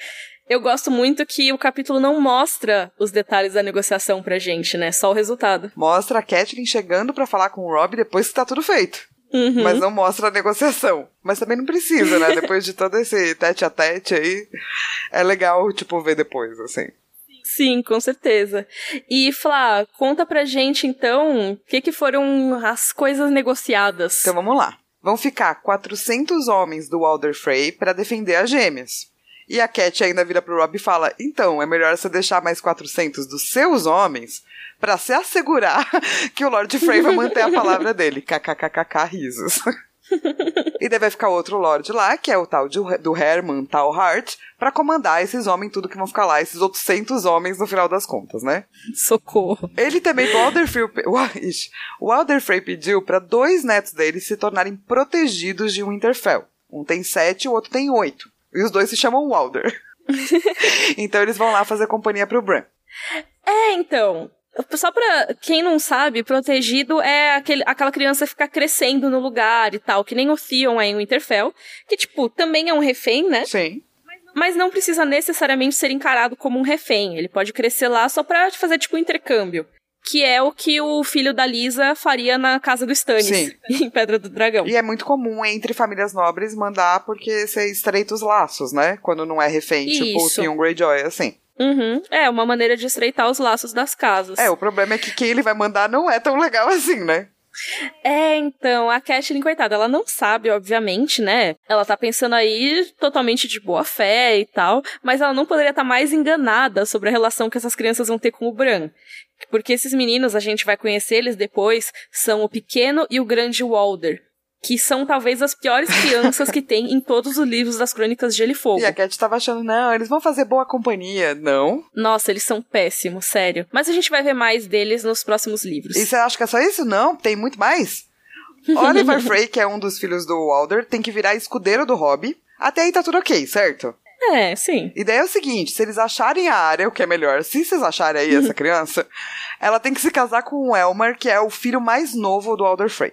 Eu 0.47 0.61
gosto 0.61 0.91
muito 0.91 1.25
que 1.25 1.51
o 1.51 1.57
capítulo 1.57 1.99
não 1.99 2.21
mostra 2.21 2.93
os 2.99 3.11
detalhes 3.11 3.55
da 3.55 3.63
negociação 3.63 4.23
pra 4.23 4.39
gente, 4.39 4.77
né? 4.77 4.93
Só 4.93 5.11
o 5.11 5.15
resultado. 5.15 5.73
Mostra 5.75 6.19
a 6.19 6.23
Catelyn 6.23 6.67
chegando 6.67 7.15
para 7.15 7.27
falar 7.27 7.49
com 7.49 7.63
o 7.63 7.73
Rob 7.73 7.97
depois 7.97 8.29
que 8.29 8.35
tá 8.35 8.45
tudo 8.45 8.61
feito. 8.61 9.09
Uhum. 9.33 9.63
Mas 9.63 9.81
não 9.81 9.91
mostra 9.91 10.29
a 10.29 10.31
negociação. 10.31 11.09
Mas 11.23 11.39
também 11.39 11.57
não 11.57 11.65
precisa, 11.65 12.19
né? 12.19 12.35
depois 12.39 12.67
de 12.67 12.75
todo 12.75 12.99
esse 12.99 13.35
tete 13.35 13.65
a 13.65 13.71
tete 13.71 14.15
aí, 14.15 14.47
é 15.11 15.23
legal, 15.23 15.73
tipo, 15.73 16.03
ver 16.03 16.15
depois, 16.15 16.61
assim. 16.61 16.89
Sim, 17.57 17.83
com 17.83 18.01
certeza. 18.01 18.67
E, 19.09 19.33
Flá, 19.33 19.87
conta 19.97 20.27
pra 20.27 20.45
gente, 20.45 20.87
então, 20.87 21.53
o 21.53 21.57
que, 21.69 21.81
que 21.81 21.93
foram 21.93 22.59
as 22.65 22.93
coisas 22.93 23.31
negociadas. 23.31 24.23
Então 24.23 24.35
vamos 24.35 24.57
lá. 24.57 24.77
Vão 25.01 25.17
ficar 25.17 25.55
400 25.57 26.49
homens 26.49 26.89
do 26.89 27.01
Walder 27.01 27.35
Frey 27.35 27.71
para 27.71 27.93
defender 27.93 28.37
as 28.37 28.51
gêmeas. 28.51 29.13
E 29.49 29.61
a 29.61 29.69
Cat 29.69 30.03
ainda 30.03 30.25
vira 30.25 30.41
pro 30.41 30.57
Rob 30.57 30.75
e 30.75 30.81
fala: 30.81 31.13
Então, 31.21 31.63
é 31.63 31.67
melhor 31.67 31.97
você 31.97 32.09
deixar 32.09 32.43
mais 32.43 32.61
400 32.61 33.27
dos 33.27 33.51
seus 33.51 33.87
homens 33.87 34.43
para 34.81 34.99
se 34.99 35.13
assegurar 35.13 35.89
que 36.35 36.45
o 36.45 36.49
Lord 36.49 36.79
Frey 36.79 37.03
vai 37.03 37.15
manter 37.15 37.43
a 37.43 37.51
palavra 37.51 37.95
dele. 37.95 38.21
KKKKK 38.23 39.05
risos. 39.11 39.61
e 40.81 40.89
daí 40.89 40.99
vai 40.99 41.11
ficar 41.11 41.29
outro 41.29 41.59
Lorde 41.59 41.93
lá, 41.93 42.17
que 42.17 42.31
é 42.31 42.37
o 42.37 42.47
tal 42.47 42.69
de, 42.69 42.79
do 42.99 43.17
Herman 43.17 43.65
Talhart, 43.65 44.37
para 44.59 44.73
comandar 44.73 45.23
esses 45.23 45.47
homens, 45.47 45.73
tudo 45.73 45.89
que 45.89 45.97
vão 45.97 46.07
ficar 46.07 46.27
lá, 46.27 46.41
esses 46.41 46.61
outros 46.61 46.83
centos 46.83 47.25
homens 47.25 47.59
no 47.59 47.67
final 47.67 47.89
das 47.89 48.07
contas, 48.07 48.43
né? 48.43 48.65
Socorro. 48.95 49.71
Ele 49.77 50.01
também, 50.01 50.33
o 50.35 50.39
Alder 50.39 50.69
Frey, 50.69 50.85
o 52.59 52.61
pediu 52.61 53.03
para 53.03 53.19
dois 53.19 53.65
netos 53.65 53.93
dele 53.93 54.21
se 54.21 54.37
tornarem 54.37 54.77
protegidos 54.77 55.73
de 55.73 55.83
Winterfell. 55.83 56.45
Um 56.71 56.85
tem 56.85 57.03
sete, 57.03 57.49
o 57.49 57.53
outro 57.53 57.71
tem 57.71 57.91
oito. 57.91 58.29
E 58.53 58.63
os 58.63 58.71
dois 58.71 58.91
se 58.91 58.97
chamam 58.97 59.29
Walder. 59.29 59.81
então 60.99 61.23
eles 61.23 61.37
vão 61.37 61.51
lá 61.53 61.65
fazer 61.65 61.87
companhia 61.87 62.27
pro 62.27 62.43
Bran. 62.43 62.65
É, 63.47 63.73
então. 63.73 64.31
Só 64.75 64.93
pra 64.93 65.35
quem 65.41 65.63
não 65.63 65.79
sabe, 65.79 66.23
protegido 66.23 67.01
é 67.01 67.35
aquele, 67.35 67.63
aquela 67.67 67.91
criança 67.91 68.27
ficar 68.27 68.49
crescendo 68.49 69.11
no 69.11 69.19
lugar 69.19 69.75
e 69.75 69.79
tal, 69.79 70.05
que 70.05 70.15
nem 70.15 70.31
o 70.31 70.37
Theon 70.37 70.81
é 70.81 70.87
em 70.87 70.97
Winterfell, 70.97 71.53
que, 71.89 71.97
tipo, 71.97 72.29
também 72.29 72.69
é 72.69 72.75
um 72.75 72.79
refém, 72.79 73.29
né? 73.29 73.45
Sim. 73.45 73.83
Mas 74.35 74.57
não 74.57 74.71
precisa 74.71 75.05
necessariamente 75.05 75.77
ser 75.77 75.91
encarado 75.91 76.37
como 76.37 76.59
um 76.59 76.63
refém. 76.63 77.17
Ele 77.17 77.29
pode 77.29 77.53
crescer 77.53 77.89
lá 77.89 78.09
só 78.09 78.23
pra 78.23 78.51
fazer, 78.51 78.79
tipo, 78.79 78.97
um 78.97 78.99
intercâmbio. 78.99 79.67
Que 80.07 80.23
é 80.23 80.43
o 80.43 80.53
que 80.53 80.81
o 80.81 81.03
filho 81.03 81.33
da 81.33 81.47
Lisa 81.47 81.95
faria 81.95 82.37
na 82.37 82.61
casa 82.61 82.85
do 82.85 82.93
Stannis, 82.93 83.27
Sim. 83.27 83.53
em 83.85 83.89
Pedra 83.89 84.19
do 84.19 84.29
Dragão. 84.29 84.67
E 84.67 84.77
é 84.77 84.83
muito 84.83 85.05
comum 85.05 85.45
entre 85.45 85.73
famílias 85.73 86.13
nobres 86.13 86.55
mandar 86.55 87.07
porque 87.07 87.47
você 87.47 87.71
estreita 87.71 88.15
os 88.15 88.21
laços, 88.21 88.73
né? 88.73 88.99
Quando 88.99 89.25
não 89.25 89.41
é 89.41 89.49
refém, 89.49 89.87
tipo 89.87 90.23
o 90.23 90.27
Isso. 90.27 90.43
Theon 90.43 90.57
Greyjoy, 90.57 91.03
assim. 91.03 91.39
Uhum. 91.59 92.03
É, 92.11 92.29
uma 92.29 92.45
maneira 92.45 92.77
de 92.77 92.87
estreitar 92.87 93.31
os 93.31 93.39
laços 93.39 93.73
das 93.73 93.95
casas. 93.95 94.39
É, 94.39 94.51
o 94.51 94.57
problema 94.57 94.95
é 94.95 94.99
que 94.99 95.15
quem 95.15 95.29
ele 95.29 95.43
vai 95.43 95.55
mandar 95.55 95.89
não 95.89 96.11
é 96.11 96.19
tão 96.19 96.37
legal 96.37 96.69
assim, 96.69 97.03
né? 97.05 97.29
É, 98.03 98.37
então, 98.37 98.91
a 98.91 99.01
Catelyn, 99.01 99.41
coitada, 99.41 99.77
ela 99.77 99.87
não 99.87 100.05
sabe, 100.07 100.51
obviamente, 100.51 101.23
né? 101.23 101.55
Ela 101.69 101.85
tá 101.85 101.97
pensando 101.97 102.35
aí 102.35 102.93
totalmente 102.99 103.47
de 103.47 103.61
boa 103.61 103.85
fé 103.85 104.39
e 104.39 104.45
tal, 104.45 104.83
mas 105.03 105.21
ela 105.21 105.33
não 105.33 105.47
poderia 105.47 105.71
estar 105.71 105.85
mais 105.85 106.13
enganada 106.13 106.85
sobre 106.85 107.09
a 107.09 107.13
relação 107.13 107.49
que 107.49 107.57
essas 107.57 107.77
crianças 107.77 108.09
vão 108.09 108.19
ter 108.19 108.33
com 108.33 108.49
o 108.49 108.53
Bran. 108.53 108.91
Porque 109.51 109.73
esses 109.73 109.93
meninos, 109.93 110.35
a 110.35 110.41
gente 110.41 110.65
vai 110.65 110.77
conhecer 110.77 111.17
eles 111.17 111.37
depois, 111.37 111.93
são 112.11 112.43
o 112.43 112.49
pequeno 112.49 113.07
e 113.09 113.21
o 113.21 113.25
grande 113.25 113.63
Walder. 113.63 114.21
Que 114.65 114.79
são 114.79 115.05
talvez 115.05 115.43
as 115.43 115.55
piores 115.55 115.91
crianças 116.01 116.51
que 116.51 116.63
tem 116.63 116.93
em 116.93 117.01
todos 117.01 117.37
os 117.37 117.47
livros 117.47 117.77
das 117.77 117.93
Crônicas 117.93 118.35
de 118.35 118.39
Gelo 118.39 118.53
e 118.53 118.55
Fogo. 118.55 118.81
E 118.81 118.87
a 118.87 118.93
Cat 118.93 119.19
tava 119.19 119.37
achando, 119.37 119.63
não, 119.63 119.93
eles 119.93 120.09
vão 120.09 120.21
fazer 120.21 120.45
boa 120.45 120.65
companhia. 120.65 121.35
Não. 121.35 121.85
Nossa, 121.95 122.31
eles 122.31 122.43
são 122.43 122.63
péssimos, 122.63 123.27
sério. 123.27 123.67
Mas 123.71 123.89
a 123.89 123.93
gente 123.93 124.11
vai 124.11 124.23
ver 124.23 124.35
mais 124.35 124.67
deles 124.67 125.05
nos 125.05 125.23
próximos 125.23 125.65
livros. 125.65 125.97
E 125.97 126.07
você 126.07 126.17
acha 126.17 126.37
que 126.37 126.43
é 126.43 126.47
só 126.47 126.59
isso? 126.61 126.85
Não, 126.85 127.15
tem 127.15 127.37
muito 127.37 127.59
mais. 127.59 128.07
Oliver 128.75 129.21
Frey, 129.21 129.47
que 129.47 129.61
é 129.61 129.67
um 129.67 129.79
dos 129.79 129.99
filhos 129.99 130.25
do 130.27 130.47
Walder, 130.47 130.87
tem 130.87 131.03
que 131.03 131.11
virar 131.11 131.35
escudeiro 131.35 131.85
do 131.85 131.95
Hobby. 131.95 132.37
Até 132.59 132.83
aí 132.83 132.93
tá 132.93 133.03
tudo 133.03 133.19
ok, 133.19 133.47
certo? 133.47 133.95
É, 134.33 134.57
sim. 134.57 134.91
E 134.97 135.05
daí 135.05 135.19
é 135.19 135.25
o 135.25 135.29
seguinte, 135.29 135.73
se 135.73 135.83
eles 135.83 135.99
acharem 135.99 136.49
a 136.49 136.57
área, 136.57 136.89
o 136.89 136.91
que 136.91 137.03
é 137.03 137.07
melhor, 137.07 137.45
se 137.45 137.63
vocês 137.63 137.83
acharem 137.83 138.23
aí 138.23 138.35
essa 138.35 138.55
criança, 138.55 139.07
ela 139.61 139.79
tem 139.79 139.93
que 139.93 140.01
se 140.01 140.11
casar 140.11 140.43
com 140.43 140.71
o 140.71 140.77
Elmar, 140.77 141.19
que 141.19 141.29
é 141.29 141.39
o 141.41 141.51
filho 141.51 141.81
mais 141.81 142.15
novo 142.15 142.57
do 142.57 142.65
Alder 142.65 142.89
Frey. 142.89 143.13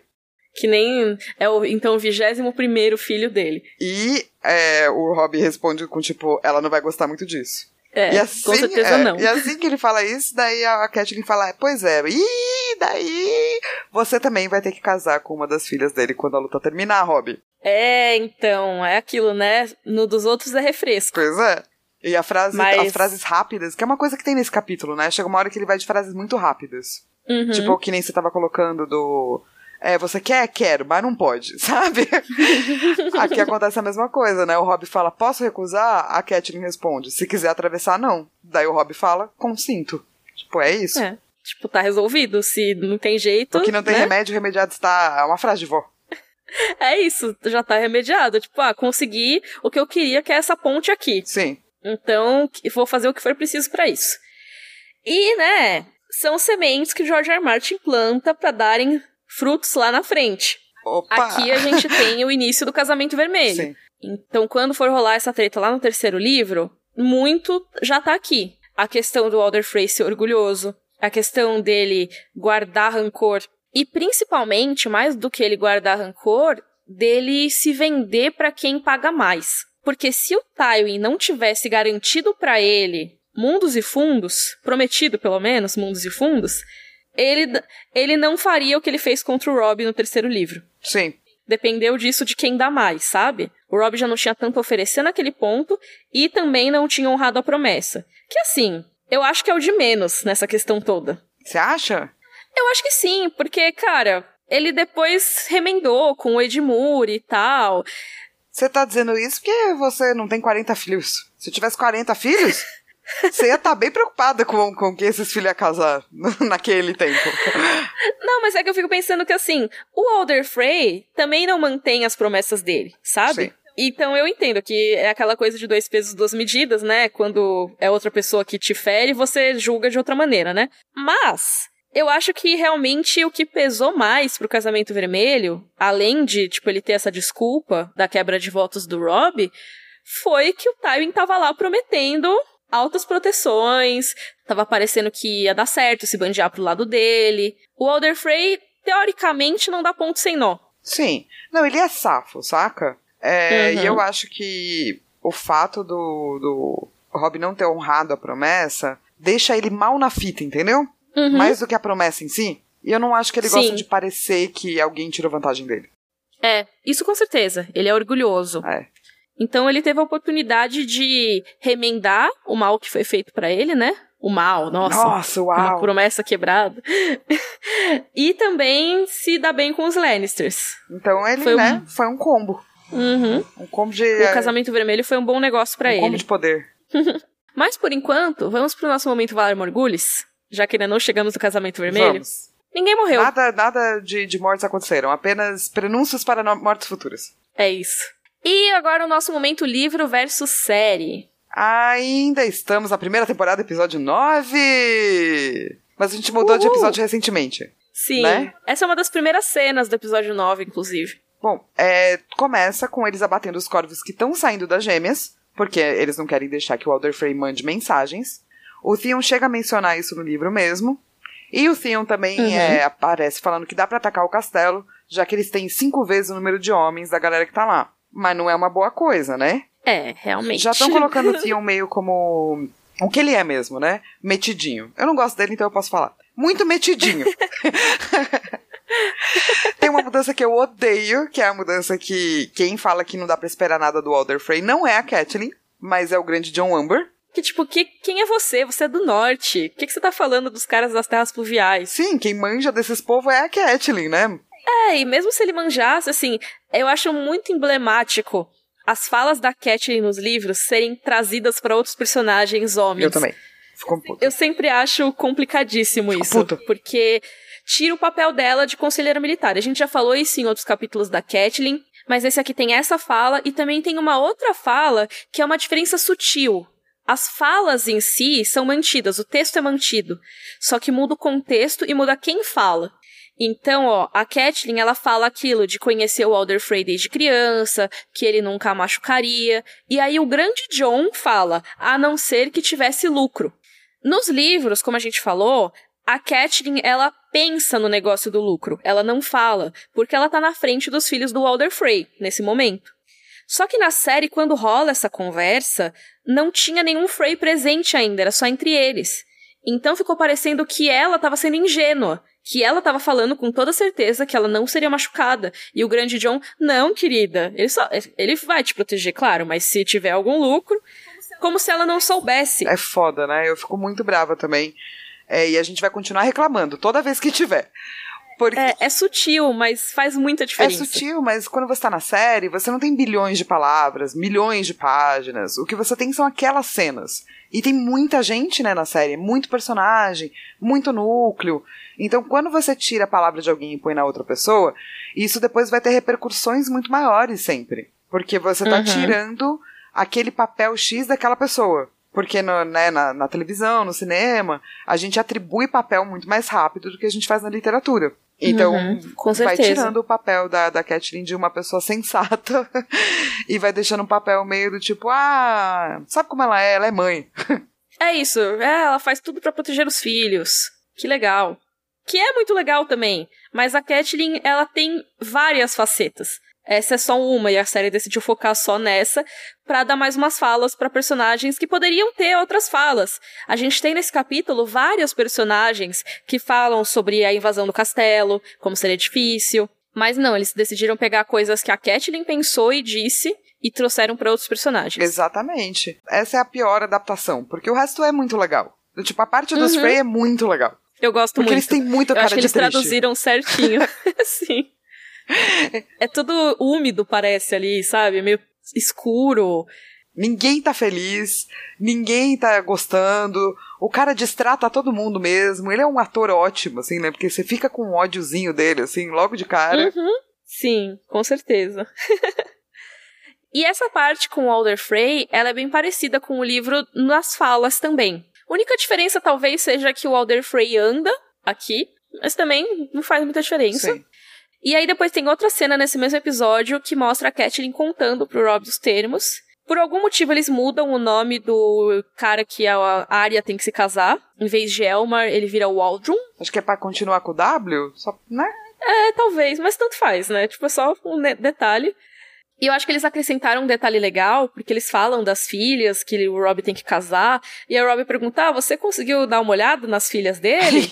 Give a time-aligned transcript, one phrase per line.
[0.53, 3.63] Que nem é o, então, o vigésimo primeiro filho dele.
[3.79, 7.71] E é, o Rob responde com tipo, ela não vai gostar muito disso.
[7.93, 9.19] É, e assim, com certeza é, não.
[9.19, 13.59] E assim que ele fala isso, daí a Catelyn fala, pois é, e daí
[13.91, 17.03] você também vai ter que casar com uma das filhas dele quando a luta terminar,
[17.03, 17.37] Rob.
[17.61, 19.69] É, então, é aquilo, né?
[19.85, 21.15] No dos outros é refresco.
[21.15, 21.63] Pois é.
[22.03, 24.95] E a frase, Mas- as frases rápidas, que é uma coisa que tem nesse capítulo,
[24.95, 25.11] né?
[25.11, 27.05] Chega uma hora que ele vai de frases muito rápidas.
[27.29, 27.51] Uhum.
[27.51, 29.43] Tipo, que nem você tava colocando do.
[29.83, 30.47] É, você quer?
[30.47, 32.07] Quero, mas não pode, sabe?
[33.17, 34.55] Aqui acontece a mesma coisa, né?
[34.55, 36.05] O Rob fala, posso recusar?
[36.07, 38.29] A Catelyn responde, se quiser atravessar, não.
[38.43, 40.05] Daí o Rob fala, consinto.
[40.35, 40.99] Tipo, é isso.
[40.99, 41.17] É.
[41.43, 42.43] Tipo, tá resolvido.
[42.43, 43.57] Se não tem jeito.
[43.57, 44.01] O que não tem né?
[44.01, 45.17] remédio, remediado está.
[45.19, 45.83] É uma frase de vó.
[46.81, 48.37] É isso, já tá remediado.
[48.37, 51.23] Tipo, ah, consegui o que eu queria, que é essa ponte aqui.
[51.25, 51.57] Sim.
[51.81, 54.19] Então, vou fazer o que for preciso pra isso.
[55.05, 57.39] E, né, são sementes que o George R.
[57.39, 59.01] Martin planta pra darem
[59.37, 60.59] frutos lá na frente.
[60.85, 61.15] Opa!
[61.15, 63.55] Aqui a gente tem o início do casamento vermelho.
[63.55, 63.75] Sim.
[64.03, 68.55] Então, quando for rolar essa treta lá no terceiro livro, muito já tá aqui.
[68.75, 73.41] A questão do Alder Frey ser orgulhoso, a questão dele guardar rancor
[73.73, 79.65] e principalmente, mais do que ele guardar rancor, dele se vender pra quem paga mais.
[79.83, 85.77] Porque se o Tywin não tivesse garantido pra ele mundos e fundos, prometido pelo menos,
[85.77, 86.61] mundos e fundos,
[87.15, 87.61] ele,
[87.93, 90.61] ele não faria o que ele fez contra o Rob no terceiro livro.
[90.81, 91.13] Sim.
[91.47, 93.51] Dependeu disso de quem dá mais, sabe?
[93.69, 95.77] O Rob já não tinha tanto a oferecer naquele ponto
[96.13, 98.05] e também não tinha honrado a promessa.
[98.29, 101.21] Que assim, eu acho que é o de menos nessa questão toda.
[101.43, 102.09] Você acha?
[102.55, 107.83] Eu acho que sim, porque, cara, ele depois remendou com o Edmure e tal.
[108.51, 111.31] Você tá dizendo isso porque você não tem 40 filhos.
[111.37, 112.63] Se tivesse 40 filhos,
[113.21, 116.05] você ia estar tá bem preocupada com, com que esses filhos iam casar
[116.39, 117.19] naquele tempo.
[118.21, 122.05] Não, mas é que eu fico pensando que assim, o Alder Frey também não mantém
[122.05, 123.45] as promessas dele, sabe?
[123.45, 123.53] Sim.
[123.77, 127.09] Então eu entendo que é aquela coisa de dois pesos, duas medidas, né?
[127.09, 130.69] Quando é outra pessoa que te fere, você julga de outra maneira, né?
[130.95, 136.69] Mas eu acho que realmente o que pesou mais pro casamento vermelho, além de, tipo,
[136.69, 139.51] ele ter essa desculpa da quebra de votos do Rob,
[140.23, 142.33] foi que o Tywin tava lá prometendo
[142.71, 144.15] altas proteções,
[144.47, 147.57] tava parecendo que ia dar certo se bandear pro lado dele.
[147.77, 150.57] O Alder Frey, teoricamente, não dá ponto sem nó.
[150.81, 151.25] Sim.
[151.51, 152.97] Não, ele é safo, saca?
[153.21, 153.81] É, uhum.
[153.81, 159.55] E eu acho que o fato do, do Rob não ter honrado a promessa deixa
[159.55, 160.87] ele mal na fita, entendeu?
[161.15, 161.37] Uhum.
[161.37, 162.61] Mais do que a promessa em si.
[162.83, 163.57] E eu não acho que ele Sim.
[163.57, 165.87] gosta de parecer que alguém tirou vantagem dele.
[166.41, 167.67] É, isso com certeza.
[167.75, 168.65] Ele é orgulhoso.
[168.65, 168.87] É.
[169.41, 173.91] Então ele teve a oportunidade de remendar o mal que foi feito para ele, né?
[174.19, 175.03] O mal, nossa.
[175.03, 175.57] Nossa, uau.
[175.57, 176.79] Uma promessa quebrada.
[178.15, 180.75] e também se dar bem com os Lannisters.
[180.91, 181.87] Então ele, foi né, um...
[181.87, 182.63] foi um combo.
[182.91, 183.43] Uhum.
[183.57, 184.03] Um combo de...
[184.03, 186.01] O casamento vermelho foi um bom negócio para um ele.
[186.01, 186.67] Um combo de poder.
[187.55, 191.39] Mas por enquanto, vamos pro nosso momento Valar Morgulhos, já que ainda não chegamos no
[191.39, 192.13] casamento vermelho.
[192.13, 192.51] Vamos.
[192.75, 193.23] Ninguém morreu.
[193.23, 197.35] Nada, nada de, de mortes aconteceram, apenas prenúncios para mortes futuras.
[197.57, 198.20] É isso.
[198.43, 201.29] E agora o nosso momento livro versus série.
[201.53, 205.77] Ainda estamos na primeira temporada, episódio 9!
[205.97, 206.59] Mas a gente mudou Uhul.
[206.59, 207.71] de episódio recentemente.
[207.93, 208.23] Sim.
[208.23, 208.53] Né?
[208.65, 211.19] Essa é uma das primeiras cenas do episódio 9, inclusive.
[211.41, 216.17] Bom, é, começa com eles abatendo os corvos que estão saindo das gêmeas, porque eles
[216.17, 218.43] não querem deixar que o Alder Frey mande mensagens.
[218.83, 220.99] O Theon chega a mencionar isso no livro mesmo.
[221.51, 222.47] E o Theon também uhum.
[222.47, 226.31] é, aparece falando que dá para atacar o castelo, já que eles têm cinco vezes
[226.31, 227.93] o número de homens da galera que tá lá.
[228.11, 229.63] Mas não é uma boa coisa, né?
[229.85, 230.63] É, realmente.
[230.63, 232.67] Já estão colocando o Theon meio como
[233.01, 234.01] o que ele é mesmo, né?
[234.21, 234.91] Metidinho.
[234.97, 236.13] Eu não gosto dele, então eu posso falar.
[236.35, 237.25] Muito metidinho.
[239.79, 243.25] Tem uma mudança que eu odeio, que é a mudança que quem fala que não
[243.25, 246.51] dá pra esperar nada do Alder Frey não é a Catelyn, mas é o grande
[246.51, 247.09] John Amber.
[247.33, 248.65] Que tipo, que, quem é você?
[248.65, 249.71] Você é do norte.
[249.73, 251.89] O que, que você tá falando dos caras das terras pluviais?
[251.89, 254.39] Sim, quem manja desses povos é a Catelyn, né?
[254.89, 256.39] É, e mesmo se ele manjasse, assim,
[256.71, 258.47] eu acho muito emblemático
[258.85, 263.05] as falas da Catelyn nos livros serem trazidas para outros personagens homens.
[263.05, 263.33] Eu também.
[263.75, 266.33] Ficou Eu sempre acho complicadíssimo Fico isso.
[266.33, 266.57] Puto.
[266.65, 267.21] Porque
[267.65, 269.57] tira o papel dela de conselheira militar.
[269.57, 272.97] A gente já falou isso em outros capítulos da Catelyn, mas esse aqui tem essa
[272.97, 276.67] fala e também tem uma outra fala que é uma diferença sutil.
[277.07, 280.19] As falas em si são mantidas, o texto é mantido,
[280.59, 282.91] só que muda o contexto e muda quem fala.
[283.43, 288.23] Então, ó, a Catelyn, ela fala aquilo de conhecer o Alder Frey desde criança, que
[288.23, 293.51] ele nunca machucaria, e aí o grande John fala, a não ser que tivesse lucro.
[294.03, 295.73] Nos livros, como a gente falou,
[296.05, 300.53] a Catelyn, ela pensa no negócio do lucro, ela não fala, porque ela tá na
[300.53, 302.91] frente dos filhos do Alder Frey, nesse momento.
[303.47, 305.91] Só que na série, quando rola essa conversa,
[306.27, 309.25] não tinha nenhum Frey presente ainda, era só entre eles.
[309.65, 314.25] Então ficou parecendo que ela estava sendo ingênua, que ela estava falando com toda certeza
[314.25, 315.51] que ela não seria machucada.
[315.73, 317.87] E o grande John, não, querida, ele só
[318.17, 320.81] ele vai te proteger, claro, mas se tiver algum lucro,
[321.39, 322.67] como se ela não soubesse.
[322.67, 323.49] É foda, né?
[323.49, 324.73] Eu fico muito brava também.
[325.27, 327.71] É, e a gente vai continuar reclamando toda vez que tiver.
[328.37, 328.59] Porque...
[328.59, 330.83] É, é, sutil, mas faz muita diferença.
[330.83, 334.65] É sutil, mas quando você tá na série, você não tem bilhões de palavras, milhões
[334.67, 335.57] de páginas.
[335.57, 337.23] O que você tem são aquelas cenas.
[337.51, 341.63] E tem muita gente, né, na série, muito personagem, muito núcleo.
[341.99, 344.73] Então, quando você tira a palavra de alguém e põe na outra pessoa,
[345.15, 347.89] isso depois vai ter repercussões muito maiores sempre.
[348.09, 348.83] Porque você tá uhum.
[348.83, 349.59] tirando
[349.93, 351.89] aquele papel X daquela pessoa.
[352.11, 356.91] Porque no, né, na, na, televisão, no cinema, a gente atribui papel muito mais rápido
[356.91, 358.13] do que a gente faz na literatura.
[358.39, 358.99] Então, uhum,
[359.35, 362.67] vai tirando o papel da, da Catherine de uma pessoa sensata
[363.47, 366.73] e vai deixando um papel meio do tipo, ah, sabe como ela é?
[366.73, 367.29] Ela é mãe.
[367.99, 370.71] é isso, é, ela faz tudo para proteger os filhos.
[370.97, 371.57] Que legal.
[372.07, 373.29] Que é muito legal também.
[373.53, 376.39] Mas a Catelyn, ela tem várias facetas.
[376.65, 379.25] Essa é só uma e a série decidiu focar só nessa
[379.65, 383.19] para dar mais umas falas para personagens que poderiam ter outras falas.
[383.47, 388.75] A gente tem nesse capítulo vários personagens que falam sobre a invasão do castelo, como
[388.75, 393.71] seria difícil, mas não, eles decidiram pegar coisas que a Catelyn pensou e disse e
[393.71, 395.03] trouxeram para outros personagens.
[395.03, 395.99] Exatamente.
[396.09, 398.73] Essa é a pior adaptação, porque o resto é muito legal.
[399.03, 399.81] Tipo, a parte dos uhum.
[399.81, 400.77] Frey é muito legal.
[401.01, 401.63] Eu gosto porque muito.
[401.63, 402.71] Porque eles têm muita cara Eu acho que eles triste.
[402.71, 403.81] traduziram certinho.
[404.23, 404.65] Sim.
[405.99, 408.21] É tudo úmido, parece ali, sabe?
[408.21, 408.39] Meio
[408.75, 409.65] escuro.
[410.15, 411.47] Ninguém tá feliz,
[411.79, 413.55] ninguém tá gostando.
[413.79, 415.71] O cara distrata todo mundo mesmo.
[415.71, 417.11] Ele é um ator ótimo, assim, né?
[417.11, 419.91] Porque você fica com um ódiozinho dele, assim, logo de cara.
[419.95, 420.19] Uhum.
[420.45, 421.87] Sim, com certeza.
[423.53, 427.35] e essa parte com o Alder Frey, ela é bem parecida com o livro nas
[427.35, 428.25] falas também.
[428.49, 431.11] A única diferença talvez seja que o Alder Frey anda
[431.45, 431.87] aqui,
[432.21, 433.93] mas também não faz muita diferença.
[433.93, 434.05] Sim.
[434.63, 438.45] E aí depois tem outra cena nesse mesmo episódio que mostra a Catelyn contando pro
[438.45, 439.41] Rob os termos.
[439.67, 443.71] Por algum motivo eles mudam o nome do cara que a Arya tem que se
[443.71, 444.19] casar.
[444.39, 446.17] Em vez de Elmar, ele vira Waldron.
[446.39, 448.47] Acho que é para continuar com o W, só, né?
[448.81, 450.47] É, talvez, mas tanto faz, né?
[450.47, 451.95] Tipo, é só um detalhe.
[452.61, 456.29] E eu acho que eles acrescentaram um detalhe legal, porque eles falam das filhas que
[456.29, 457.41] o Rob tem que casar.
[457.67, 460.87] E a Rob pergunta: ah, você conseguiu dar uma olhada nas filhas dele?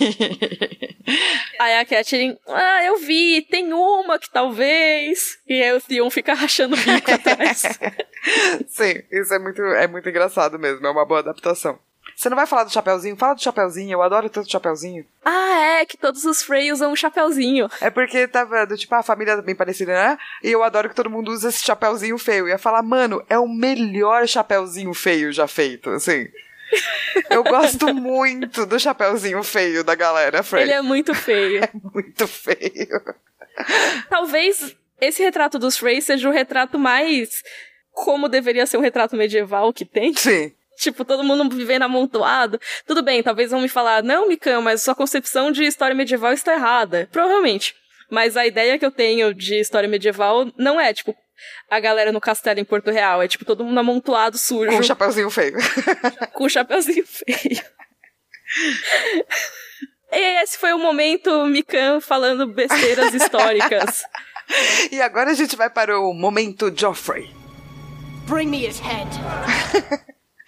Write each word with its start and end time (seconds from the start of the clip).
aí 1.60 1.78
a 1.78 1.84
Catherine, 1.84 2.36
ah, 2.48 2.84
eu 2.84 2.96
vi, 2.98 3.42
tem 3.42 3.72
uma 3.72 4.18
que 4.18 4.28
talvez. 4.28 5.38
E 5.46 5.62
aí 5.62 5.72
o 5.72 5.80
Theon 5.80 6.10
fica 6.10 6.34
rachando 6.34 6.74
o 6.74 6.78
bico 6.78 7.12
atrás. 7.12 7.62
Sim, 8.66 9.02
isso 9.12 9.32
é 9.32 9.38
muito, 9.38 9.62
é 9.62 9.86
muito 9.86 10.08
engraçado 10.08 10.58
mesmo, 10.58 10.84
é 10.84 10.90
uma 10.90 11.06
boa 11.06 11.20
adaptação. 11.20 11.78
Você 12.20 12.28
não 12.28 12.36
vai 12.36 12.46
falar 12.46 12.64
do 12.64 12.70
Chapeuzinho? 12.70 13.16
Fala 13.16 13.32
do 13.32 13.42
Chapeuzinho, 13.42 13.92
eu 13.92 14.02
adoro 14.02 14.28
tanto 14.28 14.52
Chapeuzinho. 14.52 15.06
Ah, 15.24 15.58
é, 15.78 15.86
que 15.86 15.96
todos 15.96 16.22
os 16.26 16.42
Frey 16.42 16.70
usam 16.70 16.92
um 16.92 16.96
Chapeuzinho. 16.96 17.66
É 17.80 17.88
porque 17.88 18.28
tava, 18.28 18.66
do, 18.66 18.76
tipo, 18.76 18.94
a 18.94 19.02
família 19.02 19.32
é 19.32 19.40
bem 19.40 19.54
parecida, 19.54 19.94
né? 19.94 20.18
E 20.42 20.50
eu 20.50 20.62
adoro 20.62 20.90
que 20.90 20.94
todo 20.94 21.08
mundo 21.08 21.30
usa 21.30 21.48
esse 21.48 21.64
Chapeuzinho 21.64 22.18
feio. 22.18 22.40
Eu 22.40 22.48
ia 22.48 22.58
falar, 22.58 22.82
mano, 22.82 23.24
é 23.26 23.38
o 23.38 23.48
melhor 23.48 24.28
Chapeuzinho 24.28 24.92
feio 24.92 25.32
já 25.32 25.48
feito, 25.48 25.88
assim. 25.88 26.28
Eu 27.30 27.42
gosto 27.42 27.94
muito 27.94 28.66
do 28.66 28.78
Chapeuzinho 28.78 29.42
feio 29.42 29.82
da 29.82 29.94
galera, 29.94 30.42
Frey. 30.42 30.64
Ele 30.64 30.72
é 30.72 30.82
muito 30.82 31.14
feio. 31.14 31.64
É 31.64 31.70
muito 31.72 32.28
feio. 32.28 33.02
Talvez 34.10 34.76
esse 35.00 35.22
retrato 35.22 35.58
dos 35.58 35.78
Frey 35.78 36.02
seja 36.02 36.28
o 36.28 36.32
retrato 36.32 36.78
mais 36.78 37.42
como 37.92 38.28
deveria 38.28 38.66
ser 38.66 38.76
um 38.76 38.82
retrato 38.82 39.16
medieval 39.16 39.72
que 39.72 39.86
tem. 39.86 40.14
Sim. 40.14 40.52
Tipo, 40.80 41.04
todo 41.04 41.22
mundo 41.22 41.54
vivendo 41.54 41.82
amontoado. 41.82 42.58
Tudo 42.86 43.02
bem, 43.02 43.22
talvez 43.22 43.50
vão 43.50 43.60
me 43.60 43.68
falar, 43.68 44.02
não, 44.02 44.26
Mikan, 44.26 44.62
mas 44.62 44.82
sua 44.82 44.94
concepção 44.94 45.52
de 45.52 45.62
história 45.64 45.94
medieval 45.94 46.32
está 46.32 46.54
errada. 46.54 47.06
Provavelmente. 47.12 47.74
Mas 48.10 48.34
a 48.34 48.46
ideia 48.46 48.78
que 48.78 48.84
eu 48.84 48.90
tenho 48.90 49.34
de 49.34 49.56
história 49.56 49.88
medieval 49.88 50.50
não 50.56 50.80
é, 50.80 50.92
tipo, 50.94 51.14
a 51.70 51.78
galera 51.78 52.10
no 52.10 52.20
castelo 52.20 52.58
em 52.60 52.64
Porto 52.64 52.90
Real. 52.90 53.22
É, 53.22 53.28
tipo, 53.28 53.44
todo 53.44 53.62
mundo 53.62 53.78
amontoado, 53.78 54.38
sujo. 54.38 54.70
Com 54.70 54.78
um 54.78 54.82
chapeuzinho 54.82 55.30
feio. 55.30 55.58
com 56.32 56.44
um 56.44 56.48
chapeuzinho 56.48 57.04
feio. 57.06 57.62
E 60.12 60.42
esse 60.42 60.58
foi 60.58 60.72
o 60.72 60.78
momento 60.78 61.46
Mikan 61.46 62.00
falando 62.00 62.44
besteiras 62.46 63.14
históricas. 63.14 64.02
E 64.90 65.00
agora 65.00 65.30
a 65.30 65.34
gente 65.34 65.54
vai 65.54 65.70
para 65.70 66.00
o 66.00 66.12
momento 66.12 66.76
Joffrey. 66.76 67.30
Bring 68.26 68.48
me 68.48 68.66
his 68.66 68.80
head. 68.80 69.08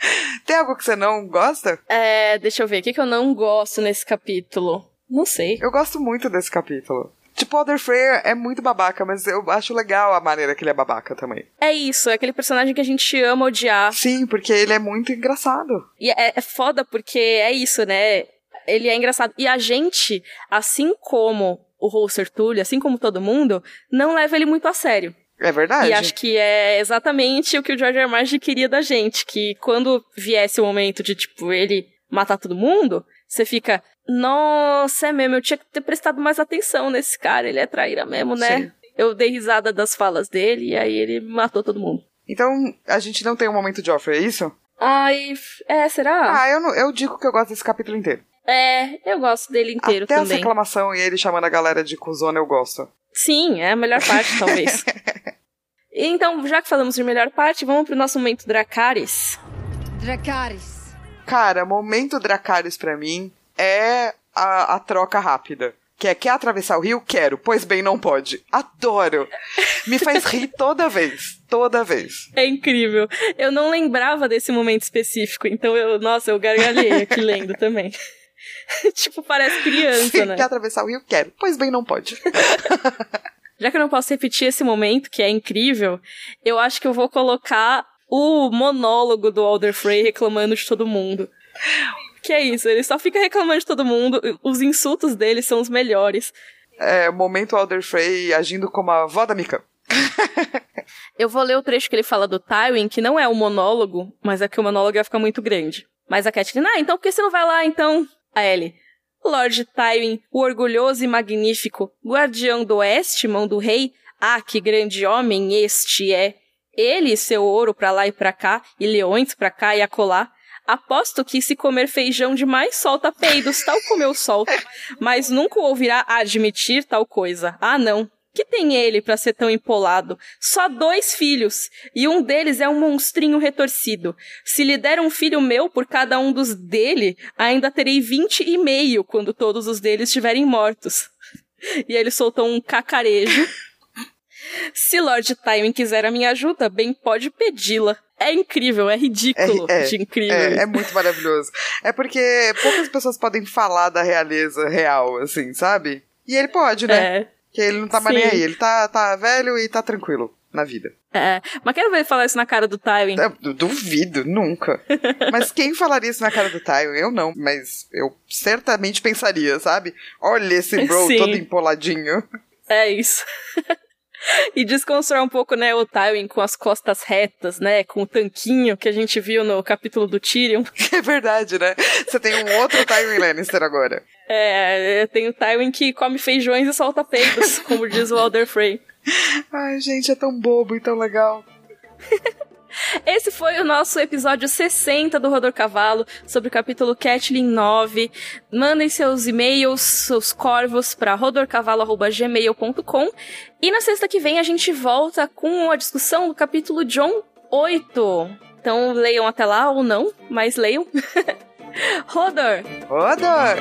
Tem 0.46 0.56
algo 0.56 0.76
que 0.76 0.84
você 0.84 0.96
não 0.96 1.26
gosta? 1.26 1.78
É, 1.88 2.38
deixa 2.38 2.62
eu 2.62 2.68
ver, 2.68 2.80
o 2.80 2.82
que, 2.82 2.92
que 2.92 3.00
eu 3.00 3.06
não 3.06 3.34
gosto 3.34 3.80
nesse 3.80 4.04
capítulo? 4.04 4.88
Não 5.08 5.26
sei. 5.26 5.58
Eu 5.60 5.70
gosto 5.70 6.00
muito 6.00 6.28
desse 6.28 6.50
capítulo. 6.50 7.12
Tipo, 7.34 7.56
o 7.56 7.58
Alder 7.60 7.78
Frey 7.78 8.20
é 8.24 8.34
muito 8.34 8.60
babaca, 8.60 9.04
mas 9.04 9.26
eu 9.26 9.50
acho 9.50 9.74
legal 9.74 10.14
a 10.14 10.20
maneira 10.20 10.54
que 10.54 10.62
ele 10.62 10.70
é 10.70 10.74
babaca 10.74 11.14
também. 11.14 11.46
É 11.60 11.72
isso, 11.72 12.10
é 12.10 12.14
aquele 12.14 12.32
personagem 12.32 12.74
que 12.74 12.80
a 12.80 12.84
gente 12.84 13.20
ama 13.22 13.46
odiar. 13.46 13.92
Sim, 13.92 14.26
porque 14.26 14.52
ele 14.52 14.72
é 14.72 14.78
muito 14.78 15.12
engraçado. 15.12 15.88
E 15.98 16.10
é, 16.10 16.32
é 16.36 16.40
foda 16.40 16.84
porque 16.84 17.18
é 17.18 17.50
isso, 17.50 17.84
né? 17.84 18.24
Ele 18.66 18.88
é 18.88 18.94
engraçado. 18.94 19.32
E 19.36 19.46
a 19.46 19.58
gente, 19.58 20.22
assim 20.50 20.94
como 21.00 21.64
o 21.78 21.88
Holster 21.88 22.30
Tully, 22.30 22.60
assim 22.60 22.78
como 22.78 22.98
todo 22.98 23.20
mundo, 23.20 23.62
não 23.90 24.14
leva 24.14 24.36
ele 24.36 24.46
muito 24.46 24.68
a 24.68 24.72
sério. 24.72 25.14
É 25.42 25.50
verdade. 25.50 25.88
E 25.88 25.92
acho 25.92 26.14
que 26.14 26.36
é 26.36 26.78
exatamente 26.78 27.58
o 27.58 27.62
que 27.62 27.72
o 27.72 27.78
George 27.78 27.98
R. 27.98 28.06
Martin 28.06 28.38
queria 28.38 28.68
da 28.68 28.80
gente, 28.80 29.26
que 29.26 29.56
quando 29.56 30.04
viesse 30.16 30.60
o 30.60 30.64
momento 30.64 31.02
de, 31.02 31.16
tipo, 31.16 31.52
ele 31.52 31.88
matar 32.08 32.38
todo 32.38 32.54
mundo, 32.54 33.04
você 33.26 33.44
fica, 33.44 33.82
nossa, 34.08 35.08
é 35.08 35.12
mesmo, 35.12 35.34
eu 35.34 35.42
tinha 35.42 35.56
que 35.58 35.64
ter 35.72 35.80
prestado 35.80 36.20
mais 36.20 36.38
atenção 36.38 36.90
nesse 36.90 37.18
cara, 37.18 37.48
ele 37.48 37.58
é 37.58 37.66
traíra 37.66 38.06
mesmo, 38.06 38.36
né? 38.36 38.58
Sim. 38.58 38.72
Eu 38.96 39.14
dei 39.14 39.30
risada 39.30 39.72
das 39.72 39.96
falas 39.96 40.28
dele 40.28 40.70
e 40.70 40.76
aí 40.76 40.94
ele 40.94 41.20
matou 41.20 41.62
todo 41.62 41.80
mundo. 41.80 42.02
Então, 42.28 42.52
a 42.86 43.00
gente 43.00 43.24
não 43.24 43.34
tem 43.34 43.48
um 43.48 43.52
momento 43.52 43.82
de 43.82 43.86
Joffrey, 43.86 44.18
é 44.18 44.22
isso? 44.22 44.52
Ai, 44.78 45.34
é, 45.66 45.88
será? 45.88 46.40
Ah, 46.40 46.48
eu, 46.50 46.60
não, 46.60 46.74
eu 46.74 46.92
digo 46.92 47.18
que 47.18 47.26
eu 47.26 47.32
gosto 47.32 47.48
desse 47.48 47.64
capítulo 47.64 47.96
inteiro. 47.96 48.22
É, 48.46 49.10
eu 49.10 49.18
gosto 49.18 49.52
dele 49.52 49.72
inteiro 49.74 50.04
Até 50.04 50.14
também. 50.16 50.26
Até 50.26 50.34
a 50.34 50.38
reclamação 50.38 50.94
e 50.94 51.00
ele 51.00 51.16
chamando 51.16 51.44
a 51.44 51.48
galera 51.48 51.82
de 51.82 51.96
cuzona 51.96 52.38
eu 52.38 52.46
gosto. 52.46 52.88
Sim, 53.12 53.60
é 53.60 53.72
a 53.72 53.76
melhor 53.76 54.04
parte, 54.04 54.38
talvez. 54.38 54.84
então, 55.92 56.46
já 56.46 56.62
que 56.62 56.68
falamos 56.68 56.94
de 56.94 57.04
melhor 57.04 57.30
parte, 57.30 57.64
vamos 57.64 57.86
pro 57.86 57.96
nosso 57.96 58.18
momento 58.18 58.46
Dracarys. 58.46 59.38
Dracarys. 60.00 60.94
Cara, 61.26 61.64
momento 61.64 62.18
Dracarys 62.18 62.76
para 62.76 62.96
mim 62.96 63.32
é 63.56 64.14
a, 64.34 64.74
a 64.74 64.78
troca 64.78 65.18
rápida. 65.18 65.74
Que 66.02 66.08
é, 66.08 66.16
quer 66.16 66.30
atravessar 66.30 66.78
o 66.78 66.80
rio? 66.80 67.00
Quero. 67.00 67.38
Pois 67.38 67.64
bem, 67.64 67.80
não 67.80 67.96
pode. 67.96 68.42
Adoro. 68.50 69.28
Me 69.86 70.00
faz 70.00 70.24
rir 70.24 70.48
toda 70.58 70.88
vez. 70.88 71.40
Toda 71.48 71.84
vez. 71.84 72.28
É 72.34 72.44
incrível. 72.44 73.06
Eu 73.38 73.52
não 73.52 73.70
lembrava 73.70 74.28
desse 74.28 74.50
momento 74.50 74.82
específico, 74.82 75.46
então 75.46 75.76
eu, 75.76 76.00
nossa, 76.00 76.32
eu 76.32 76.40
gargalhei 76.40 77.02
aqui 77.02 77.20
lendo 77.20 77.54
também. 77.54 77.92
tipo, 78.94 79.22
parece 79.22 79.62
criança, 79.62 80.08
Sim, 80.10 80.24
né? 80.24 80.36
Quer 80.36 80.42
atravessar 80.42 80.84
o 80.84 80.88
rio? 80.88 81.02
Quero. 81.06 81.32
Pois 81.38 81.56
bem, 81.56 81.70
não 81.70 81.84
pode. 81.84 82.20
Já 83.58 83.70
que 83.70 83.76
eu 83.76 83.80
não 83.80 83.88
posso 83.88 84.10
repetir 84.10 84.48
esse 84.48 84.64
momento, 84.64 85.10
que 85.10 85.22
é 85.22 85.28
incrível, 85.28 86.00
eu 86.44 86.58
acho 86.58 86.80
que 86.80 86.86
eu 86.86 86.92
vou 86.92 87.08
colocar 87.08 87.86
o 88.08 88.50
monólogo 88.50 89.30
do 89.30 89.40
Alder 89.40 89.72
Frey 89.72 90.02
reclamando 90.02 90.56
de 90.56 90.66
todo 90.66 90.86
mundo. 90.86 91.30
Que 92.22 92.32
é 92.32 92.40
isso, 92.40 92.68
ele 92.68 92.82
só 92.82 92.98
fica 92.98 93.18
reclamando 93.18 93.60
de 93.60 93.66
todo 93.66 93.84
mundo, 93.84 94.20
os 94.42 94.60
insultos 94.60 95.14
dele 95.14 95.42
são 95.42 95.60
os 95.60 95.68
melhores. 95.68 96.32
É, 96.78 97.10
momento 97.10 97.56
Alder 97.56 97.82
Frey 97.82 98.34
agindo 98.34 98.70
como 98.70 98.90
a 98.90 99.06
vó 99.06 99.24
da 99.24 99.34
Mika. 99.34 99.64
eu 101.18 101.28
vou 101.28 101.42
ler 101.42 101.56
o 101.56 101.62
trecho 101.62 101.88
que 101.88 101.96
ele 101.96 102.02
fala 102.02 102.26
do 102.26 102.38
Tywin, 102.38 102.88
que 102.88 103.00
não 103.00 103.18
é 103.18 103.28
o 103.28 103.34
monólogo, 103.34 104.12
mas 104.22 104.42
é 104.42 104.48
que 104.48 104.58
o 104.58 104.62
monólogo 104.62 104.96
ia 104.96 105.04
ficar 105.04 105.18
muito 105.18 105.40
grande. 105.40 105.86
Mas 106.08 106.26
a 106.26 106.32
Catelyn, 106.32 106.66
ah, 106.66 106.78
então 106.78 106.96
por 106.96 107.02
que 107.02 107.12
você 107.12 107.22
não 107.22 107.30
vai 107.30 107.44
lá, 107.44 107.64
então? 107.64 108.06
A 108.34 108.42
Ellie, 108.44 108.74
Lord 109.24 109.66
Tywin, 109.66 110.20
o 110.30 110.40
orgulhoso 110.40 111.04
e 111.04 111.06
magnífico, 111.06 111.92
guardião 112.04 112.64
do 112.64 112.76
oeste, 112.76 113.28
mão 113.28 113.46
do 113.46 113.58
rei, 113.58 113.92
ah, 114.20 114.40
que 114.40 114.60
grande 114.60 115.04
homem 115.04 115.54
este 115.62 116.12
é! 116.12 116.36
Ele 116.74 117.12
e 117.12 117.16
seu 117.16 117.44
ouro 117.44 117.74
pra 117.74 117.90
lá 117.90 118.06
e 118.06 118.12
pra 118.12 118.32
cá, 118.32 118.62
e 118.80 118.86
leões 118.86 119.34
pra 119.34 119.50
cá 119.50 119.76
e 119.76 119.82
acolá. 119.82 120.30
Aposto 120.66 121.24
que 121.24 121.42
se 121.42 121.54
comer 121.54 121.88
feijão 121.88 122.34
demais 122.34 122.76
solta 122.76 123.12
peidos, 123.12 123.62
tal 123.64 123.76
como 123.88 124.02
eu 124.02 124.14
solto, 124.14 124.52
mas 124.98 125.28
nunca 125.28 125.60
ouvirá 125.60 126.04
admitir 126.08 126.84
tal 126.84 127.04
coisa. 127.04 127.58
Ah, 127.60 127.76
não, 127.76 128.10
que 128.34 128.44
tem 128.44 128.74
ele 128.74 129.02
para 129.02 129.16
ser 129.16 129.34
tão 129.34 129.50
empolado? 129.50 130.18
Só 130.40 130.68
dois 130.68 131.14
filhos, 131.14 131.68
e 131.94 132.08
um 132.08 132.22
deles 132.22 132.60
é 132.60 132.68
um 132.68 132.78
monstrinho 132.78 133.38
retorcido. 133.38 134.16
Se 134.44 134.64
lhe 134.64 134.78
der 134.78 135.00
um 135.00 135.10
filho 135.10 135.40
meu 135.40 135.68
por 135.68 135.86
cada 135.86 136.18
um 136.18 136.32
dos 136.32 136.54
dele, 136.54 137.16
ainda 137.36 137.70
terei 137.70 138.00
vinte 138.00 138.40
e 138.40 138.56
meio 138.56 139.04
quando 139.04 139.34
todos 139.34 139.66
os 139.66 139.80
deles 139.80 140.08
estiverem 140.08 140.44
mortos. 140.44 141.10
E 141.88 141.94
aí 141.94 142.00
ele 142.00 142.10
soltou 142.10 142.44
um 142.44 142.60
cacarejo. 142.60 143.48
Se 144.74 145.00
Lord 145.00 145.36
Tywin 145.36 145.72
quiser 145.72 146.04
a 146.04 146.10
minha 146.10 146.30
ajuda, 146.30 146.68
bem 146.68 146.92
pode 146.92 147.30
pedi-la. 147.30 147.96
É 148.18 148.32
incrível, 148.32 148.88
é 148.88 148.96
ridículo 148.96 149.66
É, 149.68 149.82
é, 149.82 149.84
de 149.84 149.96
incrível. 149.96 150.36
É, 150.36 150.62
é 150.62 150.66
muito 150.66 150.92
maravilhoso. 150.94 151.50
É 151.82 151.92
porque 151.92 152.52
poucas 152.62 152.88
pessoas 152.88 153.18
podem 153.18 153.44
falar 153.44 153.90
da 153.90 154.02
realeza 154.02 154.68
real, 154.68 155.18
assim, 155.18 155.52
sabe? 155.54 156.02
E 156.26 156.36
ele 156.36 156.48
pode, 156.48 156.86
né? 156.86 157.16
É, 157.16 157.28
Que 157.52 157.60
ele 157.60 157.78
não 157.80 157.88
tá 157.88 158.00
mais 158.00 158.16
nem 158.16 158.24
aí. 158.24 158.42
Ele 158.42 158.54
tá, 158.54 158.88
tá 158.88 159.14
velho 159.16 159.58
e 159.58 159.68
tá 159.68 159.82
tranquilo 159.82 160.34
na 160.52 160.64
vida. 160.64 160.90
é. 161.14 161.40
Mas 161.64 161.74
quero 161.74 161.90
ver 161.90 161.98
ele 161.98 162.04
falar 162.04 162.26
isso 162.26 162.36
na 162.36 162.44
cara 162.46 162.68
do 162.68 162.76
Tywin. 162.78 163.16
Eu 163.18 163.30
du- 163.40 163.54
duvido, 163.54 164.24
nunca. 164.24 164.80
Mas 165.32 165.50
quem 165.50 165.74
falaria 165.74 166.10
isso 166.10 166.22
na 166.22 166.30
cara 166.30 166.50
do 166.50 166.60
Tywin? 166.60 166.96
Eu 166.98 167.10
não, 167.10 167.32
mas 167.36 167.86
eu 167.92 168.14
certamente 168.28 169.00
pensaria, 169.00 169.58
sabe? 169.58 169.94
Olha 170.20 170.54
esse 170.54 170.84
bro 170.86 171.06
Sim. 171.08 171.16
todo 171.16 171.36
empoladinho. 171.36 172.22
É 172.68 172.90
isso. 172.90 173.24
e 174.54 174.64
desconstruir 174.64 175.20
um 175.20 175.28
pouco, 175.28 175.54
né, 175.54 175.74
o 175.74 175.86
Tywin 175.86 176.26
com 176.26 176.40
as 176.40 176.56
costas 176.56 177.02
retas, 177.02 177.60
né, 177.60 177.84
com 177.84 178.02
o 178.02 178.06
tanquinho 178.06 178.76
que 178.76 178.88
a 178.88 178.92
gente 178.92 179.20
viu 179.20 179.44
no 179.44 179.62
capítulo 179.62 180.06
do 180.06 180.20
Tyrion. 180.20 180.64
É 180.92 181.00
verdade, 181.00 181.58
né? 181.58 181.74
Você 182.06 182.20
tem 182.20 182.34
um 182.44 182.60
outro 182.60 182.84
Tywin 182.84 183.18
Lannister 183.18 183.62
agora. 183.62 184.04
É, 184.28 185.06
tem 185.06 185.26
o 185.26 185.32
Tywin 185.32 185.70
que 185.72 185.92
come 185.92 186.18
feijões 186.18 186.68
e 186.68 186.72
solta 186.72 187.02
peidos, 187.02 187.58
como 187.60 187.88
diz 187.88 188.10
o 188.10 188.18
Alder 188.18 188.46
Frey. 188.46 188.80
Ai, 189.50 189.80
gente, 189.80 190.12
é 190.12 190.14
tão 190.14 190.38
bobo 190.38 190.76
e 190.76 190.80
tão 190.80 190.96
legal. 190.96 191.44
Esse 193.06 193.30
foi 193.30 193.60
o 193.60 193.64
nosso 193.64 193.98
episódio 193.98 194.48
60 194.48 195.18
do 195.18 195.28
Rodor 195.28 195.52
Cavalo 195.52 196.06
sobre 196.26 196.48
o 196.48 196.50
capítulo 196.50 196.96
Catlin 196.96 197.44
9. 197.44 198.10
Mandem 198.52 198.88
seus 198.88 199.26
e-mails, 199.26 199.80
seus 199.80 200.32
corvos 200.32 200.94
para 200.94 201.14
rodorcavalo.gmail.com 201.14 203.10
e 203.60 203.70
na 203.70 203.80
sexta 203.80 204.08
que 204.08 204.20
vem 204.20 204.38
a 204.38 204.42
gente 204.42 204.72
volta 204.72 205.28
com 205.28 205.70
a 205.70 205.76
discussão 205.76 206.28
do 206.28 206.34
capítulo 206.34 206.84
John 206.84 207.22
8. 207.50 208.30
Então 208.60 208.92
leiam 208.92 209.26
até 209.26 209.44
lá 209.44 209.70
ou 209.70 209.82
não, 209.82 210.12
mas 210.30 210.56
leiam. 210.56 210.86
Rodor! 212.06 212.62
Rodor! 212.88 213.56